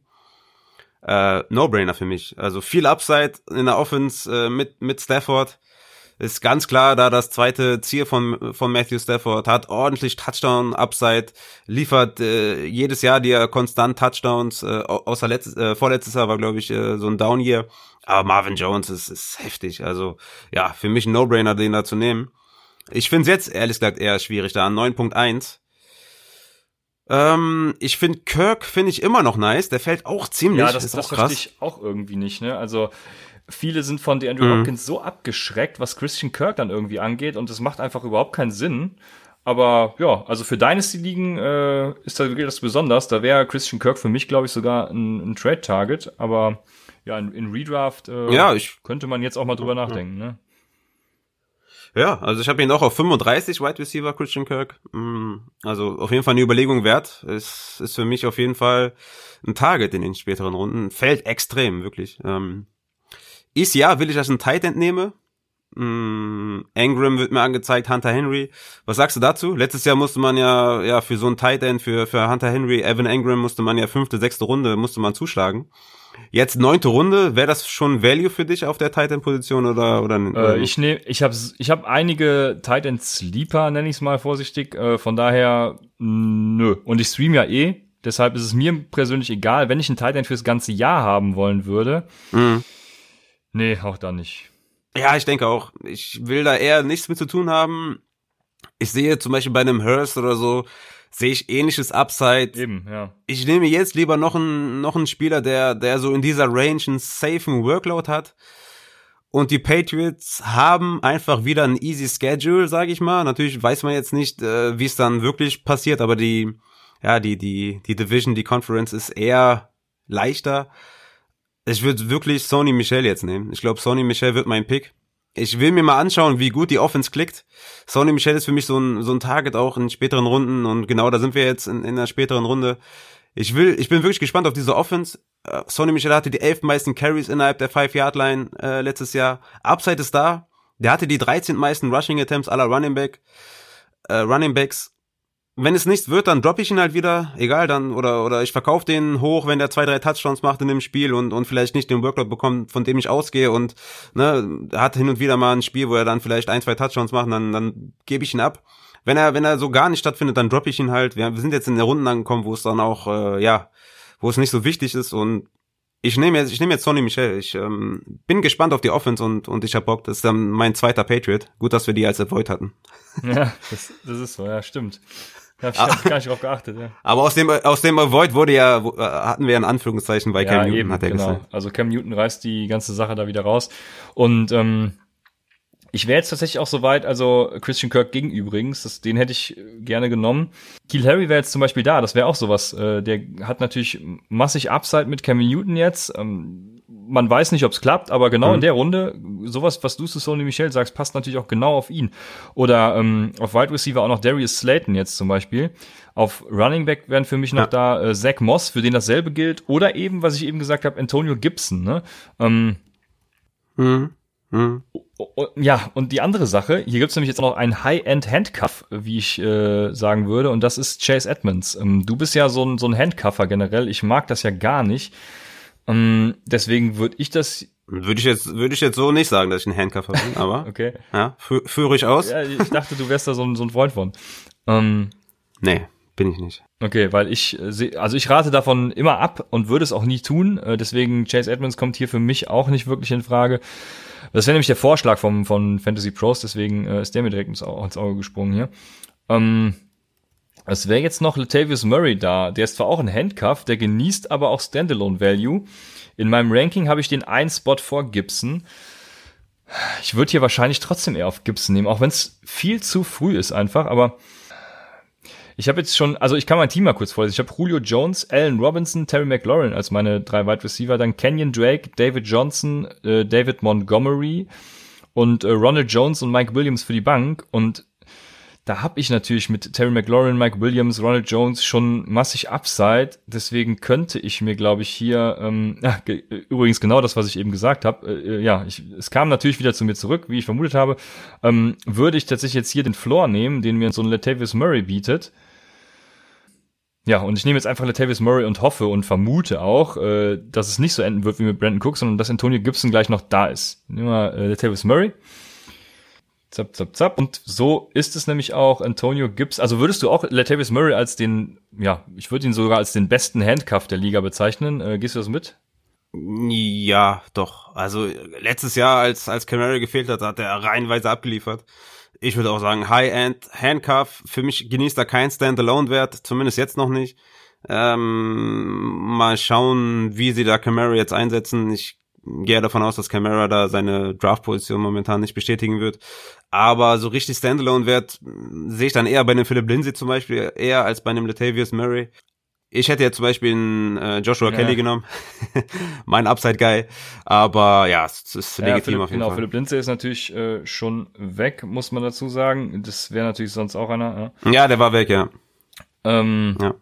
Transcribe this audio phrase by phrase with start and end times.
[1.08, 2.36] äh, No-Brainer für mich.
[2.38, 5.60] Also viel Upside in der Offense äh, mit, mit Stafford.
[6.20, 11.34] Ist ganz klar, da das zweite Ziel von, von Matthew Stafford hat ordentlich Touchdown-Upside,
[11.66, 16.60] liefert äh, jedes Jahr dir konstant Touchdowns, äh, außer letztes, äh, vorletztes Jahr war, glaube
[16.60, 17.68] ich, äh, so ein Down-Year.
[18.04, 19.84] Aber Marvin Jones ist, ist heftig.
[19.84, 20.18] Also
[20.54, 22.30] ja, für mich ein No-Brainer, den da zu nehmen.
[22.92, 24.68] Ich finde es jetzt, ehrlich gesagt, eher schwierig da.
[24.68, 25.61] 9.1
[27.10, 29.70] ähm, ich finde Kirk finde ich immer noch nice.
[29.70, 30.60] Der fällt auch ziemlich.
[30.60, 32.42] Ja, das, ist das verstehe ich auch irgendwie nicht.
[32.42, 32.58] Ne?
[32.58, 32.90] Also
[33.50, 34.60] viele sind von DeAndre mhm.
[34.60, 38.52] Hopkins so abgeschreckt, was Christian Kirk dann irgendwie angeht, und das macht einfach überhaupt keinen
[38.52, 38.96] Sinn.
[39.44, 43.08] Aber ja, also für Dynasty-Ligen äh, ist da gilt das besonders.
[43.08, 46.14] Da wäre Christian Kirk für mich, glaube ich, sogar ein, ein Trade-Target.
[46.20, 46.64] Aber
[47.06, 50.18] ja, in, in Redraft äh, ja, ich, könnte man jetzt auch mal drüber nachdenken.
[50.18, 50.38] Ne?
[51.94, 54.80] Ja, also ich habe ihn auch auf 35 Wide Receiver Christian Kirk.
[54.94, 57.26] Mm, also auf jeden Fall eine Überlegung wert.
[57.28, 58.94] Es ist für mich auf jeden Fall
[59.46, 60.92] ein Target in den späteren Runden.
[60.92, 62.20] Fällt extrem, wirklich.
[62.24, 62.68] Ähm,
[63.54, 64.78] ist ja, will ich als ein Tight End.
[65.76, 68.52] Mm, Engram wird mir angezeigt, Hunter Henry.
[68.86, 69.56] Was sagst du dazu?
[69.56, 72.82] Letztes Jahr musste man ja, ja, für so ein Tight End, für, für Hunter Henry,
[72.82, 75.70] Evan Engram musste man ja fünfte, sechste Runde, musste man zuschlagen.
[76.32, 80.02] Jetzt neunte Runde, wäre das schon Value für dich auf der Tight End Position oder
[80.02, 80.56] oder?
[80.56, 84.20] Äh, ich nehme, ich habe ich habe einige Tight End Sleeper, nenne ich es mal
[84.20, 84.76] vorsichtig.
[84.76, 86.76] Äh, von daher nö.
[86.86, 90.16] Und ich stream ja eh, deshalb ist es mir persönlich egal, wenn ich einen Tight
[90.16, 92.08] End fürs ganze Jahr haben wollen würde.
[92.32, 92.64] Mhm.
[93.54, 94.50] Nee, auch da nicht.
[94.96, 95.72] Ja, ich denke auch.
[95.84, 98.00] Ich will da eher nichts mit zu tun haben.
[98.80, 100.66] Ich sehe zum Beispiel bei einem Hurst oder so,
[101.12, 102.52] sehe ich ähnliches Upside.
[102.56, 103.14] Eben, ja.
[103.28, 106.82] Ich nehme jetzt lieber noch einen, noch einen Spieler, der, der so in dieser Range
[106.88, 108.36] einen safen Workload hat.
[109.30, 113.24] Und die Patriots haben einfach wieder ein easy Schedule, sage ich mal.
[113.24, 116.52] Natürlich weiß man jetzt nicht, äh, wie es dann wirklich passiert, aber die,
[117.02, 119.70] ja, die, die, die Division, die Conference ist eher
[120.08, 120.70] leichter.
[121.66, 123.54] Ich würde wirklich Sony Michel jetzt nehmen.
[123.54, 124.94] Ich glaube, Sony Michel wird mein Pick
[125.34, 127.46] ich will mir mal anschauen, wie gut die Offense klickt.
[127.88, 130.88] Sony Michel ist für mich so ein, so ein Target auch in späteren Runden und
[130.88, 132.78] genau da sind wir jetzt in, in der späteren Runde.
[133.34, 135.20] Ich will, ich bin wirklich gespannt auf diese Offense.
[135.48, 139.40] Uh, Sonny Michel hatte die elf meisten Carries innerhalb der Five-Yard-Line äh, letztes Jahr.
[139.64, 140.48] Upside ist da.
[140.78, 143.22] Der hatte die 13 meisten Rushing Attempts aller Running Back,
[144.10, 144.94] äh, Running Backs
[145.56, 148.52] wenn es nichts wird, dann droppe ich ihn halt wieder, egal dann, oder, oder ich
[148.52, 151.76] verkaufe den hoch, wenn der zwei, drei Touchdowns macht in dem Spiel und, und vielleicht
[151.76, 153.76] nicht den Workload bekommt, von dem ich ausgehe und,
[154.14, 157.12] ne, hat hin und wieder mal ein Spiel, wo er dann vielleicht ein, zwei Touchdowns
[157.12, 158.64] macht, dann, dann gebe ich ihn ab.
[159.04, 161.16] Wenn er, wenn er so gar nicht stattfindet, dann droppe ich ihn halt.
[161.16, 163.70] Wir, wir sind jetzt in der Runden angekommen, wo es dann auch, äh, ja,
[164.20, 165.48] wo es nicht so wichtig ist und
[166.04, 167.38] ich nehme jetzt, ich nehme jetzt Sonny Michel.
[167.38, 170.04] Ich ähm, bin gespannt auf die Offense und, und ich hab Bock.
[170.04, 171.46] Das ist dann mein zweiter Patriot.
[171.60, 172.74] Gut, dass wir die als Avoid hatten.
[173.24, 175.00] Ja, das, das ist so, ja, stimmt.
[175.62, 176.90] Hab ich hab gar nicht drauf geachtet, ja.
[177.04, 180.50] Aber aus dem, aus dem Avoid wurde ja, äh, hatten wir ein Anführungszeichen bei ja,
[180.50, 181.28] Cam Newton, eben, hat er genau.
[181.28, 181.54] gesagt.
[181.54, 183.70] Also Cam Newton reißt die ganze Sache da wieder raus.
[184.14, 184.94] Und ähm,
[185.92, 189.34] ich wäre jetzt tatsächlich auch so weit, also Christian Kirk ging übrigens, das, den hätte
[189.34, 190.50] ich gerne genommen.
[190.88, 192.74] Kiel Harry wäre jetzt zum Beispiel da, das wäre auch sowas.
[192.74, 196.14] Äh, der hat natürlich massig Upside mit Cam Newton jetzt.
[196.18, 196.81] Ähm,
[197.12, 198.56] man weiß nicht, ob es klappt, aber genau Mhm.
[198.56, 201.90] in der Runde, sowas, was du zu Sony Michel sagst, passt natürlich auch genau auf
[201.90, 202.12] ihn.
[202.56, 205.72] Oder ähm, auf Wide Receiver auch noch Darius Slayton jetzt zum Beispiel.
[206.16, 207.68] Auf Running Back wären für mich noch Ja.
[207.68, 209.64] da äh, Zach Moss, für den dasselbe gilt.
[209.68, 211.84] Oder eben, was ich eben gesagt habe, Antonio Gibson.
[211.84, 212.02] Ne?
[212.40, 212.78] Ähm,
[213.78, 214.12] Mhm.
[214.50, 214.84] Mhm.
[215.56, 219.94] Ja, und die andere Sache, hier gibt's nämlich jetzt noch einen High-End-Handcuff, wie ich äh,
[219.94, 221.76] sagen würde, und das ist Chase Edmonds.
[221.76, 224.84] Ähm, du bist ja so ein, so ein Handcuffer generell, ich mag das ja gar
[224.84, 225.14] nicht.
[225.88, 229.62] Ähm, deswegen würde ich das, Würde ich jetzt, würde ich jetzt so nicht sagen, dass
[229.62, 232.30] ich ein Handcuffer bin, aber okay, ja, fü führe ich aus?
[232.30, 234.12] ja, ich dachte, du wärst da so ein, so ein Freund von.
[234.68, 235.10] Ähm,
[235.64, 235.82] Nee,
[236.16, 236.64] bin ich nicht.
[236.82, 240.20] Okay, weil ich äh, also ich rate davon immer ab und würde es auch nie
[240.20, 240.58] tun.
[240.58, 243.60] Äh, Deswegen Chase Edmonds kommt hier für mich auch nicht wirklich in Frage.
[244.34, 247.50] Das wäre nämlich der Vorschlag vom von Fantasy Pros, deswegen äh, ist der mir direkt
[247.50, 248.70] ins, Au- ins Auge gesprungen hier.
[249.30, 249.74] Ähm,
[250.66, 252.52] es wäre jetzt noch Latavius Murray da.
[252.52, 255.64] Der ist zwar auch ein Handcuff, der genießt aber auch Standalone Value.
[256.18, 258.64] In meinem Ranking habe ich den einen Spot vor Gibson.
[260.02, 263.38] Ich würde hier wahrscheinlich trotzdem eher auf Gibson nehmen, auch wenn es viel zu früh
[263.38, 264.18] ist einfach, aber
[265.58, 267.34] ich habe jetzt schon, also ich kann mein Team mal kurz vorlesen.
[267.34, 271.52] Ich habe Julio Jones, Allen Robinson, Terry McLaurin als meine drei Wide Receiver, dann Kenyon
[271.52, 274.48] Drake, David Johnson, äh, David Montgomery
[275.14, 277.46] und äh, Ronald Jones und Mike Williams für die Bank.
[277.52, 277.86] Und
[278.66, 283.12] da habe ich natürlich mit Terry McLaurin, Mike Williams, Ronald Jones schon massig Upside.
[283.26, 287.40] Deswegen könnte ich mir, glaube ich, hier, ähm, ja, ge übrigens genau das, was ich
[287.40, 290.38] eben gesagt habe, äh, äh, ja, ich, es kam natürlich wieder zu mir zurück, wie
[290.38, 290.98] ich vermutet habe,
[291.42, 294.84] ähm, würde ich tatsächlich jetzt hier den Floor nehmen, den mir so ein Latavius Murray
[294.84, 295.32] bietet.
[297.08, 300.68] Ja, und ich nehme jetzt einfach Latavius Murray und hoffe und vermute auch, äh, dass
[300.68, 303.22] es nicht so enden wird wie mit Brandon Cook, sondern dass Antonio Gibson gleich noch
[303.22, 303.84] da ist.
[303.90, 305.14] Nehmen wir äh, Latavius Murray.
[306.52, 307.18] Zap, zap, zap.
[307.18, 309.64] Und so ist es nämlich auch Antonio Gibson.
[309.64, 313.08] Also würdest du auch Latavius Murray als den, ja, ich würde ihn sogar als den
[313.08, 314.82] besten Handcuff der Liga bezeichnen.
[314.82, 315.58] Äh, gehst du das mit?
[316.14, 317.74] Ja, doch.
[317.74, 318.06] Also
[318.42, 321.64] letztes Jahr, als als Camaro gefehlt hat, hat er reihenweise abgeliefert.
[322.20, 324.22] Ich würde auch sagen, High-End Handcuff.
[324.26, 327.18] Für mich genießt er keinen Standalone-Wert, zumindest jetzt noch nicht.
[327.70, 331.72] Ähm, mal schauen, wie sie da Camaro jetzt einsetzen.
[331.72, 336.00] Ich gehe davon aus, dass Camara da seine Draft-Position momentan nicht bestätigen wird.
[336.52, 340.52] Aber so richtig Standalone-Wert mh, sehe ich dann eher bei einem Philip Lindsay zum Beispiel,
[340.56, 342.10] eher als bei einem Latavius Murray.
[342.74, 344.56] Ich hätte jetzt zum Beispiel einen äh, Joshua Ja.
[344.56, 345.04] Kelly genommen.
[346.06, 346.86] mein Upside-Guy.
[347.26, 349.36] Aber ja, es ist Ja, legitim Philipp, auf jeden genau, Fall.
[349.36, 352.82] Philipp Lindsay ist natürlich äh, schon weg, muss man dazu sagen.
[352.84, 354.34] Das wäre natürlich sonst auch einer.
[354.46, 354.52] Ja.
[354.52, 355.30] Ja, der war weg, ja.
[356.06, 356.74] Ähm, Ja.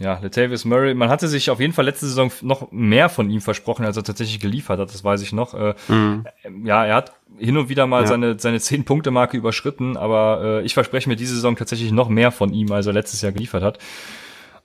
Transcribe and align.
Ja, 0.00 0.18
Latavius 0.22 0.64
Murray, 0.64 0.94
man 0.94 1.08
hatte 1.08 1.26
sich 1.26 1.50
auf 1.50 1.58
jeden 1.58 1.72
Fall 1.72 1.84
letzte 1.84 2.06
Saison 2.06 2.30
noch 2.42 2.70
mehr 2.70 3.08
von 3.08 3.30
ihm 3.30 3.40
versprochen, 3.40 3.84
als 3.84 3.96
er 3.96 4.04
tatsächlich 4.04 4.38
geliefert 4.38 4.78
hat, 4.78 4.88
das 4.90 5.02
weiß 5.02 5.22
ich 5.22 5.32
noch. 5.32 5.54
Äh, 5.54 5.74
Mhm. 5.88 6.24
Ja, 6.64 6.84
er 6.84 6.94
hat 6.94 7.12
hin 7.38 7.56
und 7.56 7.68
wieder 7.68 7.86
mal 7.88 8.02
Ja. 8.02 8.06
seine, 8.06 8.38
seine 8.38 8.58
10-Punkte-Marke 8.58 9.36
überschritten, 9.36 9.96
aber 9.96 10.60
äh, 10.60 10.62
ich 10.64 10.74
verspreche 10.74 11.08
mir 11.08 11.16
diese 11.16 11.34
Saison 11.34 11.56
tatsächlich 11.56 11.90
noch 11.90 12.08
mehr 12.08 12.30
von 12.30 12.52
ihm, 12.52 12.70
als 12.70 12.86
er 12.86 12.92
letztes 12.92 13.22
Jahr 13.22 13.32
geliefert 13.32 13.62
hat. 13.64 13.78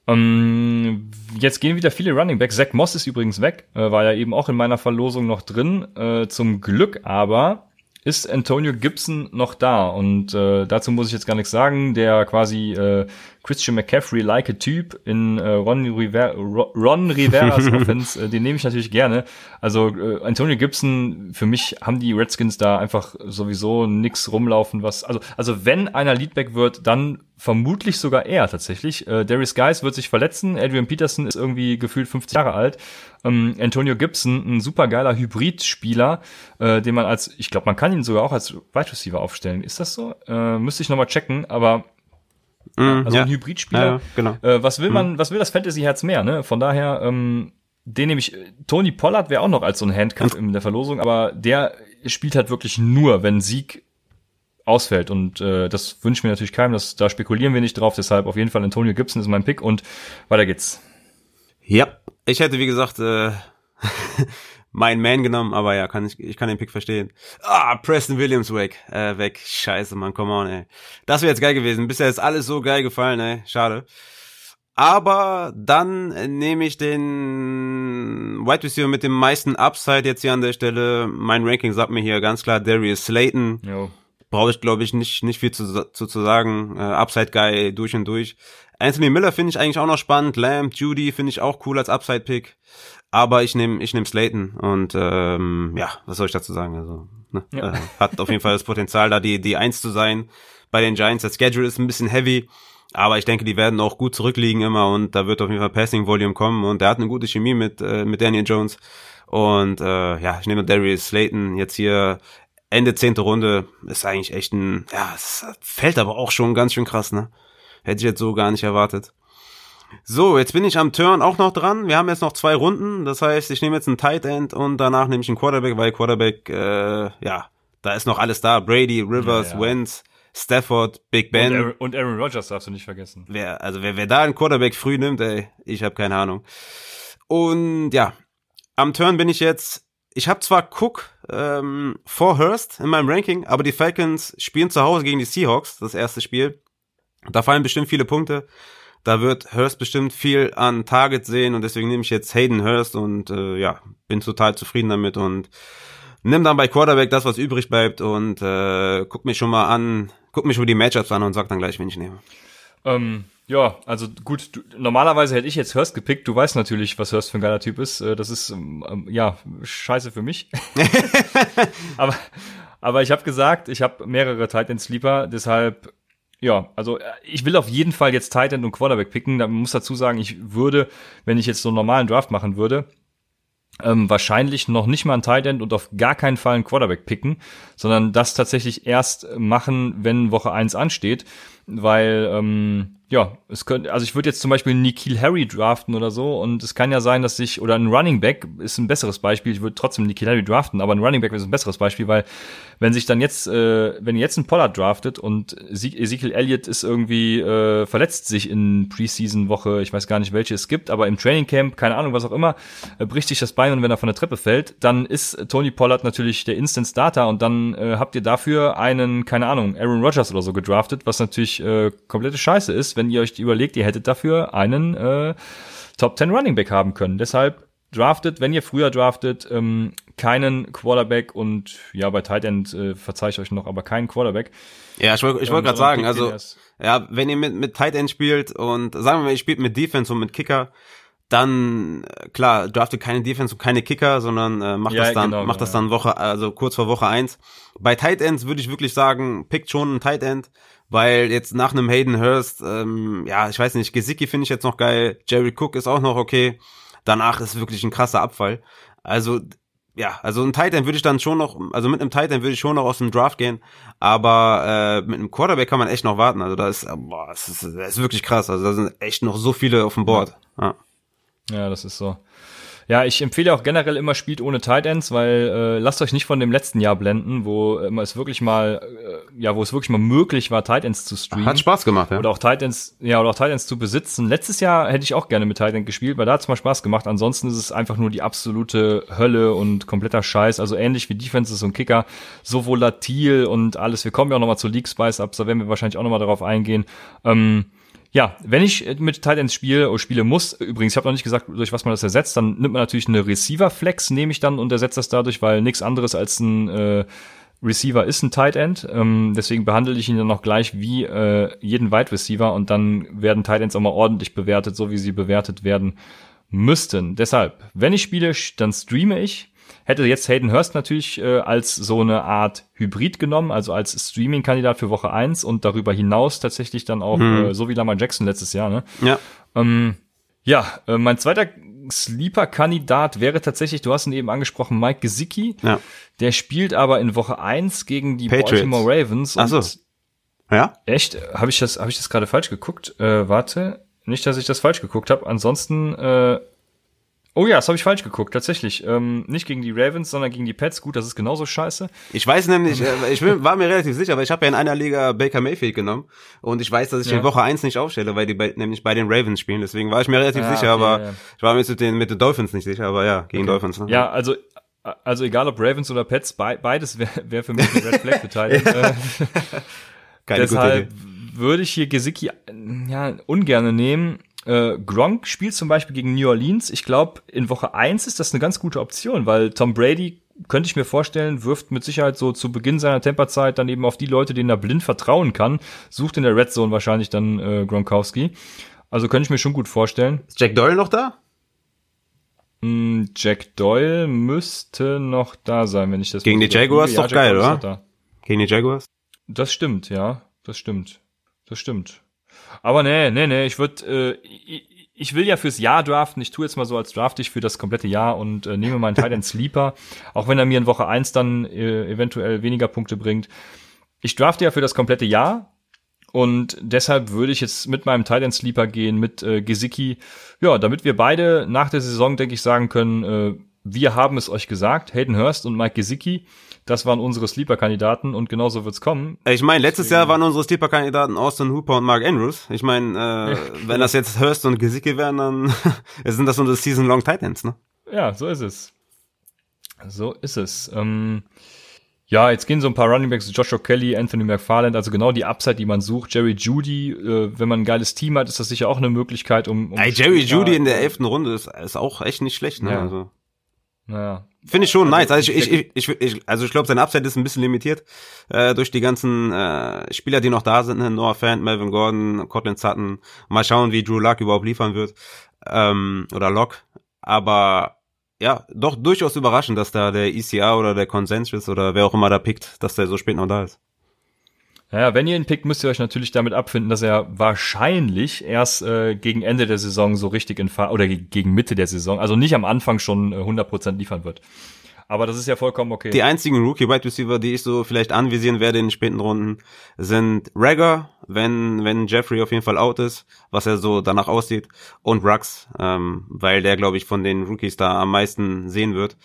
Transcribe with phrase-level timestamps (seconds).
[0.05, 1.09] Ähm,
[1.39, 2.55] jetzt gehen wieder viele Running Backs.
[2.57, 5.87] Zach Moss ist übrigens weg, äh, war ja eben auch in meiner Verlosung noch drin.
[5.95, 7.67] Äh, zum Glück aber
[8.05, 11.93] ist Antonio Gibson noch da und äh, dazu muss ich jetzt gar nichts sagen.
[11.93, 13.07] Der quasi äh,
[13.43, 18.91] Christian McCaffrey-like Typ in äh, Ron, River Ron Riveras Offense, äh, den nehme ich natürlich
[18.91, 19.23] gerne.
[19.61, 25.03] Also äh, Antonio Gibson, für mich haben die Redskins da einfach sowieso nix rumlaufen, was
[25.03, 29.07] also also wenn einer Leadback wird, dann vermutlich sogar er tatsächlich.
[29.07, 32.77] Äh, Darius Guys wird sich verletzen, Adrian Peterson ist irgendwie gefühlt 50 Jahre alt.
[33.23, 36.21] Ähm, Antonio Gibson, ein supergeiler Hybrid-Spieler,
[36.59, 39.63] äh, den man als, ich glaube, man kann ihn sogar auch als Wide Receiver aufstellen.
[39.63, 40.15] Ist das so?
[40.27, 41.85] Äh, müsste ich nochmal checken, aber
[42.77, 43.23] Mhm, also ja.
[43.23, 43.85] ein Hybridspieler.
[43.85, 44.37] Ja, genau.
[44.41, 46.43] Äh, was will man, was will das Fantasy-Herz mehr, ne?
[46.43, 47.53] Von daher, ähm,
[47.85, 48.35] den nehme ich,
[48.67, 52.35] Tony Pollard wäre auch noch als so ein Handcuff in der Verlosung, aber der spielt
[52.35, 53.83] halt wirklich nur, wenn Sieg
[54.65, 57.95] ausfällt und äh, das wünsche ich mir natürlich keinem, das, da spekulieren wir nicht drauf,
[57.95, 59.83] deshalb auf jeden Fall Antonio Gibson ist mein Pick und
[60.29, 60.81] weiter geht's.
[61.65, 61.87] Ja,
[62.25, 63.31] ich hätte wie gesagt äh,
[64.71, 67.11] meinen Man genommen, aber ja, kann ich, ich kann den Pick verstehen.
[67.41, 69.39] Ah, Preston Williams weg, äh, weg.
[69.43, 70.65] Scheiße, Mann, come on, ey.
[71.05, 71.87] Das wäre jetzt geil gewesen.
[71.87, 73.43] Bisher ist alles so geil gefallen, ey.
[73.45, 73.85] Schade.
[74.75, 76.09] Aber dann
[76.39, 81.07] nehme ich den Wide Receiver mit dem meisten Upside jetzt hier an der Stelle.
[81.07, 83.61] Mein Ranking sagt mir hier ganz klar Darius Slayton.
[83.63, 83.91] Jo.
[84.33, 86.75] Brauche ich, glaube ich, nicht, nicht viel zu, zu, zu sagen.
[86.75, 88.35] Äh, Upside Guy durch und durch.
[88.79, 90.37] Anthony Miller finde ich eigentlich auch noch spannend.
[90.37, 92.57] Lamb, Judy finde ich auch cool als Upside-Pick.
[93.11, 96.75] Aber ich nehme ich nehm Slayton und ähm, ja, was soll ich dazu sagen?
[96.75, 97.43] Also, ne?
[97.53, 97.73] ja.
[97.73, 100.29] äh, hat auf jeden Fall das Potenzial, da die, die Eins zu sein
[100.71, 101.21] bei den Giants.
[101.21, 102.49] Der Schedule ist ein bisschen heavy,
[102.91, 105.69] aber ich denke, die werden auch gut zurückliegen immer und da wird auf jeden Fall
[105.69, 108.79] Passing Volume kommen und der hat eine gute Chemie mit, äh, mit Daniel Jones.
[109.27, 112.17] Und äh, ja, ich nehme Darius Slayton jetzt hier
[112.73, 113.67] Ende zehnte Runde.
[113.85, 117.29] Ist eigentlich echt ein, ja, es fällt aber auch schon ganz schön krass, ne?
[117.83, 119.13] Hätte ich jetzt so gar nicht erwartet.
[120.03, 121.87] So, jetzt bin ich am Turn auch noch dran.
[121.87, 123.05] Wir haben jetzt noch zwei Runden.
[123.05, 125.91] Das heißt, ich nehme jetzt einen Tight End und danach nehme ich einen Quarterback, weil
[125.91, 127.49] Quarterback, äh, ja,
[127.83, 128.59] da ist noch alles da.
[128.59, 129.61] Brady, Rivers, ja, ja.
[129.61, 130.03] Wentz,
[130.35, 131.53] Stafford, Big Ben.
[131.53, 133.25] Und Aaron, und Aaron Rodgers darfst du nicht vergessen.
[133.27, 136.43] Wer, also wer, wer da einen Quarterback früh nimmt, ey, ich habe keine Ahnung.
[137.27, 138.13] Und ja,
[138.75, 139.82] am Turn bin ich jetzt.
[140.15, 144.81] Ich habe zwar Cook ähm, vor Hurst in meinem Ranking, aber die Falcons spielen zu
[144.81, 146.61] Hause gegen die Seahawks, das erste Spiel.
[147.29, 148.47] Da fallen bestimmt viele Punkte.
[149.03, 152.95] Da wird Hurst bestimmt viel an Target sehen und deswegen nehme ich jetzt Hayden Hurst
[152.95, 155.49] und äh, ja, bin total zufrieden damit und
[156.23, 160.11] nimm dann bei Quarterback das, was übrig bleibt und äh, guck mich schon mal an,
[160.31, 162.19] guck mich über die Matchups an und sag dann gleich, wen ich nehme.
[162.85, 166.27] Ähm, ja, also gut, du, normalerweise hätte ich jetzt Hurst gepickt.
[166.27, 168.01] Du weißt natürlich, was Hurst für ein geiler Typ ist.
[168.01, 170.49] Äh, das ist, ähm, ähm ja, scheiße für mich.
[171.97, 172.15] aber,
[172.79, 175.93] aber ich habe gesagt, ich habe mehrere Titan Sleeper, deshalb
[176.43, 179.39] ja, also äh, ich will auf jeden Fall jetzt Tight End und Quarterback picken.
[179.39, 180.89] Da muss dazu sagen, ich würde,
[181.25, 182.85] wenn ich jetzt so einen normalen Draft machen würde,
[183.81, 187.05] ähm, wahrscheinlich noch nicht mal ein Tight End und auf gar keinen Fall einen Quarterback
[187.05, 187.37] picken,
[187.75, 191.25] sondern das tatsächlich erst machen, wenn Woche eins ansteht,
[191.65, 196.09] weil ähm, ja, es könnte, also ich würde jetzt zum Beispiel Nikhil Harry draften oder
[196.09, 199.19] so und es kann ja sein, dass sich, oder ein Running Back ist ein besseres
[199.19, 202.07] Beispiel, ich würde trotzdem Nikhil Harry draften, aber ein Running Back ist ein besseres Beispiel,
[202.07, 202.25] weil
[202.79, 206.83] wenn sich dann jetzt, äh, wenn ihr jetzt ein Pollard draftet und Ezekiel Elliott ist
[206.83, 211.17] irgendwie, äh, verletzt sich in Preseason-Woche, ich weiß gar nicht, welche es gibt, aber im
[211.17, 212.55] Training Camp, keine Ahnung, was auch immer,
[212.97, 215.69] äh, bricht sich das Bein und wenn er von der Treppe fällt, dann ist Tony
[215.69, 220.03] Pollard natürlich der Instant Starter und dann äh, habt ihr dafür einen, keine Ahnung, Aaron
[220.03, 223.85] Rodgers oder so gedraftet, was natürlich äh, komplette Scheiße ist, wenn ihr euch überlegt, ihr
[223.85, 225.35] hättet dafür einen äh,
[225.97, 227.17] Top 10 Running Back haben können.
[227.17, 232.95] Deshalb draftet, wenn ihr früher draftet, ähm, keinen Quarterback und ja, bei Tight End äh,
[232.95, 234.51] verzeih ich euch noch, aber keinen Quarterback.
[234.97, 236.33] Ja, ich wollte ich wollt ähm, gerade sagen, also
[236.81, 239.77] ja, wenn ihr mit, mit Tight End spielt und sagen wir mal, ihr spielt mit
[239.77, 240.71] Defense und mit Kicker,
[241.29, 245.31] dann äh, klar, draftet keine Defense und keine Kicker, sondern äh, macht ja, das dann
[245.31, 247.39] genau, macht genau, das dann Woche also kurz vor Woche eins.
[247.79, 250.51] Bei Tight Ends würde ich wirklich sagen, pickt schon einen Tight End,
[250.93, 254.63] weil jetzt nach einem Hayden Hurst, ähm, ja, ich weiß nicht, Gesicki finde ich jetzt
[254.63, 256.59] noch geil, Jerry Cook ist auch noch okay.
[257.03, 258.61] Danach ist wirklich ein krasser Abfall.
[259.01, 259.39] Also
[259.95, 262.43] ja, also ein Tight End würde ich dann schon noch, also mit einem Tight End
[262.43, 263.61] würde ich schon noch aus dem Draft gehen,
[263.99, 266.43] aber äh, mit einem Quarterback kann man echt noch warten.
[266.43, 268.51] Also da ist, boah, das ist, das ist wirklich krass.
[268.51, 270.37] Also da sind echt noch so viele auf dem Board.
[270.59, 270.75] Ja,
[271.49, 272.17] ja das ist so.
[272.87, 276.25] Ja, ich empfehle auch generell immer spielt ohne Tight Ends, weil äh, lasst euch nicht
[276.25, 279.89] von dem letzten Jahr blenden, wo äh, es wirklich mal, äh, ja, wo es wirklich
[279.89, 281.45] mal möglich war, Tight Ends zu streamen.
[281.45, 282.19] Hat Spaß gemacht, ja.
[282.19, 284.27] Oder auch Tight Ends, ja, oder auch Tight Ends zu besitzen.
[284.27, 286.55] Letztes Jahr hätte ich auch gerne mit Tight End gespielt, weil da hat es mal
[286.55, 287.07] Spaß gemacht.
[287.07, 290.59] Ansonsten ist es einfach nur die absolute Hölle und kompletter Scheiß.
[290.59, 292.05] Also ähnlich wie Defenses und Kicker,
[292.43, 294.03] so volatil und alles.
[294.03, 296.19] Wir kommen ja auch nochmal zu League Spice Ups, da werden wir wahrscheinlich auch nochmal
[296.19, 296.85] darauf eingehen.
[297.23, 297.65] Ähm,
[298.13, 301.47] ja, wenn ich mit Titans spiele oder spiele muss, übrigens, ich habe noch nicht gesagt,
[301.49, 304.71] durch was man das ersetzt, dann nimmt man natürlich eine Receiver-Flex, nehme ich dann und
[304.71, 307.05] ersetzt das dadurch, weil nichts anderes als ein äh,
[307.63, 308.87] Receiver ist ein Tight End.
[308.91, 313.07] Ähm, deswegen behandle ich ihn dann noch gleich wie äh, jeden Wide Receiver und dann
[313.19, 315.97] werden Tight Ends auch mal ordentlich bewertet, so wie sie bewertet werden
[316.51, 317.15] müssten.
[317.15, 319.51] Deshalb, wenn ich spiele, dann streame ich
[319.85, 324.77] Hätte jetzt Hayden Hurst natürlich äh, als so eine Art Hybrid genommen, also als Streaming-Kandidat
[324.77, 327.45] für Woche 1 und darüber hinaus tatsächlich dann auch, hm.
[327.45, 328.83] äh, so wie Lamar Jackson letztes Jahr, ne?
[329.01, 329.19] Ja.
[329.55, 329.95] Ähm,
[330.43, 331.47] ja, äh, mein zweiter
[331.91, 335.55] Sleeper-Kandidat wäre tatsächlich, du hast ihn eben angesprochen, Mike Gesicki.
[335.61, 335.79] Ja.
[336.19, 338.51] Der spielt aber in Woche 1 gegen die Patriots.
[338.51, 339.37] Baltimore Ravens.
[339.37, 339.61] Ach so.
[340.51, 340.73] Ja?
[340.85, 341.17] Echt?
[341.33, 342.99] Habe ich das, hab ich das gerade falsch geguckt?
[342.99, 343.85] Äh, warte.
[344.05, 345.25] Nicht, dass ich das falsch geguckt habe.
[345.25, 346.39] Ansonsten äh,
[347.35, 348.85] Oh ja, das habe ich falsch geguckt, tatsächlich.
[348.85, 350.81] Ähm, nicht gegen die Ravens, sondern gegen die Pets.
[350.81, 351.89] Gut, das ist genauso scheiße.
[352.11, 354.75] Ich weiß nämlich, äh, ich war mir relativ sicher, weil ich habe ja in einer
[354.75, 356.05] Liga Baker Mayfield genommen
[356.41, 357.17] und ich weiß, dass ich ja.
[357.17, 359.61] in Woche eins nicht aufstelle, weil die bei, nämlich bei den Ravens spielen.
[359.61, 361.13] Deswegen war ich mir relativ ja, sicher, okay, aber ja.
[361.37, 363.51] ich war mir mit den, mit den Dolphins nicht sicher, aber ja, gegen okay.
[363.51, 363.79] Dolphins.
[363.79, 363.87] Ne?
[363.89, 364.35] Ja, also
[364.83, 368.21] also egal ob Ravens oder Pets, be beides wäre wär für mich eine Red Flag
[368.21, 368.65] beteiligt.
[370.25, 370.89] Keine Deshalb
[371.33, 372.29] würde ich hier Gesicki
[372.87, 376.69] ja, ungerne nehmen äh, Gronk spielt zum Beispiel gegen New Orleans.
[376.69, 380.67] Ich glaube, in Woche eins ist das eine ganz gute Option, weil Tom Brady könnte
[380.67, 384.05] ich mir vorstellen, wirft mit Sicherheit so zu Beginn seiner Temperzeit dann eben auf die
[384.05, 385.59] Leute, denen er blind vertrauen kann.
[385.89, 388.31] Sucht in der Red Zone wahrscheinlich dann äh, Gronkowski.
[388.89, 390.21] Also könnte ich mir schon gut vorstellen.
[390.27, 391.19] Ist Jack Doyle noch da?
[392.61, 397.03] Mm, Jack Doyle müsste noch da sein, wenn ich das Gegen die Jaguars ist ja,
[397.03, 397.83] doch Jack geil, oder?
[398.23, 398.85] Gegen die Jaguars?
[399.27, 400.21] Das stimmt, ja.
[400.43, 400.99] Das stimmt.
[401.45, 402.02] Das stimmt.
[402.61, 404.27] Aber nee, nee, nee, ich würde, äh,
[404.95, 406.21] ich, will ja fürs Jahr draften.
[406.21, 408.79] Ich tue jetzt mal so, als draft ich für das komplette Jahr und äh, nehme
[408.79, 409.73] meinen Titan Sleeper,
[410.13, 413.29] auch wenn er mir in Woche eins dann äh, eventuell weniger Punkte bringt.
[414.01, 415.53] Ich drafte ja für das komplette Jahr
[416.13, 419.97] und deshalb würde ich jetzt mit meinem Titan Sleeper gehen, mit äh, Gesicki.
[420.41, 423.33] Ja, damit wir beide nach der Saison, denke ich, sagen können, äh,
[423.63, 426.25] wir haben es euch gesagt, Hayden Hurst und Mike Gesicki,
[426.65, 429.17] das waren unsere Sleeper-Kandidaten und genauso wird's kommen.
[429.25, 432.47] Ich meine, letztes Jahr waren unsere Sleeper-Kandidaten Austin Hooper und Mark Andrews.
[432.49, 433.37] Ich meine, äh,
[433.67, 435.53] wenn das jetzt Hurst und Gesicki wären, dann
[436.05, 437.55] sind das unsere Season-Long Titans, ne?
[437.91, 438.73] Ja, so ist es.
[439.87, 440.71] So ist es.
[440.73, 441.23] Ähm,
[442.05, 445.25] ja, jetzt gehen so ein paar Running Backs, Joshua Kelly, Anthony McFarland, also genau die
[445.25, 446.13] Upside, die man sucht.
[446.13, 449.47] Jerry Judy, äh, wenn man ein geiles Team hat, ist das sicher auch eine Möglichkeit,
[449.47, 449.73] um.
[449.73, 452.71] um Ey, Jerry Judy in der elften Runde ist, ist auch echt nicht schlecht, ne?
[452.71, 452.81] Ja.
[452.81, 453.09] Also.
[453.85, 454.25] Naja.
[454.45, 455.11] Finde ich schon Also, nice.
[455.11, 457.83] Also ich, ich, ich, ich, also ich glaube, sein Upside ist ein bisschen limitiert
[458.29, 460.79] äh, durch die ganzen äh, Spieler, die noch da sind.
[460.79, 460.89] Ne?
[460.89, 462.99] Noah Fant, Melvin Gordon, Cortland Sutton.
[463.29, 464.93] Mal schauen, wie Drew Luck überhaupt liefern wird.
[465.47, 466.63] Ähm, oder Lock.
[467.01, 467.77] Aber
[468.21, 472.09] ja, doch durchaus überraschend, dass da der ECR oder der Consensus oder wer auch immer
[472.09, 473.59] da pickt, dass der so spät noch da ist.
[474.73, 478.63] Naja, wenn ihr ihn pickt, müsst ihr euch natürlich damit abfinden, dass er wahrscheinlich erst
[478.63, 481.99] äh, gegen Ende der Saison so richtig in Fahr oder ge gegen Mitte der Saison,
[481.99, 484.21] also nicht am Anfang schon äh, 100% liefern wird.
[484.87, 485.91] Aber das ist ja vollkommen okay.
[485.91, 489.37] Die einzigen Rookie-Wide Receiver, die ich so vielleicht anvisieren werde in den späten Runden,
[489.77, 494.47] sind Ragger, wenn, wenn Jeffrey auf jeden Fall out ist, was er so danach aussieht,
[494.81, 498.97] und Rux, ähm, weil der, glaube ich, von den Rookies da am meisten sehen wird.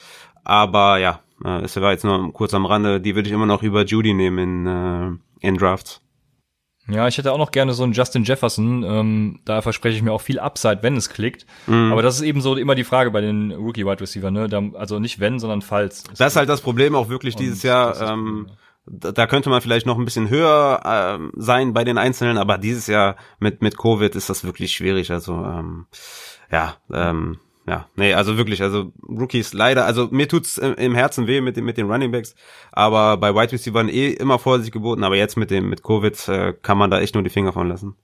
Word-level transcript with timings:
Aber 0.45 0.97
ja, 0.97 1.21
äh, 1.45 1.63
es 1.63 1.79
war 1.79 1.93
jetzt 1.93 2.05
nur 2.05 2.33
kurz 2.33 2.55
am 2.55 2.65
Rande, 2.65 3.03
die 3.03 3.15
würde 3.15 3.29
ich 3.29 3.35
immer 3.35 3.47
noch 3.47 3.63
über 3.63 3.85
Judy 3.85 4.15
nehmen 4.15 4.39
in, 4.39 4.67
äh, 4.67 5.28
in 5.41 5.57
Drafts. 5.57 6.01
Ja, 6.91 7.07
ich 7.07 7.19
hätte 7.19 7.33
auch 7.33 7.39
noch 7.39 7.51
gerne 7.51 7.75
so 7.75 7.85
einen 7.85 7.93
Justin 7.93 8.25
Jefferson. 8.25 8.83
Ähm, 8.83 9.41
da 9.45 9.61
verspreche 9.61 9.97
ich 9.97 10.03
mir 10.03 10.13
auch 10.13 10.23
viel 10.23 10.39
Upside, 10.39 10.79
wenn 10.83 10.97
es 10.97 11.11
klickt. 11.11 11.45
Mhm. 11.67 11.93
Aber 11.93 12.01
das 12.01 12.17
ist 12.17 12.23
eben 12.23 12.41
so 12.41 12.57
immer 12.57 12.75
die 12.75 12.85
Frage 12.85 13.11
bei 13.11 13.21
den 13.21 13.53
Rookie 13.53 13.85
Wide 13.85 14.01
Receiver, 14.01 14.31
ne? 14.31 14.49
Da, 14.49 14.63
also 14.75 14.99
nicht 14.99 15.21
wenn, 15.21 15.39
sondern 15.39 15.61
falls. 15.61 16.05
Das 16.17 16.33
ist 16.33 16.37
halt 16.37 16.49
das 16.49 16.63
Problem 16.63 16.95
auch 16.95 17.11
wirklich 17.11 17.37
dieses 17.37 17.63
Jahr. 17.63 18.01
Ähm, 18.01 18.47
da 18.87 19.27
könnte 19.27 19.51
man 19.51 19.61
vielleicht 19.61 19.85
noch 19.85 19.99
ein 19.99 20.05
bisschen 20.07 20.31
höher 20.31 20.81
ähm, 20.87 21.31
sein 21.37 21.75
bei 21.75 21.85
den 21.85 21.99
Einzelnen, 21.99 22.39
aber 22.39 22.57
dieses 22.57 22.87
Jahr 22.87 23.17
mit 23.39 23.61
mit 23.61 23.77
Covid 23.77 24.15
ist 24.17 24.31
das 24.31 24.45
wirklich 24.45 24.73
schwierig. 24.73 25.11
Also 25.11 25.35
ähm, 25.35 25.87
ja, 26.51 26.77
ähm, 26.91 27.39
ja, 27.69 27.89
nee, 27.97 28.15
also 28.15 28.37
wirklich, 28.37 28.63
also 28.63 28.93
Rookies 29.07 29.53
leider, 29.53 29.85
also 29.85 30.09
mir 30.11 30.29
tut's 30.29 30.59
im, 30.59 30.75
im 30.75 30.95
Herzen 30.95 31.27
weh 31.27 31.41
mit 31.41 31.57
den 31.57 31.65
mit 31.65 31.77
den 31.77 31.91
Running 31.91 32.11
Backs, 32.11 32.35
aber 32.73 33.17
bei 33.17 33.35
Wide 33.35 33.53
Receivers 33.53 33.89
eh 33.89 34.11
immer 34.11 34.39
Vorsicht 34.39 34.73
geboten, 34.73 35.05
aber 35.05 35.17
jetzt 35.17 35.37
mit 35.37 35.51
dem 35.51 35.69
mit 35.69 35.83
Covid 35.83 36.29
äh, 36.29 36.55
kann 36.63 36.79
man 36.79 36.91
da 36.91 37.01
echt 37.01 37.15
nur 37.15 37.25
die 37.25 37.31
Finger 37.31 37.53
von 37.53 37.69
lassen. 37.69 37.97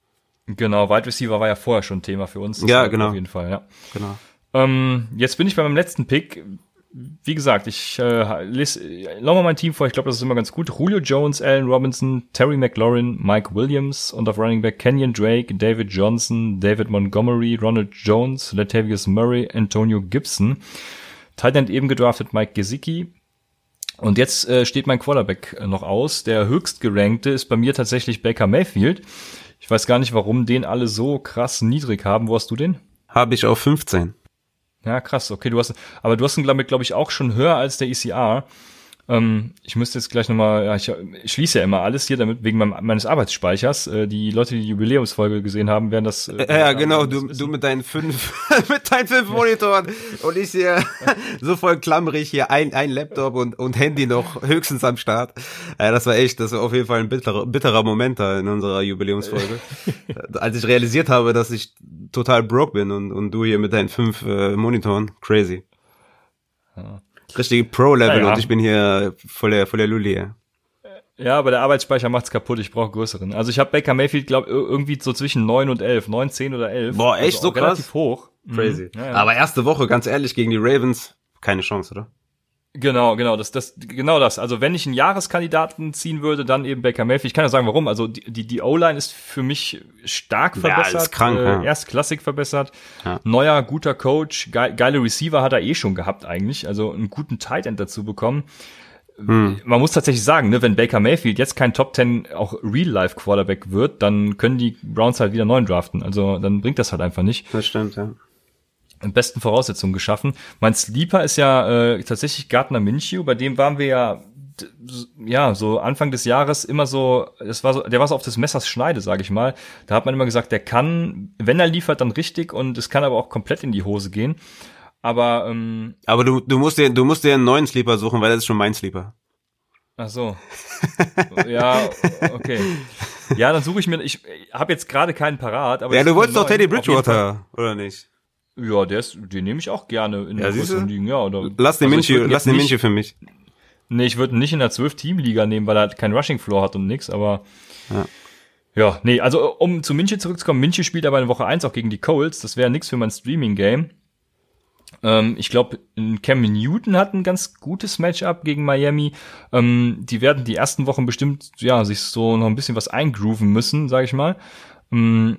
Genau, 0.47 0.91
Wide 0.91 1.07
Receiver 1.07 1.41
war 1.41 1.49
ja 1.49 1.57
vorher 1.57 1.83
schon 1.83 2.03
Thema 2.03 2.27
für 2.27 2.41
uns. 2.41 2.62
Ja, 2.67 2.87
genau. 2.87 3.09
Auf 3.09 3.15
jeden 3.15 3.27
Fall, 3.27 3.51
ja. 3.51 3.62
Genau. 3.95 4.19
Ähm, 4.53 5.09
jetzt 5.17 5.39
bin 5.39 5.47
ich 5.47 5.57
bei 5.57 5.62
meinem 5.62 5.77
letzten 5.77 6.07
Pick. 6.07 6.45
Wie 6.97 7.34
gesagt, 7.34 7.66
ich 7.66 7.99
äh, 7.99 8.45
lese 8.45 8.80
äh, 8.80 9.18
lau 9.18 9.34
mal 9.34 9.42
mein 9.42 9.57
Team 9.57 9.74
vor. 9.74 9.88
Ich 9.88 9.92
glaube, 9.92 10.09
das 10.09 10.16
ist 10.16 10.22
immer 10.22 10.36
ganz 10.36 10.53
gut. 10.53 10.70
Julio 10.78 10.99
Jones, 10.99 11.42
Allen 11.42 11.66
Robinson, 11.66 12.22
Terry 12.32 12.57
McLaurin, 12.57 13.18
Mike 13.20 13.53
Williams 13.53 14.12
und 14.12 14.28
auf 14.28 14.38
Running 14.38 14.62
Back 14.62 14.78
Kenyon 14.78 15.12
Drake, 15.12 15.53
David 15.57 15.90
Johnson, 15.90 16.61
David 16.61 16.90
Montgomery, 16.90 17.57
Ronald 17.57 17.92
Jones, 17.95 18.53
Latavius 18.53 19.09
Murray, 19.09 19.49
Antonio 19.53 20.01
Gibson. 20.01 20.59
Tight 21.34 21.57
End 21.57 21.68
eben 21.68 21.88
gedraftet 21.88 22.32
Mike 22.32 22.53
Gesicki. 22.55 23.12
Und 23.97 24.16
jetzt 24.16 24.49
äh, 24.49 24.64
steht 24.64 24.86
mein 24.86 25.01
Quarterback 25.01 25.57
äh, 25.59 25.66
noch 25.66 25.82
aus. 25.82 26.22
Der 26.22 26.47
höchst 26.47 26.80
gerankte 26.80 27.30
ist 27.30 27.47
bei 27.47 27.57
mir 27.57 27.74
tatsächlich 27.74 28.22
Baker 28.22 28.47
Mayfield. 28.47 29.03
Ich 29.59 29.68
weiß 29.68 29.88
gar 29.88 29.99
nicht, 29.99 30.14
warum 30.14 30.47
den 30.47 30.64
alle 30.64 30.86
so 30.86 31.18
krass 31.18 31.61
niedrig 31.61 32.05
haben. 32.05 32.28
Wo 32.28 32.36
hast 32.36 32.53
du 32.53 32.57
den? 32.57 32.76
Habe 33.09 33.34
ich 33.34 33.47
auf 33.47 33.59
15. 33.59 34.14
Ja, 34.85 35.01
krass. 35.01 35.30
Okay, 35.30 35.51
du 35.51 35.59
hast, 35.59 35.74
aber 36.03 36.16
du 36.16 36.24
hast 36.24 36.37
ihn, 36.37 36.45
glaube 36.45 36.64
glaub 36.64 36.82
ich, 36.82 36.95
auch 36.95 37.11
schon 37.11 37.35
höher 37.35 37.57
als 37.57 37.78
der 37.78 37.89
ECR. 37.89 38.45
Ähm, 39.07 39.53
ich 39.63 39.77
müsste 39.77 39.99
jetzt 39.99 40.09
gleich 40.09 40.31
nochmal, 40.31 40.65
ja, 40.65 40.77
ich, 40.77 40.91
ich 41.23 41.33
schließe 41.33 41.59
ja 41.59 41.65
immer 41.65 41.81
alles 41.81 42.07
hier, 42.07 42.17
damit 42.17 42.43
wegen 42.43 42.57
meinem, 42.57 42.75
meines 42.81 43.05
Arbeitsspeichers. 43.05 43.87
Äh, 43.87 44.07
die 44.07 44.31
Leute, 44.31 44.55
die 44.55 44.63
die 44.63 44.69
Jubiläumsfolge 44.69 45.43
gesehen 45.43 45.69
haben, 45.69 45.91
werden 45.91 46.05
das. 46.05 46.29
Äh, 46.29 46.47
Ja, 46.65 46.73
genau, 46.73 47.05
du, 47.05 47.27
du 47.27 47.47
mit 47.47 47.63
deinen 47.65 47.83
fünf, 47.83 48.33
mit 48.69 48.91
deinen 48.91 49.07
fünf 49.07 49.29
Monitoren 49.29 49.89
und 50.23 50.37
ich 50.39 50.53
hier 50.53 50.83
so 51.41 51.57
voll 51.57 51.79
klammerig 51.81 52.31
hier 52.31 52.51
ein, 52.51 52.73
ein 52.73 52.91
Laptop 52.91 53.35
und, 53.35 53.59
und 53.59 53.79
Handy 53.79 54.07
noch 54.07 54.43
höchstens 54.43 54.83
am 54.85 54.97
Start. 54.97 55.35
Ja, 55.79 55.91
das 55.91 56.07
war 56.07 56.17
echt, 56.17 56.41
das 56.41 56.53
war 56.53 56.63
auf 56.63 56.73
jeden 56.73 56.87
Fall 56.87 57.01
ein 57.01 57.11
bitterer, 57.11 57.45
bitterer 57.45 57.83
Moment 57.83 58.21
da 58.21 58.39
in 58.39 58.49
unserer 58.49 58.81
Jubiläumsfolge. 58.81 59.61
Als 60.35 60.57
ich 60.57 60.67
realisiert 60.67 61.11
habe, 61.11 61.35
dass 61.35 61.51
ich 61.51 61.75
total 62.13 62.43
broke 62.43 62.73
bin 62.73 62.91
und, 62.91 63.13
und 63.13 63.33
du 63.33 63.45
hier 63.45 63.59
mit 63.59 63.73
deinen 63.75 63.91
fünf 63.91 64.23
äh, 64.23 64.57
Monitoren, 64.57 65.11
crazy. 65.21 65.65
Richtig 67.37 67.70
Pro-Level 67.70 68.20
Naja. 68.20 68.33
und 68.33 68.39
ich 68.39 68.49
bin 68.49 68.59
hier 68.59 69.14
voll 69.27 69.51
der, 69.51 69.66
voll 69.66 69.79
der 69.79 69.87
Lulli. 69.87 70.14
ja. 70.16 70.35
Ja, 71.16 71.39
aber 71.39 71.53
der 71.53 71.61
Arbeitsspeicher 71.61 72.09
macht's 72.09 72.29
kaputt. 72.31 72.59
Ich 72.59 72.72
brauche 72.72 72.91
größeren. 72.91 73.35
Also 73.35 73.49
ich 73.51 73.61
habe 73.61 73.70
Baker 73.70 73.95
Mayfield, 73.95 74.27
glaube 74.27 74.51
irgendwie 74.51 74.99
so 75.01 75.12
zwischen 75.12 75.47
9 75.47 75.68
und 75.68 75.81
11. 75.81 76.09
9, 76.09 76.29
10 76.31 76.55
oder 76.55 76.72
11. 76.72 76.97
Boah, 76.97 77.16
echt 77.16 77.37
also 77.37 77.43
so 77.49 77.53
krass? 77.53 77.62
Relativ 77.79 77.95
hoch. 77.95 78.31
Crazy. 78.53 78.91
Mhm. 78.93 79.01
Ja, 79.01 79.07
ja. 79.07 79.12
Aber 79.12 79.33
erste 79.35 79.64
Woche, 79.64 79.87
ganz 79.87 80.09
ehrlich, 80.09 80.35
gegen 80.35 80.51
die 80.51 80.57
Ravens, 80.57 81.14
keine 81.41 81.62
Chance, 81.62 81.95
oder? 81.95 82.09
Genau, 82.77 83.14
genau, 83.14 83.37
das, 83.37 83.53
das, 83.53 83.75
genau 83.77 84.18
das. 84.18 84.41
Also 84.41 84.61
wenn 84.61 84.75
ich 84.75 84.85
einen 84.85 84.97
Jahreskandidaten 84.97 85.95
ziehen 85.95 86.22
würde, 86.22 86.45
dann 86.45 86.64
eben 86.64 86.83
Baker 86.83 87.05
Mayfield. 87.05 87.27
Ich 87.27 87.35
kann 87.35 87.45
ja 87.45 87.49
sagen, 87.49 87.68
warum. 87.68 87.87
Also 87.87 88.09
die, 88.09 88.33
die, 88.33 88.49
die 88.49 88.62
O-Line 88.62 88.99
ist 88.99 89.12
für 89.12 89.45
mich 89.45 89.81
stark 90.05 90.57
Ja, 90.57 90.62
verbessert, 90.62 91.03
ist 91.03 91.12
krank, 91.12 91.39
äh, 91.39 91.45
ja. 91.45 91.62
erstklassig 91.62 92.20
verbessert. 92.20 92.72
Ja. 93.05 93.20
Neuer, 93.22 93.62
guter 93.62 93.95
Coach, 93.95 94.51
ge 94.51 94.75
geile 94.75 95.01
Receiver 95.01 95.41
hat 95.41 95.53
er 95.53 95.62
eh 95.62 95.77
schon 95.77 95.95
gehabt 95.95 96.25
eigentlich. 96.25 96.66
Also 96.66 96.91
einen 96.91 97.11
guten 97.11 97.39
Tight 97.39 97.66
End 97.66 97.79
dazu 97.79 98.03
bekommen. 98.03 98.43
Hm. 99.18 99.61
Man 99.64 99.79
muss 99.81 99.93
tatsächlich 99.93 100.25
sagen, 100.25 100.49
ne, 100.49 100.61
wenn 100.61 100.75
Baker 100.75 100.99
Mayfield 100.99 101.39
jetzt 101.39 101.55
kein 101.55 101.75
Top 101.75 101.95
10 101.95 102.33
auch 102.35 102.55
Real-Life 102.64 103.14
Quarterback 103.14 103.70
wird, 103.70 104.03
dann 104.03 104.37
können 104.37 104.59
die 104.59 104.77
Browns 104.83 105.20
halt 105.20 105.33
wieder 105.33 105.45
neuen 105.45 105.66
draften. 105.66 106.03
Also 106.03 106.41
dann 106.41 106.61
bringt 106.61 106.81
das 106.81 106.91
halt 106.91 107.03
einfach 107.03 107.22
nicht 107.22 107.47
Das 107.55 107.66
stimmt, 107.66 107.95
ja. 107.95 108.11
Besten 109.13 109.41
Voraussetzungen 109.41 109.93
geschaffen. 109.93 110.35
Mein 110.61 110.75
Sleeper 110.75 111.23
ist 111.23 111.37
ja 111.37 111.95
äh, 111.95 112.03
tatsächlich 112.03 112.49
Gardner 112.49 112.81
Minshew, 112.81 113.25
bei 113.25 113.35
dem 113.35 113.59
waren 113.59 113.79
wir 113.79 113.87
ja 113.87 114.21
ja 115.19 115.55
so 115.55 115.81
Anfang 115.81 116.11
des 116.11 116.25
Jahres 116.25 116.65
immer 116.65 116.87
so, 116.87 117.29
das 117.39 117.65
war 117.65 117.75
so, 117.75 117.83
der 117.83 118.01
war 118.01 118.09
so 118.09 118.15
auf 118.15 118.23
des 118.23 118.37
Messers 118.37 118.69
Schneide, 118.69 119.01
sage 119.01 119.23
ich 119.23 119.31
mal. 119.31 119.55
Da 119.87 119.95
hat 119.95 120.07
man 120.07 120.15
immer 120.15 120.25
gesagt, 120.25 120.53
der 120.53 120.61
kann, 120.61 121.35
wenn 121.39 121.59
er 121.61 121.67
liefert, 121.67 122.01
dann 122.01 122.13
richtig 122.13 122.53
und 122.53 122.79
es 122.79 122.91
kann 122.91 123.05
aber 123.05 123.17
auch 123.17 123.29
komplett 123.29 123.65
in 123.65 123.73
die 123.73 123.83
Hose 123.83 124.11
gehen. 124.11 124.37
Aber 125.03 125.47
ähm, 125.49 125.97
Aber 126.07 126.25
du, 126.25 126.41
du 126.41 126.59
musst 126.59 126.79
dir, 126.79 126.91
du 126.91 127.05
musst 127.05 127.25
dir 127.25 127.35
einen 127.35 127.45
neuen 127.45 127.67
Sleeper 127.67 127.99
suchen, 127.99 128.21
weil 128.21 128.31
das 128.31 128.39
ist 128.39 128.47
schon 128.47 128.57
mein 128.57 128.75
Sleeper. 128.75 129.15
ach 129.97 130.09
so, 130.09 130.37
ja, 131.49 131.89
okay, 132.33 132.61
ja, 133.37 133.53
dann 133.53 133.63
suche 133.63 133.81
ich 133.81 133.87
mir, 133.87 134.01
ich 134.03 134.21
habe 134.53 134.73
jetzt 134.73 134.89
gerade 134.89 135.15
keinen 135.15 135.39
parat. 135.39 135.83
Aber 135.83 135.95
Ja, 135.95 136.05
du 136.05 136.15
wolltest 136.15 136.37
doch 136.37 136.47
Teddy. 136.47 136.67
Bridgewater, 136.67 137.47
oder 137.57 137.75
nicht? 137.75 138.09
Ja, 138.57 138.85
der 138.87 139.01
ist, 139.01 139.19
den 139.21 139.45
nehme 139.45 139.59
ich 139.59 139.69
auch 139.69 139.89
gerne 139.89 140.23
in 140.29 140.39
Ja, 140.39 140.45
der 140.45 140.53
größeren 140.53 140.87
Ligen, 140.89 141.07
ja. 141.07 141.21
Oder, 141.23 141.51
Lass 141.59 141.79
den 141.79 141.87
Also 141.87 141.97
Minchi, 141.97 142.17
lass 142.17 142.45
den 142.45 142.57
Minchi 142.57 142.79
für 142.79 142.91
mich. 142.91 143.17
Nee, 143.89 144.07
ich 144.07 144.17
würde 144.17 144.35
ihn 144.35 144.39
nicht 144.39 144.53
in 144.53 144.61
der 144.61 144.71
12-Team-Liga 144.71 145.47
nehmen, 145.47 145.67
weil 145.67 145.77
er 145.77 145.81
halt 145.81 145.99
keinen 145.99 146.15
Rushing-Floor 146.15 146.63
hat 146.63 146.77
und 146.77 146.87
nix, 146.87 147.11
aber 147.11 147.43
Ja. 147.91 148.07
ja. 148.75 149.01
nee, 149.03 149.21
also 149.21 149.57
um 149.57 149.83
zu 149.83 149.93
Minchi 149.93 150.19
zurückzukommen, 150.19 150.61
Minchi 150.61 150.85
spielt 150.85 151.05
aber 151.07 151.21
in 151.21 151.29
Woche 151.29 151.45
1 151.47 151.65
auch 151.65 151.73
gegen 151.73 151.91
die 151.91 151.99
Colts, 151.99 152.41
das 152.41 152.57
wäre 152.57 152.71
nix 152.71 152.89
für 152.89 152.97
mein 152.97 153.11
Streaming-Game. 153.11 153.91
Ähm, 155.03 155.35
ich 155.37 155.51
glaube, 155.51 155.81
Cam 156.23 156.41
Newton 156.43 156.97
hat 156.97 157.13
ein 157.13 157.25
ganz 157.25 157.55
gutes 157.55 157.99
Matchup 157.99 158.45
gegen 158.45 158.65
Miami. 158.65 159.13
Ähm, 159.53 159.99
die 160.01 160.21
werden 160.21 160.45
die 160.45 160.55
ersten 160.55 160.87
Wochen 160.87 161.05
bestimmt, 161.05 161.51
ja, 161.59 161.85
sich 161.85 162.01
so 162.01 162.37
noch 162.37 162.47
ein 162.47 162.55
bisschen 162.55 162.77
was 162.77 162.89
eingrooven 162.89 163.53
müssen, 163.53 163.89
sage 163.89 164.05
ich 164.05 164.13
mal. 164.13 164.37
Ähm, 164.93 165.39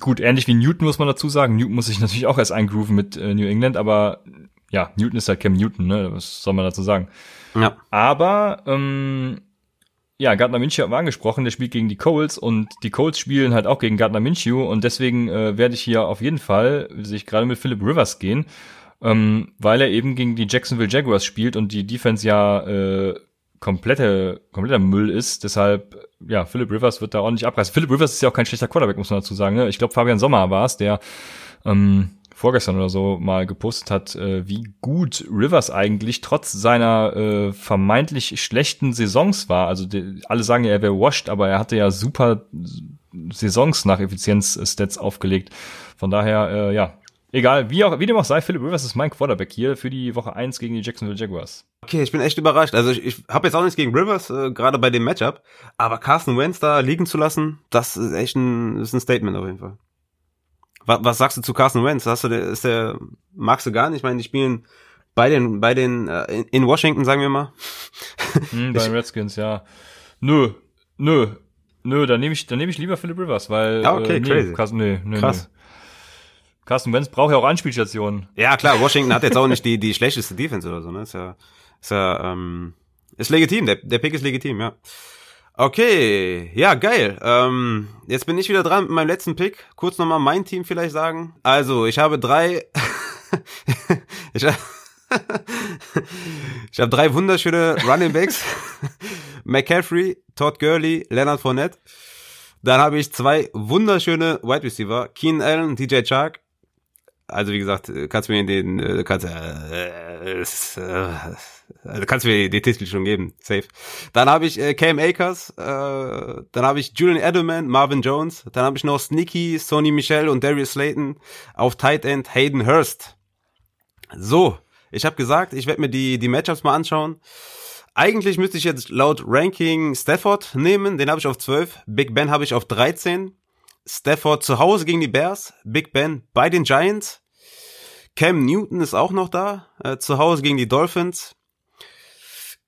gut, 0.00 0.20
ähnlich 0.20 0.46
wie 0.46 0.54
Newton 0.54 0.86
muss 0.86 0.98
man 0.98 1.08
dazu 1.08 1.28
sagen. 1.28 1.56
Newton 1.56 1.74
muss 1.74 1.86
sich 1.86 2.00
natürlich 2.00 2.26
auch 2.26 2.38
erst 2.38 2.52
eingrooven 2.52 2.94
mit 2.94 3.16
äh, 3.16 3.34
New 3.34 3.46
England, 3.46 3.76
aber 3.76 4.24
ja, 4.70 4.92
Newton 4.96 5.16
ist 5.18 5.28
halt 5.28 5.40
Cam 5.40 5.52
Newton, 5.54 5.86
ne? 5.86 6.12
Was 6.12 6.42
soll 6.42 6.54
man 6.54 6.64
dazu 6.64 6.82
sagen? 6.82 7.08
Ja. 7.54 7.76
Aber 7.90 8.62
ähm, 8.66 9.40
ja, 10.18 10.34
Gardner 10.34 10.58
Minshew 10.58 10.90
war 10.90 10.98
angesprochen, 10.98 11.44
der 11.44 11.50
spielt 11.50 11.72
gegen 11.72 11.88
die 11.88 11.96
Colts 11.96 12.38
und 12.38 12.68
die 12.82 12.90
Colts 12.90 13.18
spielen 13.18 13.54
halt 13.54 13.66
auch 13.66 13.78
gegen 13.78 13.96
Gardner 13.96 14.20
Minshew 14.20 14.64
und 14.64 14.84
deswegen 14.84 15.28
äh, 15.28 15.58
werde 15.58 15.74
ich 15.74 15.80
hier 15.80 16.06
auf 16.06 16.20
jeden 16.20 16.38
Fall 16.38 16.88
sich 17.02 17.26
gerade 17.26 17.46
mit 17.46 17.58
Philip 17.58 17.82
Rivers 17.82 18.18
gehen, 18.18 18.46
ähm, 19.02 19.52
weil 19.58 19.80
er 19.80 19.90
eben 19.90 20.14
gegen 20.14 20.36
die 20.36 20.46
Jacksonville 20.48 20.88
Jaguars 20.88 21.24
spielt 21.24 21.56
und 21.56 21.72
die 21.72 21.86
Defense 21.86 22.26
ja 22.26 22.60
äh, 22.60 23.14
komplette, 23.64 24.42
kompletter 24.52 24.78
Müll 24.78 25.08
ist. 25.08 25.42
Deshalb, 25.42 25.96
ja, 26.28 26.44
Philip 26.44 26.70
Rivers 26.70 27.00
wird 27.00 27.14
da 27.14 27.20
ordentlich 27.20 27.46
abreißen. 27.46 27.72
Philip 27.72 27.90
Rivers 27.90 28.12
ist 28.12 28.20
ja 28.20 28.28
auch 28.28 28.34
kein 28.34 28.44
schlechter 28.44 28.68
Quarterback, 28.68 28.98
muss 28.98 29.08
man 29.08 29.20
dazu 29.20 29.34
sagen. 29.34 29.56
Ne? 29.56 29.68
Ich 29.68 29.78
glaube, 29.78 29.94
Fabian 29.94 30.18
Sommer 30.18 30.50
war 30.50 30.66
es, 30.66 30.76
der 30.76 31.00
ähm, 31.64 32.10
vorgestern 32.34 32.76
oder 32.76 32.90
so 32.90 33.18
mal 33.18 33.46
gepostet 33.46 33.90
hat, 33.90 34.16
äh, 34.16 34.46
wie 34.46 34.74
gut 34.82 35.24
Rivers 35.30 35.70
eigentlich 35.70 36.20
trotz 36.20 36.52
seiner 36.52 37.16
äh, 37.16 37.52
vermeintlich 37.54 38.38
schlechten 38.38 38.92
Saisons 38.92 39.48
war. 39.48 39.66
Also 39.68 39.86
die, 39.86 40.20
alle 40.28 40.42
sagen 40.42 40.64
ja, 40.64 40.72
er 40.72 40.82
wäre 40.82 41.00
washed, 41.00 41.30
aber 41.30 41.48
er 41.48 41.58
hatte 41.58 41.76
ja 41.76 41.90
super 41.90 42.44
Saisons 43.32 43.86
nach 43.86 43.98
Effizienz-Stats 43.98 44.98
aufgelegt. 44.98 45.54
Von 45.96 46.10
daher, 46.10 46.50
äh, 46.50 46.74
ja, 46.74 46.98
egal, 47.34 47.68
wie, 47.70 47.84
auch, 47.84 47.98
wie 47.98 48.06
dem 48.06 48.16
auch 48.16 48.24
sei, 48.24 48.40
Philip 48.40 48.62
Rivers 48.62 48.84
ist 48.84 48.94
mein 48.94 49.10
Quarterback 49.10 49.52
hier 49.52 49.76
für 49.76 49.90
die 49.90 50.14
Woche 50.14 50.34
1 50.34 50.58
gegen 50.58 50.74
die 50.74 50.80
Jacksonville 50.80 51.18
Jaguars. 51.18 51.66
Okay, 51.82 52.02
ich 52.02 52.12
bin 52.12 52.20
echt 52.20 52.38
überrascht. 52.38 52.74
Also 52.74 52.90
ich, 52.90 53.04
ich 53.04 53.24
habe 53.28 53.46
jetzt 53.46 53.54
auch 53.54 53.62
nichts 53.62 53.76
gegen 53.76 53.94
Rivers, 53.96 54.30
äh, 54.30 54.50
gerade 54.52 54.78
bei 54.78 54.90
dem 54.90 55.04
Matchup, 55.04 55.42
aber 55.76 55.98
Carson 55.98 56.38
Wentz 56.38 56.60
da 56.60 56.80
liegen 56.80 57.06
zu 57.06 57.18
lassen, 57.18 57.58
das 57.70 57.96
ist 57.96 58.12
echt 58.12 58.36
ein, 58.36 58.78
ist 58.80 58.92
ein 58.94 59.00
Statement 59.00 59.36
auf 59.36 59.44
jeden 59.46 59.58
Fall. 59.58 59.76
Was, 60.86 61.00
was 61.02 61.18
sagst 61.18 61.36
du 61.36 61.42
zu 61.42 61.52
Carson 61.54 61.84
Wentz? 61.84 62.06
Hast 62.06 62.24
du, 62.24 62.28
der- 62.28 62.42
ist 62.48 62.64
der, 62.64 62.98
magst 63.34 63.66
du 63.66 63.72
gar 63.72 63.90
nicht? 63.90 63.98
Ich 63.98 64.02
meine, 64.02 64.18
die 64.18 64.24
spielen 64.24 64.66
bei 65.14 65.28
den, 65.30 65.60
bei 65.60 65.74
den, 65.74 66.08
äh, 66.08 66.24
in, 66.32 66.44
in 66.44 66.66
Washington, 66.66 67.04
sagen 67.04 67.20
wir 67.20 67.28
mal. 67.28 67.52
Hm, 68.50 68.72
bei 68.74 68.82
den 68.84 68.92
Redskins, 68.92 69.36
ja. 69.36 69.64
Nö, 70.20 70.50
nö, 70.98 71.28
nö, 71.84 72.06
dann 72.06 72.20
nehme 72.20 72.32
ich, 72.32 72.46
dann 72.46 72.58
nehme 72.58 72.70
ich 72.70 72.78
lieber 72.78 72.96
Philip 72.96 73.18
Rivers, 73.18 73.48
weil 73.50 73.82
Ja, 73.82 73.94
okay, 73.96 74.16
äh, 74.16 74.20
nee, 74.20 74.28
crazy. 74.28 74.52
Carsten, 74.54 74.76
nee, 74.78 75.00
nee, 75.04 75.18
Krass. 75.18 75.48
Nee. 75.48 75.53
Carsten 76.64 76.92
Wentz 76.92 77.08
braucht 77.08 77.30
ja 77.32 77.36
auch 77.36 77.44
Anspielstationen. 77.44 78.28
Ja, 78.36 78.56
klar, 78.56 78.80
Washington 78.80 79.12
hat 79.12 79.22
jetzt 79.22 79.36
auch 79.36 79.46
nicht 79.48 79.64
die, 79.64 79.78
die 79.78 79.92
schlechteste 79.94 80.34
Defense 80.34 80.66
oder 80.68 80.80
so, 80.82 80.90
ne? 80.90 81.02
Ist 81.02 81.14
ja, 81.14 81.36
ist 81.80 81.90
ja, 81.90 82.32
ähm, 82.32 82.74
ist 83.16 83.30
legitim, 83.30 83.66
der, 83.66 83.76
der 83.76 83.98
Pick 83.98 84.14
ist 84.14 84.22
legitim, 84.22 84.60
ja. 84.60 84.72
Okay, 85.56 86.50
ja, 86.54 86.74
geil. 86.74 87.16
Ähm, 87.22 87.88
jetzt 88.08 88.26
bin 88.26 88.36
ich 88.38 88.48
wieder 88.48 88.62
dran 88.64 88.84
mit 88.84 88.92
meinem 88.92 89.06
letzten 89.06 89.36
Pick. 89.36 89.64
Kurz 89.76 89.98
nochmal 89.98 90.18
mein 90.18 90.44
Team 90.44 90.64
vielleicht 90.64 90.92
sagen. 90.92 91.34
Also, 91.44 91.86
ich 91.86 91.98
habe 91.98 92.18
drei, 92.18 92.64
ich, 94.32 94.44
ha- 94.44 94.56
ich 96.72 96.80
habe 96.80 96.88
drei 96.90 97.12
wunderschöne 97.14 97.76
Running 97.86 98.12
Backs. 98.12 98.42
McCaffrey, 99.44 100.16
Todd 100.34 100.58
Gurley, 100.58 101.06
Leonard 101.10 101.40
Fournette. 101.40 101.78
Dann 102.62 102.80
habe 102.80 102.98
ich 102.98 103.12
zwei 103.12 103.50
wunderschöne 103.52 104.40
Wide 104.42 104.62
Receiver, 104.64 105.08
Keenan 105.08 105.42
Allen, 105.42 105.76
DJ 105.76 106.02
Chark. 106.02 106.40
Also 107.26 107.52
wie 107.52 107.58
gesagt, 107.58 107.88
äh, 107.88 108.06
kannst 108.08 108.28
du 108.28 108.32
mir 108.34 108.44
den, 108.44 108.78
äh, 108.78 109.02
kannst, 109.02 109.26
äh, 109.26 110.40
äh, 110.40 110.44
also 111.84 112.06
kannst 112.06 112.24
du 112.24 112.28
mir 112.28 112.50
den 112.50 112.62
Titel 112.62 112.84
schon 112.86 113.04
geben, 113.04 113.32
safe. 113.40 113.64
Dann 114.12 114.28
habe 114.28 114.44
ich 114.44 114.60
äh, 114.60 114.74
Cam 114.74 114.98
Akers, 114.98 115.50
äh, 115.56 115.62
dann 115.62 116.64
habe 116.64 116.80
ich 116.80 116.92
Julian 116.94 117.22
Edelman, 117.22 117.66
Marvin 117.66 118.02
Jones, 118.02 118.44
dann 118.52 118.64
habe 118.64 118.76
ich 118.76 118.84
noch 118.84 119.00
Sneaky, 119.00 119.58
Sony 119.58 119.90
Michel 119.90 120.28
und 120.28 120.44
Darius 120.44 120.72
Slayton 120.72 121.18
auf 121.54 121.76
Tight 121.76 122.04
End 122.04 122.34
Hayden 122.34 122.66
Hurst. 122.66 123.16
So, 124.16 124.58
ich 124.90 125.06
habe 125.06 125.16
gesagt, 125.16 125.54
ich 125.54 125.66
werde 125.66 125.80
mir 125.80 125.88
die 125.88 126.18
die 126.18 126.28
Matchups 126.28 126.62
mal 126.62 126.74
anschauen. 126.74 127.20
Eigentlich 127.94 128.38
müsste 128.38 128.58
ich 128.58 128.64
jetzt 128.64 128.90
laut 128.90 129.22
Ranking 129.24 129.94
Stafford 129.94 130.54
nehmen, 130.54 130.98
den 130.98 131.08
habe 131.08 131.20
ich 131.20 131.26
auf 131.26 131.38
12, 131.38 131.78
Big 131.86 132.14
Ben 132.14 132.30
habe 132.30 132.44
ich 132.44 132.52
auf 132.52 132.66
13. 132.66 133.34
Stafford 133.86 134.42
zu 134.42 134.58
Hause 134.58 134.84
gegen 134.84 135.00
die 135.00 135.08
Bears, 135.08 135.52
Big 135.64 135.92
Ben 135.92 136.26
bei 136.32 136.50
den 136.50 136.64
Giants. 136.64 137.22
Cam 138.16 138.44
Newton 138.44 138.80
ist 138.80 138.94
auch 138.94 139.10
noch 139.10 139.28
da, 139.28 139.68
äh, 139.82 139.98
zu 139.98 140.18
Hause 140.18 140.42
gegen 140.42 140.56
die 140.56 140.68
Dolphins. 140.68 141.34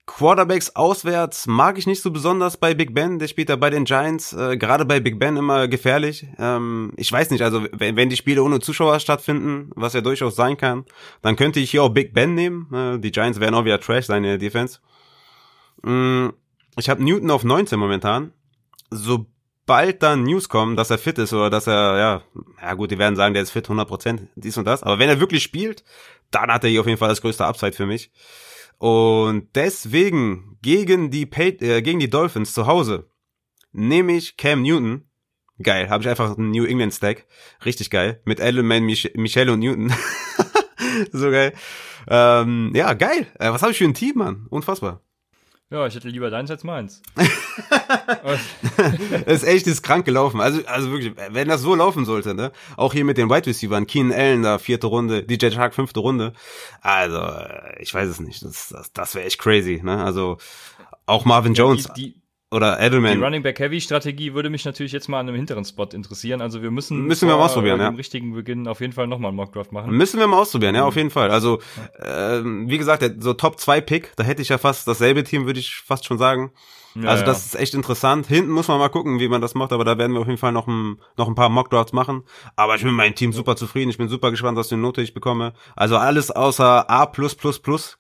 Quarterbacks 0.06 0.74
auswärts 0.76 1.46
mag 1.46 1.78
ich 1.78 1.86
nicht 1.86 2.00
so 2.00 2.12
besonders 2.12 2.56
bei 2.56 2.74
Big 2.74 2.94
Ben, 2.94 3.18
der 3.18 3.26
spielt 3.26 3.48
da 3.48 3.56
bei 3.56 3.70
den 3.70 3.84
Giants, 3.84 4.32
äh, 4.32 4.56
gerade 4.56 4.84
bei 4.84 5.00
Big 5.00 5.18
Ben 5.18 5.36
immer 5.36 5.66
gefährlich. 5.66 6.26
Ähm, 6.38 6.92
ich 6.96 7.10
weiß 7.10 7.30
nicht, 7.30 7.42
also 7.42 7.66
wenn, 7.72 7.96
wenn 7.96 8.08
die 8.08 8.16
Spiele 8.16 8.42
ohne 8.42 8.60
Zuschauer 8.60 9.00
stattfinden, 9.00 9.70
was 9.74 9.94
ja 9.94 10.00
durchaus 10.00 10.36
sein 10.36 10.56
kann, 10.56 10.84
dann 11.22 11.34
könnte 11.34 11.58
ich 11.58 11.72
hier 11.72 11.82
auch 11.82 11.88
Big 11.88 12.14
Ben 12.14 12.34
nehmen. 12.34 12.72
Äh, 12.72 12.98
die 13.00 13.10
Giants 13.10 13.40
werden 13.40 13.54
auch 13.54 13.64
wieder 13.64 13.80
Trash 13.80 14.06
sein 14.06 14.22
in 14.22 14.30
der 14.30 14.38
Defense. 14.38 14.78
Mm, 15.82 16.28
ich 16.78 16.88
habe 16.88 17.02
Newton 17.02 17.30
auf 17.30 17.42
19 17.42 17.78
momentan. 17.78 18.32
Sobald 19.68 20.00
dann 20.00 20.22
News 20.22 20.48
kommen, 20.48 20.76
dass 20.76 20.90
er 20.90 20.98
fit 20.98 21.18
ist 21.18 21.32
oder 21.32 21.50
dass 21.50 21.66
er, 21.66 21.98
ja, 21.98 22.22
ja 22.62 22.74
gut, 22.74 22.92
die 22.92 22.98
werden 22.98 23.16
sagen, 23.16 23.34
der 23.34 23.42
ist 23.42 23.50
fit 23.50 23.66
100%, 23.66 24.28
dies 24.36 24.56
und 24.58 24.64
das. 24.64 24.84
Aber 24.84 25.00
wenn 25.00 25.08
er 25.08 25.18
wirklich 25.18 25.42
spielt, 25.42 25.82
dann 26.30 26.52
hat 26.52 26.62
er 26.62 26.70
hier 26.70 26.82
auf 26.82 26.86
jeden 26.86 26.98
Fall 26.98 27.08
das 27.08 27.20
größte 27.20 27.44
Upside 27.44 27.72
für 27.72 27.84
mich. 27.84 28.12
Und 28.78 29.48
deswegen 29.56 30.56
gegen 30.62 31.10
die, 31.10 31.26
Pat 31.26 31.62
äh, 31.62 31.82
gegen 31.82 31.98
die 31.98 32.08
Dolphins 32.08 32.54
zu 32.54 32.68
Hause 32.68 33.10
nehme 33.72 34.12
ich 34.12 34.36
Cam 34.36 34.62
Newton. 34.62 35.02
Geil, 35.60 35.90
habe 35.90 36.04
ich 36.04 36.08
einfach 36.08 36.38
einen 36.38 36.52
New 36.52 36.64
England 36.64 36.94
Stack. 36.94 37.26
Richtig 37.64 37.90
geil. 37.90 38.20
Mit 38.24 38.38
Edelman, 38.38 38.84
Mich 38.84 39.14
Michelle 39.16 39.52
und 39.52 39.58
Newton. 39.58 39.92
so 41.10 41.28
geil. 41.28 41.54
Ähm, 42.06 42.70
ja, 42.72 42.92
geil. 42.92 43.26
Äh, 43.40 43.50
was 43.50 43.62
habe 43.62 43.72
ich 43.72 43.78
für 43.78 43.84
ein 43.84 43.94
Team, 43.94 44.18
Mann? 44.18 44.46
Unfassbar. 44.48 45.02
Ja, 45.68 45.84
ich 45.84 45.96
hätte 45.96 46.08
lieber 46.08 46.30
deins 46.30 46.50
als 46.50 46.64
meins. 46.64 47.02
Es 49.26 49.42
ist 49.42 49.48
echt 49.48 49.66
ist 49.66 49.82
krank 49.82 50.04
gelaufen. 50.04 50.40
Also, 50.40 50.64
also 50.66 50.90
wirklich, 50.90 51.14
wenn 51.30 51.48
das 51.48 51.60
so 51.60 51.74
laufen 51.74 52.04
sollte, 52.04 52.34
ne? 52.34 52.52
Auch 52.76 52.92
hier 52.92 53.04
mit 53.04 53.18
den 53.18 53.30
Wide 53.30 53.46
Receivers, 53.46 53.86
Keenan 53.86 54.12
Allen 54.12 54.42
da, 54.42 54.58
vierte 54.58 54.86
Runde, 54.86 55.22
DJ 55.22 55.50
Shark, 55.50 55.74
fünfte 55.74 56.00
Runde. 56.00 56.32
Also, 56.82 57.20
ich 57.80 57.92
weiß 57.92 58.08
es 58.08 58.20
nicht. 58.20 58.44
Das, 58.44 58.68
das, 58.68 58.92
das 58.92 59.14
wäre 59.14 59.26
echt 59.26 59.38
crazy, 59.38 59.80
ne? 59.82 60.02
Also, 60.04 60.38
auch 61.06 61.24
Marvin 61.24 61.54
Jones 61.54 61.88
Die, 61.96 62.12
die, 62.12 62.20
oder 62.50 62.76
die 62.76 62.84
Edelman. 62.84 63.22
Running 63.22 63.42
Back 63.42 63.58
Heavy 63.58 63.80
Strategie 63.80 64.34
würde 64.34 64.50
mich 64.50 64.64
natürlich 64.64 64.92
jetzt 64.92 65.08
mal 65.08 65.20
an 65.20 65.28
einem 65.28 65.36
hinteren 65.36 65.64
Spot 65.64 65.88
interessieren. 65.92 66.40
Also 66.40 66.62
wir 66.62 66.70
müssen 66.70 67.04
Müssen 67.06 67.28
wir 67.28 67.36
mal 67.36 67.44
ausprobieren, 67.44 67.80
äh, 67.80 67.84
ja. 67.84 67.88
richtigen 67.90 68.34
Beginn 68.34 68.68
auf 68.68 68.80
jeden 68.80 68.92
Fall 68.92 69.06
nochmal 69.06 69.30
einen 69.30 69.36
Mockdraft 69.36 69.72
machen. 69.72 69.90
Müssen 69.96 70.20
wir 70.20 70.26
mal 70.26 70.38
ausprobieren, 70.38 70.74
ja, 70.74 70.84
auf 70.84 70.96
jeden 70.96 71.10
Fall. 71.10 71.30
Also, 71.30 71.60
ähm, 72.02 72.68
wie 72.68 72.78
gesagt, 72.78 73.04
so 73.18 73.34
Top 73.34 73.58
2 73.58 73.80
Pick, 73.80 74.12
da 74.16 74.24
hätte 74.24 74.42
ich 74.42 74.48
ja 74.48 74.58
fast 74.58 74.86
dasselbe 74.86 75.24
Team, 75.24 75.46
würde 75.46 75.60
ich 75.60 75.76
fast 75.76 76.04
schon 76.04 76.18
sagen. 76.18 76.52
Ja, 77.02 77.10
also 77.10 77.22
ja. 77.22 77.26
das 77.26 77.46
ist 77.46 77.54
echt 77.56 77.74
interessant. 77.74 78.26
Hinten 78.26 78.50
muss 78.50 78.68
man 78.68 78.78
mal 78.78 78.88
gucken, 78.88 79.20
wie 79.20 79.28
man 79.28 79.40
das 79.40 79.54
macht, 79.54 79.72
aber 79.72 79.84
da 79.84 79.98
werden 79.98 80.12
wir 80.12 80.20
auf 80.20 80.26
jeden 80.26 80.38
Fall 80.38 80.52
noch 80.52 80.66
ein, 80.66 80.98
noch 81.16 81.28
ein 81.28 81.34
paar 81.34 81.48
Mockdrafts 81.48 81.92
machen. 81.92 82.22
Aber 82.56 82.74
ich 82.74 82.82
bin 82.82 82.90
mit 82.90 82.96
meinem 82.96 83.14
Team 83.14 83.32
super 83.32 83.56
zufrieden. 83.56 83.90
Ich 83.90 83.98
bin 83.98 84.08
super 84.08 84.30
gespannt, 84.30 84.56
was 84.56 84.68
für 84.68 84.74
eine 84.74 84.82
Note 84.82 85.02
ich 85.02 85.14
bekomme. 85.14 85.52
Also 85.74 85.96
alles 85.96 86.30
außer 86.30 86.90
A 86.90 87.12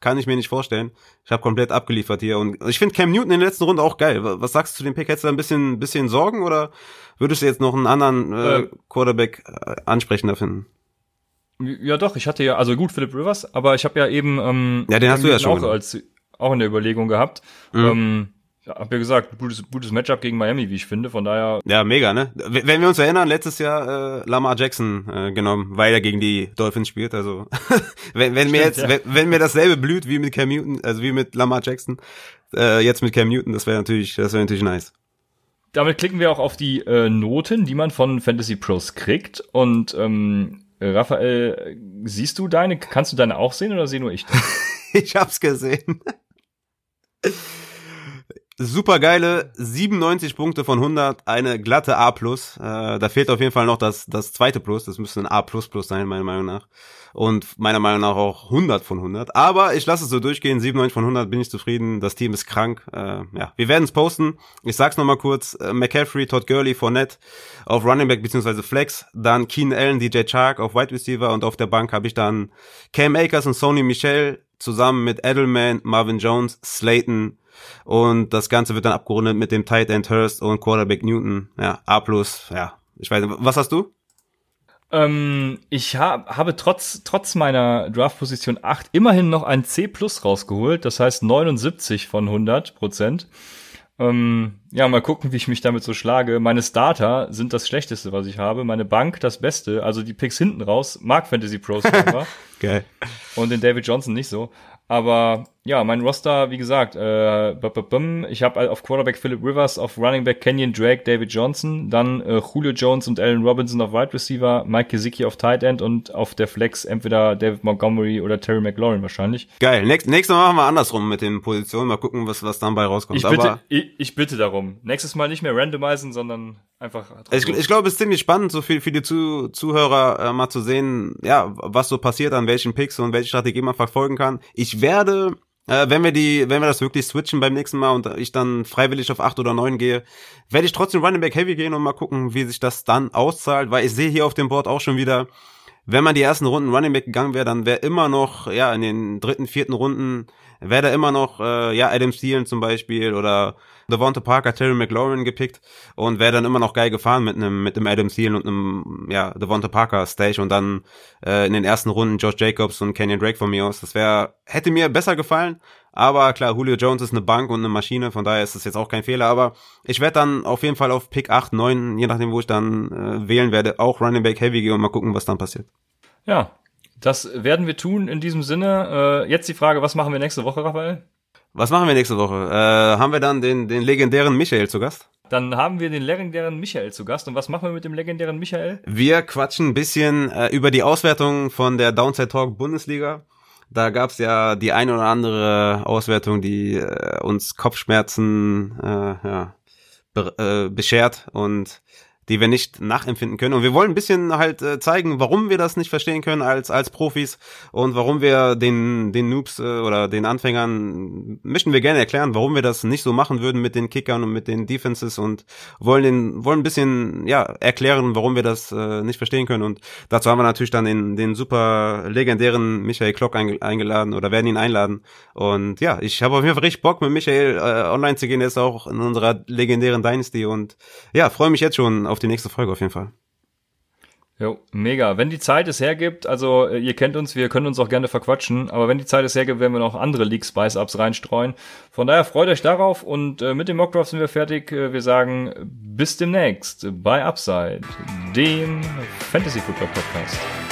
kann 0.00 0.18
ich 0.18 0.26
mir 0.26 0.36
nicht 0.36 0.48
vorstellen. 0.48 0.92
Ich 1.24 1.30
habe 1.30 1.42
komplett 1.42 1.72
abgeliefert 1.72 2.20
hier. 2.20 2.38
Und 2.38 2.62
ich 2.66 2.78
finde 2.78 2.94
Cam 2.94 3.10
Newton 3.10 3.30
in 3.30 3.40
der 3.40 3.48
letzten 3.48 3.64
Runde 3.64 3.82
auch 3.82 3.96
geil. 3.98 4.20
Was 4.22 4.52
sagst 4.52 4.74
du 4.74 4.78
zu 4.78 4.84
dem 4.84 4.94
Pick? 4.94 5.08
Hättest 5.08 5.24
du 5.24 5.28
da 5.28 5.32
ein 5.32 5.36
bisschen, 5.36 5.78
bisschen 5.78 6.08
Sorgen 6.08 6.42
oder 6.42 6.70
würdest 7.18 7.42
du 7.42 7.46
jetzt 7.46 7.60
noch 7.60 7.74
einen 7.74 7.86
anderen 7.86 8.32
äh, 8.32 8.56
Äh, 8.56 8.70
Quarterback 8.88 9.44
äh, 9.46 9.76
ansprechender 9.84 10.36
finden? 10.36 10.66
Ja, 11.58 11.96
doch, 11.96 12.16
ich 12.16 12.26
hatte 12.26 12.44
ja, 12.44 12.56
also 12.56 12.76
gut, 12.76 12.92
Philip 12.92 13.14
Rivers, 13.14 13.54
aber 13.54 13.74
ich 13.74 13.84
habe 13.84 13.98
ja 13.98 14.08
eben 14.08 14.38
ähm, 14.38 14.86
Ja, 14.90 14.98
den 14.98 15.10
hast 15.10 15.24
du 15.24 15.28
ja 15.28 15.38
schon 15.38 15.64
auch 15.64 15.70
als 15.70 15.98
auch 16.38 16.52
in 16.52 16.58
der 16.58 16.68
Überlegung 16.68 17.08
gehabt. 17.08 17.40
Mhm. 17.72 17.84
Ähm, 17.84 18.28
ja, 18.66 18.74
hab 18.74 18.92
ja 18.92 18.98
gesagt, 18.98 19.38
gutes, 19.38 19.62
gutes 19.70 19.92
Matchup 19.92 20.20
gegen 20.20 20.36
Miami, 20.36 20.68
wie 20.68 20.74
ich 20.74 20.86
finde. 20.86 21.08
Von 21.10 21.24
daher, 21.24 21.60
Ja, 21.64 21.84
mega, 21.84 22.12
ne? 22.12 22.32
Wenn 22.34 22.80
wir 22.80 22.88
uns 22.88 22.98
erinnern, 22.98 23.28
letztes 23.28 23.58
Jahr 23.58 24.22
äh, 24.22 24.28
Lamar 24.28 24.56
Jackson 24.58 25.08
äh, 25.08 25.32
genommen, 25.32 25.76
weil 25.76 25.92
er 25.94 26.00
gegen 26.00 26.20
die 26.20 26.50
Dolphins 26.56 26.88
spielt. 26.88 27.14
Also 27.14 27.46
wenn, 28.14 28.34
wenn 28.34 28.50
mir 28.50 28.62
Stimmt, 28.62 28.76
jetzt, 28.76 28.78
ja. 28.78 28.88
wenn, 28.88 29.00
wenn 29.04 29.28
mir 29.28 29.38
dasselbe 29.38 29.76
blüht 29.76 30.08
wie 30.08 30.18
mit 30.18 30.34
Cam 30.34 30.48
Newton, 30.48 30.80
also 30.82 31.02
wie 31.02 31.12
mit 31.12 31.34
Lamar 31.34 31.60
Jackson, 31.62 31.98
äh, 32.54 32.80
jetzt 32.80 33.02
mit 33.02 33.14
Cam 33.14 33.28
Newton, 33.28 33.52
das 33.52 33.66
wäre 33.66 33.78
natürlich, 33.78 34.14
das 34.16 34.32
wäre 34.32 34.42
natürlich 34.42 34.62
nice. 34.62 34.92
damit 35.72 35.98
klicken 35.98 36.18
wir 36.20 36.30
auch 36.30 36.38
auf 36.38 36.56
die 36.56 36.80
äh, 36.80 37.08
Noten, 37.08 37.64
die 37.64 37.74
man 37.74 37.90
von 37.90 38.20
Fantasy 38.20 38.56
Pros 38.56 38.94
kriegt. 38.94 39.40
Und 39.52 39.94
ähm, 39.98 40.62
Äh, 40.78 40.90
Raphael, 40.90 41.78
siehst 42.04 42.38
du 42.38 42.48
deine, 42.48 42.78
kannst 42.78 43.10
du 43.10 43.16
deine 43.16 43.38
auch 43.38 43.54
sehen 43.54 43.72
oder 43.72 43.86
sehe 43.86 43.98
nur 44.00 44.12
ich 44.12 44.26
ich 44.92 45.16
hab's 45.16 45.40
gesehen. 45.40 46.00
Super 48.58 49.00
geile 49.00 49.52
97 49.56 50.34
Punkte 50.34 50.64
von 50.64 50.78
100, 50.78 51.28
eine 51.28 51.60
glatte 51.60 51.98
A+. 51.98 52.08
Äh, 52.08 52.98
da 52.98 53.08
fehlt 53.10 53.28
auf 53.28 53.38
jeden 53.38 53.52
Fall 53.52 53.66
noch 53.66 53.76
das, 53.76 54.06
das 54.06 54.32
zweite 54.32 54.60
Plus, 54.60 54.84
das 54.84 54.96
müsste 54.96 55.20
ein 55.20 55.26
A++ 55.26 55.44
sein, 55.82 56.06
meiner 56.06 56.24
Meinung 56.24 56.46
nach. 56.46 56.66
Und 57.12 57.58
meiner 57.58 57.80
Meinung 57.80 58.00
nach 58.00 58.16
auch 58.16 58.44
100 58.44 58.82
von 58.82 58.96
100. 58.96 59.36
Aber 59.36 59.74
ich 59.74 59.84
lasse 59.84 60.04
es 60.04 60.10
so 60.10 60.20
durchgehen, 60.20 60.58
97 60.58 60.94
von 60.94 61.02
100 61.02 61.30
bin 61.30 61.42
ich 61.42 61.50
zufrieden, 61.50 62.00
das 62.00 62.14
Team 62.14 62.32
ist 62.32 62.46
krank. 62.46 62.82
Äh, 62.94 63.24
ja, 63.34 63.52
wir 63.56 63.68
werden 63.68 63.84
es 63.84 63.92
posten. 63.92 64.38
Ich 64.62 64.76
sag's 64.76 64.96
nochmal 64.96 65.18
kurz, 65.18 65.52
äh, 65.60 65.74
McCaffrey, 65.74 66.26
Todd 66.26 66.46
Gurley, 66.46 66.72
Fournette 66.72 67.18
auf 67.66 67.84
Running 67.84 68.08
Back 68.08 68.22
bzw. 68.22 68.62
Flex, 68.62 69.04
dann 69.12 69.48
Keen 69.48 69.74
Allen, 69.74 69.98
DJ 69.98 70.22
Chark 70.22 70.60
auf 70.60 70.74
Wide 70.74 70.92
Receiver 70.92 71.30
und 71.30 71.44
auf 71.44 71.58
der 71.58 71.66
Bank 71.66 71.92
habe 71.92 72.06
ich 72.06 72.14
dann 72.14 72.50
Cam 72.94 73.16
Akers 73.16 73.44
und 73.44 73.52
Sony 73.52 73.82
Michel 73.82 74.42
zusammen 74.58 75.04
mit 75.04 75.26
Edelman, 75.26 75.80
Marvin 75.84 76.18
Jones, 76.18 76.58
Slayton, 76.64 77.36
und 77.84 78.32
das 78.32 78.48
Ganze 78.48 78.74
wird 78.74 78.84
dann 78.84 78.92
abgerundet 78.92 79.36
mit 79.36 79.52
dem 79.52 79.64
Tight 79.64 79.90
End 79.90 80.10
Hurst 80.10 80.42
und 80.42 80.60
Quarterback 80.60 81.04
Newton. 81.04 81.50
Ja, 81.58 81.80
A+, 81.86 82.02
ja. 82.50 82.74
Ich 82.98 83.10
weiß 83.10 83.24
nicht, 83.24 83.36
was 83.38 83.56
hast 83.56 83.72
du? 83.72 83.92
Ähm, 84.92 85.58
ich 85.68 85.96
hab, 85.96 86.36
habe 86.36 86.56
trotz, 86.56 87.02
trotz 87.04 87.34
meiner 87.34 87.90
Draft-Position 87.90 88.58
8 88.62 88.88
immerhin 88.92 89.30
noch 89.30 89.42
ein 89.42 89.64
C 89.64 89.88
plus 89.88 90.24
rausgeholt. 90.24 90.84
Das 90.84 91.00
heißt 91.00 91.22
79 91.22 92.06
von 92.06 92.26
100 92.26 92.74
Prozent. 92.76 93.28
Ähm, 93.98 94.60
ja, 94.72 94.86
mal 94.88 95.00
gucken, 95.00 95.32
wie 95.32 95.36
ich 95.36 95.48
mich 95.48 95.62
damit 95.62 95.82
so 95.82 95.94
schlage. 95.94 96.38
Meine 96.38 96.62
Starter 96.62 97.28
sind 97.32 97.52
das 97.52 97.66
Schlechteste, 97.66 98.12
was 98.12 98.26
ich 98.26 98.38
habe. 98.38 98.62
Meine 98.62 98.84
Bank 98.84 99.20
das 99.20 99.38
Beste. 99.38 99.82
Also 99.82 100.02
die 100.02 100.14
Picks 100.14 100.38
hinten 100.38 100.62
raus. 100.62 100.98
Mag 101.02 101.26
Fantasy 101.26 101.58
Pros. 101.58 101.84
Geil. 102.60 102.84
Und 103.34 103.50
den 103.50 103.60
David 103.60 103.86
Johnson 103.86 104.14
nicht 104.14 104.28
so. 104.28 104.50
Aber 104.86 105.44
ja, 105.66 105.82
mein 105.84 106.00
Roster, 106.00 106.50
wie 106.50 106.58
gesagt, 106.58 106.94
äh, 106.94 107.50
ich 108.30 108.42
habe 108.42 108.70
auf 108.70 108.82
Quarterback 108.82 109.18
Philip 109.18 109.44
Rivers, 109.44 109.78
auf 109.78 109.98
Running 109.98 110.24
Back 110.24 110.40
Kenyon 110.40 110.72
Drake, 110.72 111.02
David 111.04 111.32
Johnson, 111.32 111.90
dann 111.90 112.20
äh, 112.20 112.40
Julio 112.40 112.70
Jones 112.70 113.08
und 113.08 113.18
Allen 113.18 113.42
Robinson 113.42 113.80
auf 113.80 113.92
Wide 113.92 114.14
Receiver, 114.14 114.64
Mike 114.66 114.90
Gesicki 114.90 115.24
auf 115.24 115.36
Tight 115.36 115.62
End 115.62 115.82
und 115.82 116.14
auf 116.14 116.34
der 116.34 116.46
Flex 116.46 116.84
entweder 116.84 117.34
David 117.34 117.64
Montgomery 117.64 118.20
oder 118.20 118.40
Terry 118.40 118.60
McLaurin 118.60 119.02
wahrscheinlich. 119.02 119.48
Geil. 119.58 119.84
Nächst, 119.84 120.08
nächstes 120.08 120.34
Mal 120.34 120.46
machen 120.52 120.56
wir 120.56 120.64
andersrum 120.64 121.08
mit 121.08 121.20
den 121.20 121.42
Positionen. 121.42 121.88
Mal 121.88 121.96
gucken, 121.96 122.26
was, 122.26 122.42
was 122.42 122.58
dann 122.58 122.74
bei 122.74 122.84
rauskommt. 122.84 123.18
Ich 123.18 123.28
bitte, 123.28 123.60
ich, 123.68 123.90
ich 123.98 124.14
bitte 124.14 124.36
darum. 124.36 124.78
Nächstes 124.82 125.14
Mal 125.14 125.28
nicht 125.28 125.42
mehr 125.42 125.56
randomisen, 125.56 126.12
sondern 126.12 126.60
einfach. 126.78 127.06
Ich, 127.30 127.48
ich 127.48 127.66
glaube, 127.66 127.88
es 127.88 127.94
ist 127.94 127.98
ziemlich 127.98 128.20
spannend, 128.20 128.52
so 128.52 128.62
viel 128.62 128.80
für 128.80 128.92
die 128.92 129.02
Zu 129.02 129.48
Zuhörer 129.48 130.20
äh, 130.20 130.32
mal 130.32 130.48
zu 130.48 130.60
sehen, 130.60 131.16
ja, 131.22 131.52
was 131.56 131.88
so 131.88 131.98
passiert, 131.98 132.32
an 132.32 132.46
welchen 132.46 132.74
Picks 132.74 132.98
und 132.98 133.12
welche 133.12 133.28
Strategie 133.28 133.62
man 133.62 133.74
verfolgen 133.74 134.16
kann. 134.16 134.40
Ich 134.54 134.80
werde 134.80 135.36
äh, 135.66 135.88
wenn 135.88 136.04
wir 136.04 136.12
die, 136.12 136.48
wenn 136.48 136.62
wir 136.62 136.68
das 136.68 136.80
wirklich 136.80 137.06
switchen 137.06 137.40
beim 137.40 137.54
nächsten 137.54 137.78
Mal 137.78 137.90
und 137.90 138.06
ich 138.18 138.32
dann 138.32 138.64
freiwillig 138.64 139.10
auf 139.10 139.20
acht 139.20 139.38
oder 139.38 139.54
neun 139.54 139.78
gehe, 139.78 140.04
werde 140.50 140.66
ich 140.66 140.72
trotzdem 140.72 141.04
Running 141.04 141.20
Back 141.20 141.34
Heavy 141.34 141.56
gehen 141.56 141.74
und 141.74 141.82
mal 141.82 141.92
gucken, 141.92 142.34
wie 142.34 142.44
sich 142.44 142.60
das 142.60 142.84
dann 142.84 143.12
auszahlt, 143.12 143.70
weil 143.70 143.84
ich 143.84 143.94
sehe 143.94 144.10
hier 144.10 144.26
auf 144.26 144.34
dem 144.34 144.48
Board 144.48 144.68
auch 144.68 144.80
schon 144.80 144.96
wieder, 144.96 145.26
wenn 145.84 146.04
man 146.04 146.14
die 146.14 146.22
ersten 146.22 146.46
Runden 146.46 146.74
Running 146.74 146.92
Back 146.92 147.06
gegangen 147.06 147.34
wäre, 147.34 147.44
dann 147.44 147.66
wäre 147.66 147.78
immer 147.78 148.08
noch, 148.08 148.50
ja, 148.50 148.72
in 148.72 148.80
den 148.80 149.20
dritten, 149.20 149.46
vierten 149.46 149.72
Runden, 149.72 150.26
wäre 150.60 150.82
da 150.82 150.92
immer 150.92 151.12
noch, 151.12 151.40
äh, 151.40 151.76
ja, 151.76 151.90
Adam 151.90 152.10
Thielen 152.10 152.46
zum 152.46 152.60
Beispiel 152.60 153.14
oder 153.14 153.56
Devonta 153.88 154.20
Parker, 154.20 154.54
Terry 154.54 154.74
McLaurin 154.74 155.24
gepickt 155.24 155.60
und 155.94 156.18
wäre 156.18 156.32
dann 156.32 156.44
immer 156.44 156.58
noch 156.58 156.72
geil 156.72 156.90
gefahren 156.90 157.24
mit 157.24 157.36
einem 157.36 157.62
mit 157.62 157.76
einem 157.76 157.86
Adam 157.86 158.08
Thielen 158.08 158.34
und 158.34 158.46
einem 158.46 159.06
ja 159.10 159.30
Devonta 159.34 159.68
Parker 159.68 160.04
Stage 160.06 160.42
und 160.42 160.48
dann 160.48 160.82
äh, 161.24 161.46
in 161.46 161.52
den 161.52 161.64
ersten 161.64 161.90
Runden 161.90 162.18
Josh 162.18 162.34
Jacobs 162.38 162.80
und 162.80 162.94
Kenyon 162.94 163.20
Drake 163.20 163.38
von 163.38 163.50
mir 163.50 163.64
aus. 163.64 163.80
Das 163.80 163.94
wäre 163.94 164.34
hätte 164.44 164.70
mir 164.70 164.88
besser 164.88 165.14
gefallen, 165.14 165.60
aber 165.92 166.32
klar, 166.32 166.54
Julio 166.54 166.74
Jones 166.74 167.00
ist 167.00 167.12
eine 167.12 167.22
Bank 167.22 167.48
und 167.48 167.60
eine 167.60 167.68
Maschine, 167.68 168.10
von 168.10 168.24
daher 168.24 168.42
ist 168.42 168.54
das 168.54 168.64
jetzt 168.64 168.76
auch 168.76 168.88
kein 168.88 169.02
Fehler, 169.02 169.26
aber 169.26 169.54
ich 169.84 170.00
werde 170.00 170.14
dann 170.14 170.44
auf 170.44 170.62
jeden 170.62 170.76
Fall 170.76 170.90
auf 170.90 171.08
Pick 171.08 171.30
8, 171.30 171.52
9, 171.52 171.98
je 171.98 172.06
nachdem, 172.06 172.32
wo 172.32 172.40
ich 172.40 172.46
dann 172.46 172.90
äh, 172.90 173.28
wählen 173.28 173.52
werde, 173.52 173.78
auch 173.78 174.00
Running 174.00 174.22
Back 174.22 174.40
Heavy 174.40 174.62
gehen 174.62 174.72
und 174.72 174.80
mal 174.80 174.90
gucken, 174.90 175.14
was 175.14 175.24
dann 175.24 175.38
passiert. 175.38 175.68
Ja, 176.26 176.50
das 177.00 177.28
werden 177.34 177.66
wir 177.66 177.76
tun 177.76 178.08
in 178.08 178.20
diesem 178.20 178.42
Sinne. 178.42 179.24
Äh, 179.26 179.30
jetzt 179.30 179.48
die 179.48 179.54
Frage, 179.54 179.82
was 179.82 179.94
machen 179.94 180.12
wir 180.12 180.18
nächste 180.18 180.44
Woche, 180.44 180.64
Raphael? 180.64 181.04
Was 181.52 181.70
machen 181.70 181.88
wir 181.88 181.94
nächste 181.94 182.18
Woche? 182.18 182.50
Äh, 182.50 182.98
haben 182.98 183.12
wir 183.12 183.20
dann 183.20 183.40
den, 183.40 183.68
den 183.68 183.82
legendären 183.82 184.36
Michael 184.36 184.68
zu 184.68 184.78
Gast? 184.78 185.08
Dann 185.30 185.56
haben 185.56 185.80
wir 185.80 185.90
den 185.90 186.02
legendären 186.02 186.58
Michael 186.58 186.92
zu 186.92 187.04
Gast. 187.04 187.28
Und 187.28 187.34
was 187.34 187.48
machen 187.48 187.68
wir 187.68 187.72
mit 187.72 187.84
dem 187.84 187.94
legendären 187.94 188.38
Michael? 188.38 188.80
Wir 188.84 189.22
quatschen 189.22 189.68
ein 189.68 189.74
bisschen 189.74 190.30
äh, 190.30 190.48
über 190.48 190.70
die 190.70 190.82
Auswertung 190.82 191.50
von 191.50 191.78
der 191.78 191.92
Downside 191.92 192.28
Talk 192.28 192.58
Bundesliga. 192.58 193.24
Da 193.70 193.90
gab's 193.90 194.18
ja 194.18 194.54
die 194.54 194.72
eine 194.72 194.94
oder 194.94 195.06
andere 195.06 195.82
Auswertung, 195.84 196.40
die 196.40 196.74
äh, 196.74 197.20
uns 197.22 197.56
Kopfschmerzen 197.56 198.78
äh, 198.80 198.86
ja, 198.86 199.54
be 200.14 200.34
äh, 200.38 200.70
beschert. 200.70 201.26
Und 201.32 201.82
die 202.28 202.40
wir 202.40 202.48
nicht 202.48 202.80
nachempfinden 202.80 203.38
können. 203.38 203.54
Und 203.54 203.62
wir 203.62 203.72
wollen 203.72 203.90
ein 203.90 203.94
bisschen 203.94 204.36
halt 204.36 204.62
äh, 204.62 204.80
zeigen, 204.80 205.20
warum 205.20 205.48
wir 205.48 205.58
das 205.58 205.76
nicht 205.76 205.90
verstehen 205.90 206.22
können 206.22 206.42
als 206.42 206.70
als 206.70 206.90
Profis 206.90 207.38
und 207.72 207.94
warum 207.94 208.20
wir 208.20 208.56
den 208.56 209.12
den 209.12 209.28
Noobs 209.28 209.58
äh, 209.58 209.62
oder 209.62 210.08
den 210.08 210.24
Anfängern 210.24 211.38
möchten 211.42 211.72
wir 211.72 211.80
gerne 211.80 211.98
erklären, 211.98 212.34
warum 212.34 212.54
wir 212.54 212.62
das 212.62 212.84
nicht 212.84 213.02
so 213.02 213.12
machen 213.12 213.40
würden 213.40 213.62
mit 213.62 213.74
den 213.74 213.90
Kickern 213.90 214.22
und 214.22 214.32
mit 214.32 214.48
den 214.48 214.66
Defenses 214.66 215.18
und 215.18 215.44
wollen 215.78 216.02
den 216.02 216.44
wollen 216.44 216.60
ein 216.60 216.64
bisschen 216.64 217.26
ja 217.26 217.42
erklären, 217.42 218.14
warum 218.14 218.34
wir 218.34 218.42
das 218.42 218.72
äh, 218.72 219.02
nicht 219.02 219.18
verstehen 219.18 219.46
können. 219.46 219.62
Und 219.62 219.80
dazu 220.08 220.30
haben 220.30 220.38
wir 220.38 220.42
natürlich 220.44 220.70
dann 220.70 220.84
den 220.84 221.16
den 221.16 221.34
super 221.34 222.04
legendären 222.08 222.82
Michael 222.82 223.12
Klock 223.12 223.36
eingeladen 223.36 224.14
oder 224.14 224.30
werden 224.30 224.46
ihn 224.46 224.56
einladen. 224.56 225.02
Und 225.34 225.80
ja, 225.80 225.98
ich 226.00 226.22
habe 226.22 226.36
auf 226.36 226.42
jeden 226.42 226.54
Fall 226.54 226.64
richtig 226.64 226.82
Bock 226.82 227.00
mit 227.00 227.10
Michael 227.10 227.58
äh, 227.58 227.88
online 227.88 228.16
zu 228.16 228.26
gehen. 228.26 228.40
Er 228.40 228.48
ist 228.48 228.58
auch 228.58 228.86
in 228.86 229.00
unserer 229.00 229.44
legendären 229.46 230.02
Dynasty 230.02 230.46
und 230.46 230.76
ja, 231.12 231.30
freue 231.30 231.50
mich 231.50 231.60
jetzt 231.60 231.76
schon 231.76 232.06
auf 232.06 232.15
die 232.18 232.28
nächste 232.28 232.48
Folge 232.48 232.72
auf 232.72 232.80
jeden 232.80 232.92
Fall. 232.92 233.12
Jo, 234.38 234.58
mega. 234.70 235.16
Wenn 235.16 235.30
die 235.30 235.38
Zeit 235.38 235.66
es 235.66 235.80
hergibt, 235.80 236.26
also 236.26 236.66
äh, 236.66 236.78
ihr 236.78 236.94
kennt 236.94 237.16
uns, 237.16 237.36
wir 237.36 237.48
können 237.48 237.66
uns 237.66 237.78
auch 237.78 237.88
gerne 237.88 238.06
verquatschen, 238.06 238.70
aber 238.70 238.86
wenn 238.86 238.98
die 238.98 239.06
Zeit 239.06 239.24
es 239.24 239.34
hergibt, 239.34 239.60
werden 239.60 239.72
wir 239.72 239.78
noch 239.78 239.94
andere 239.94 240.24
League 240.24 240.44
Spice 240.44 240.76
Ups 240.76 240.98
reinstreuen. 240.98 241.54
Von 241.90 242.06
daher 242.06 242.24
freut 242.24 242.48
euch 242.48 242.60
darauf 242.60 243.02
und 243.02 243.40
äh, 243.40 243.54
mit 243.54 243.68
dem 243.68 243.78
Mockdraft 243.78 244.10
sind 244.10 244.20
wir 244.20 244.28
fertig. 244.28 244.72
Äh, 244.72 244.92
wir 244.92 245.00
sagen 245.00 245.54
bis 245.64 246.18
demnächst 246.18 246.86
bei 247.02 247.24
Upside, 247.24 247.80
dem 248.34 248.82
Fantasy 249.32 249.60
Football 249.60 249.88
Podcast. 249.94 250.65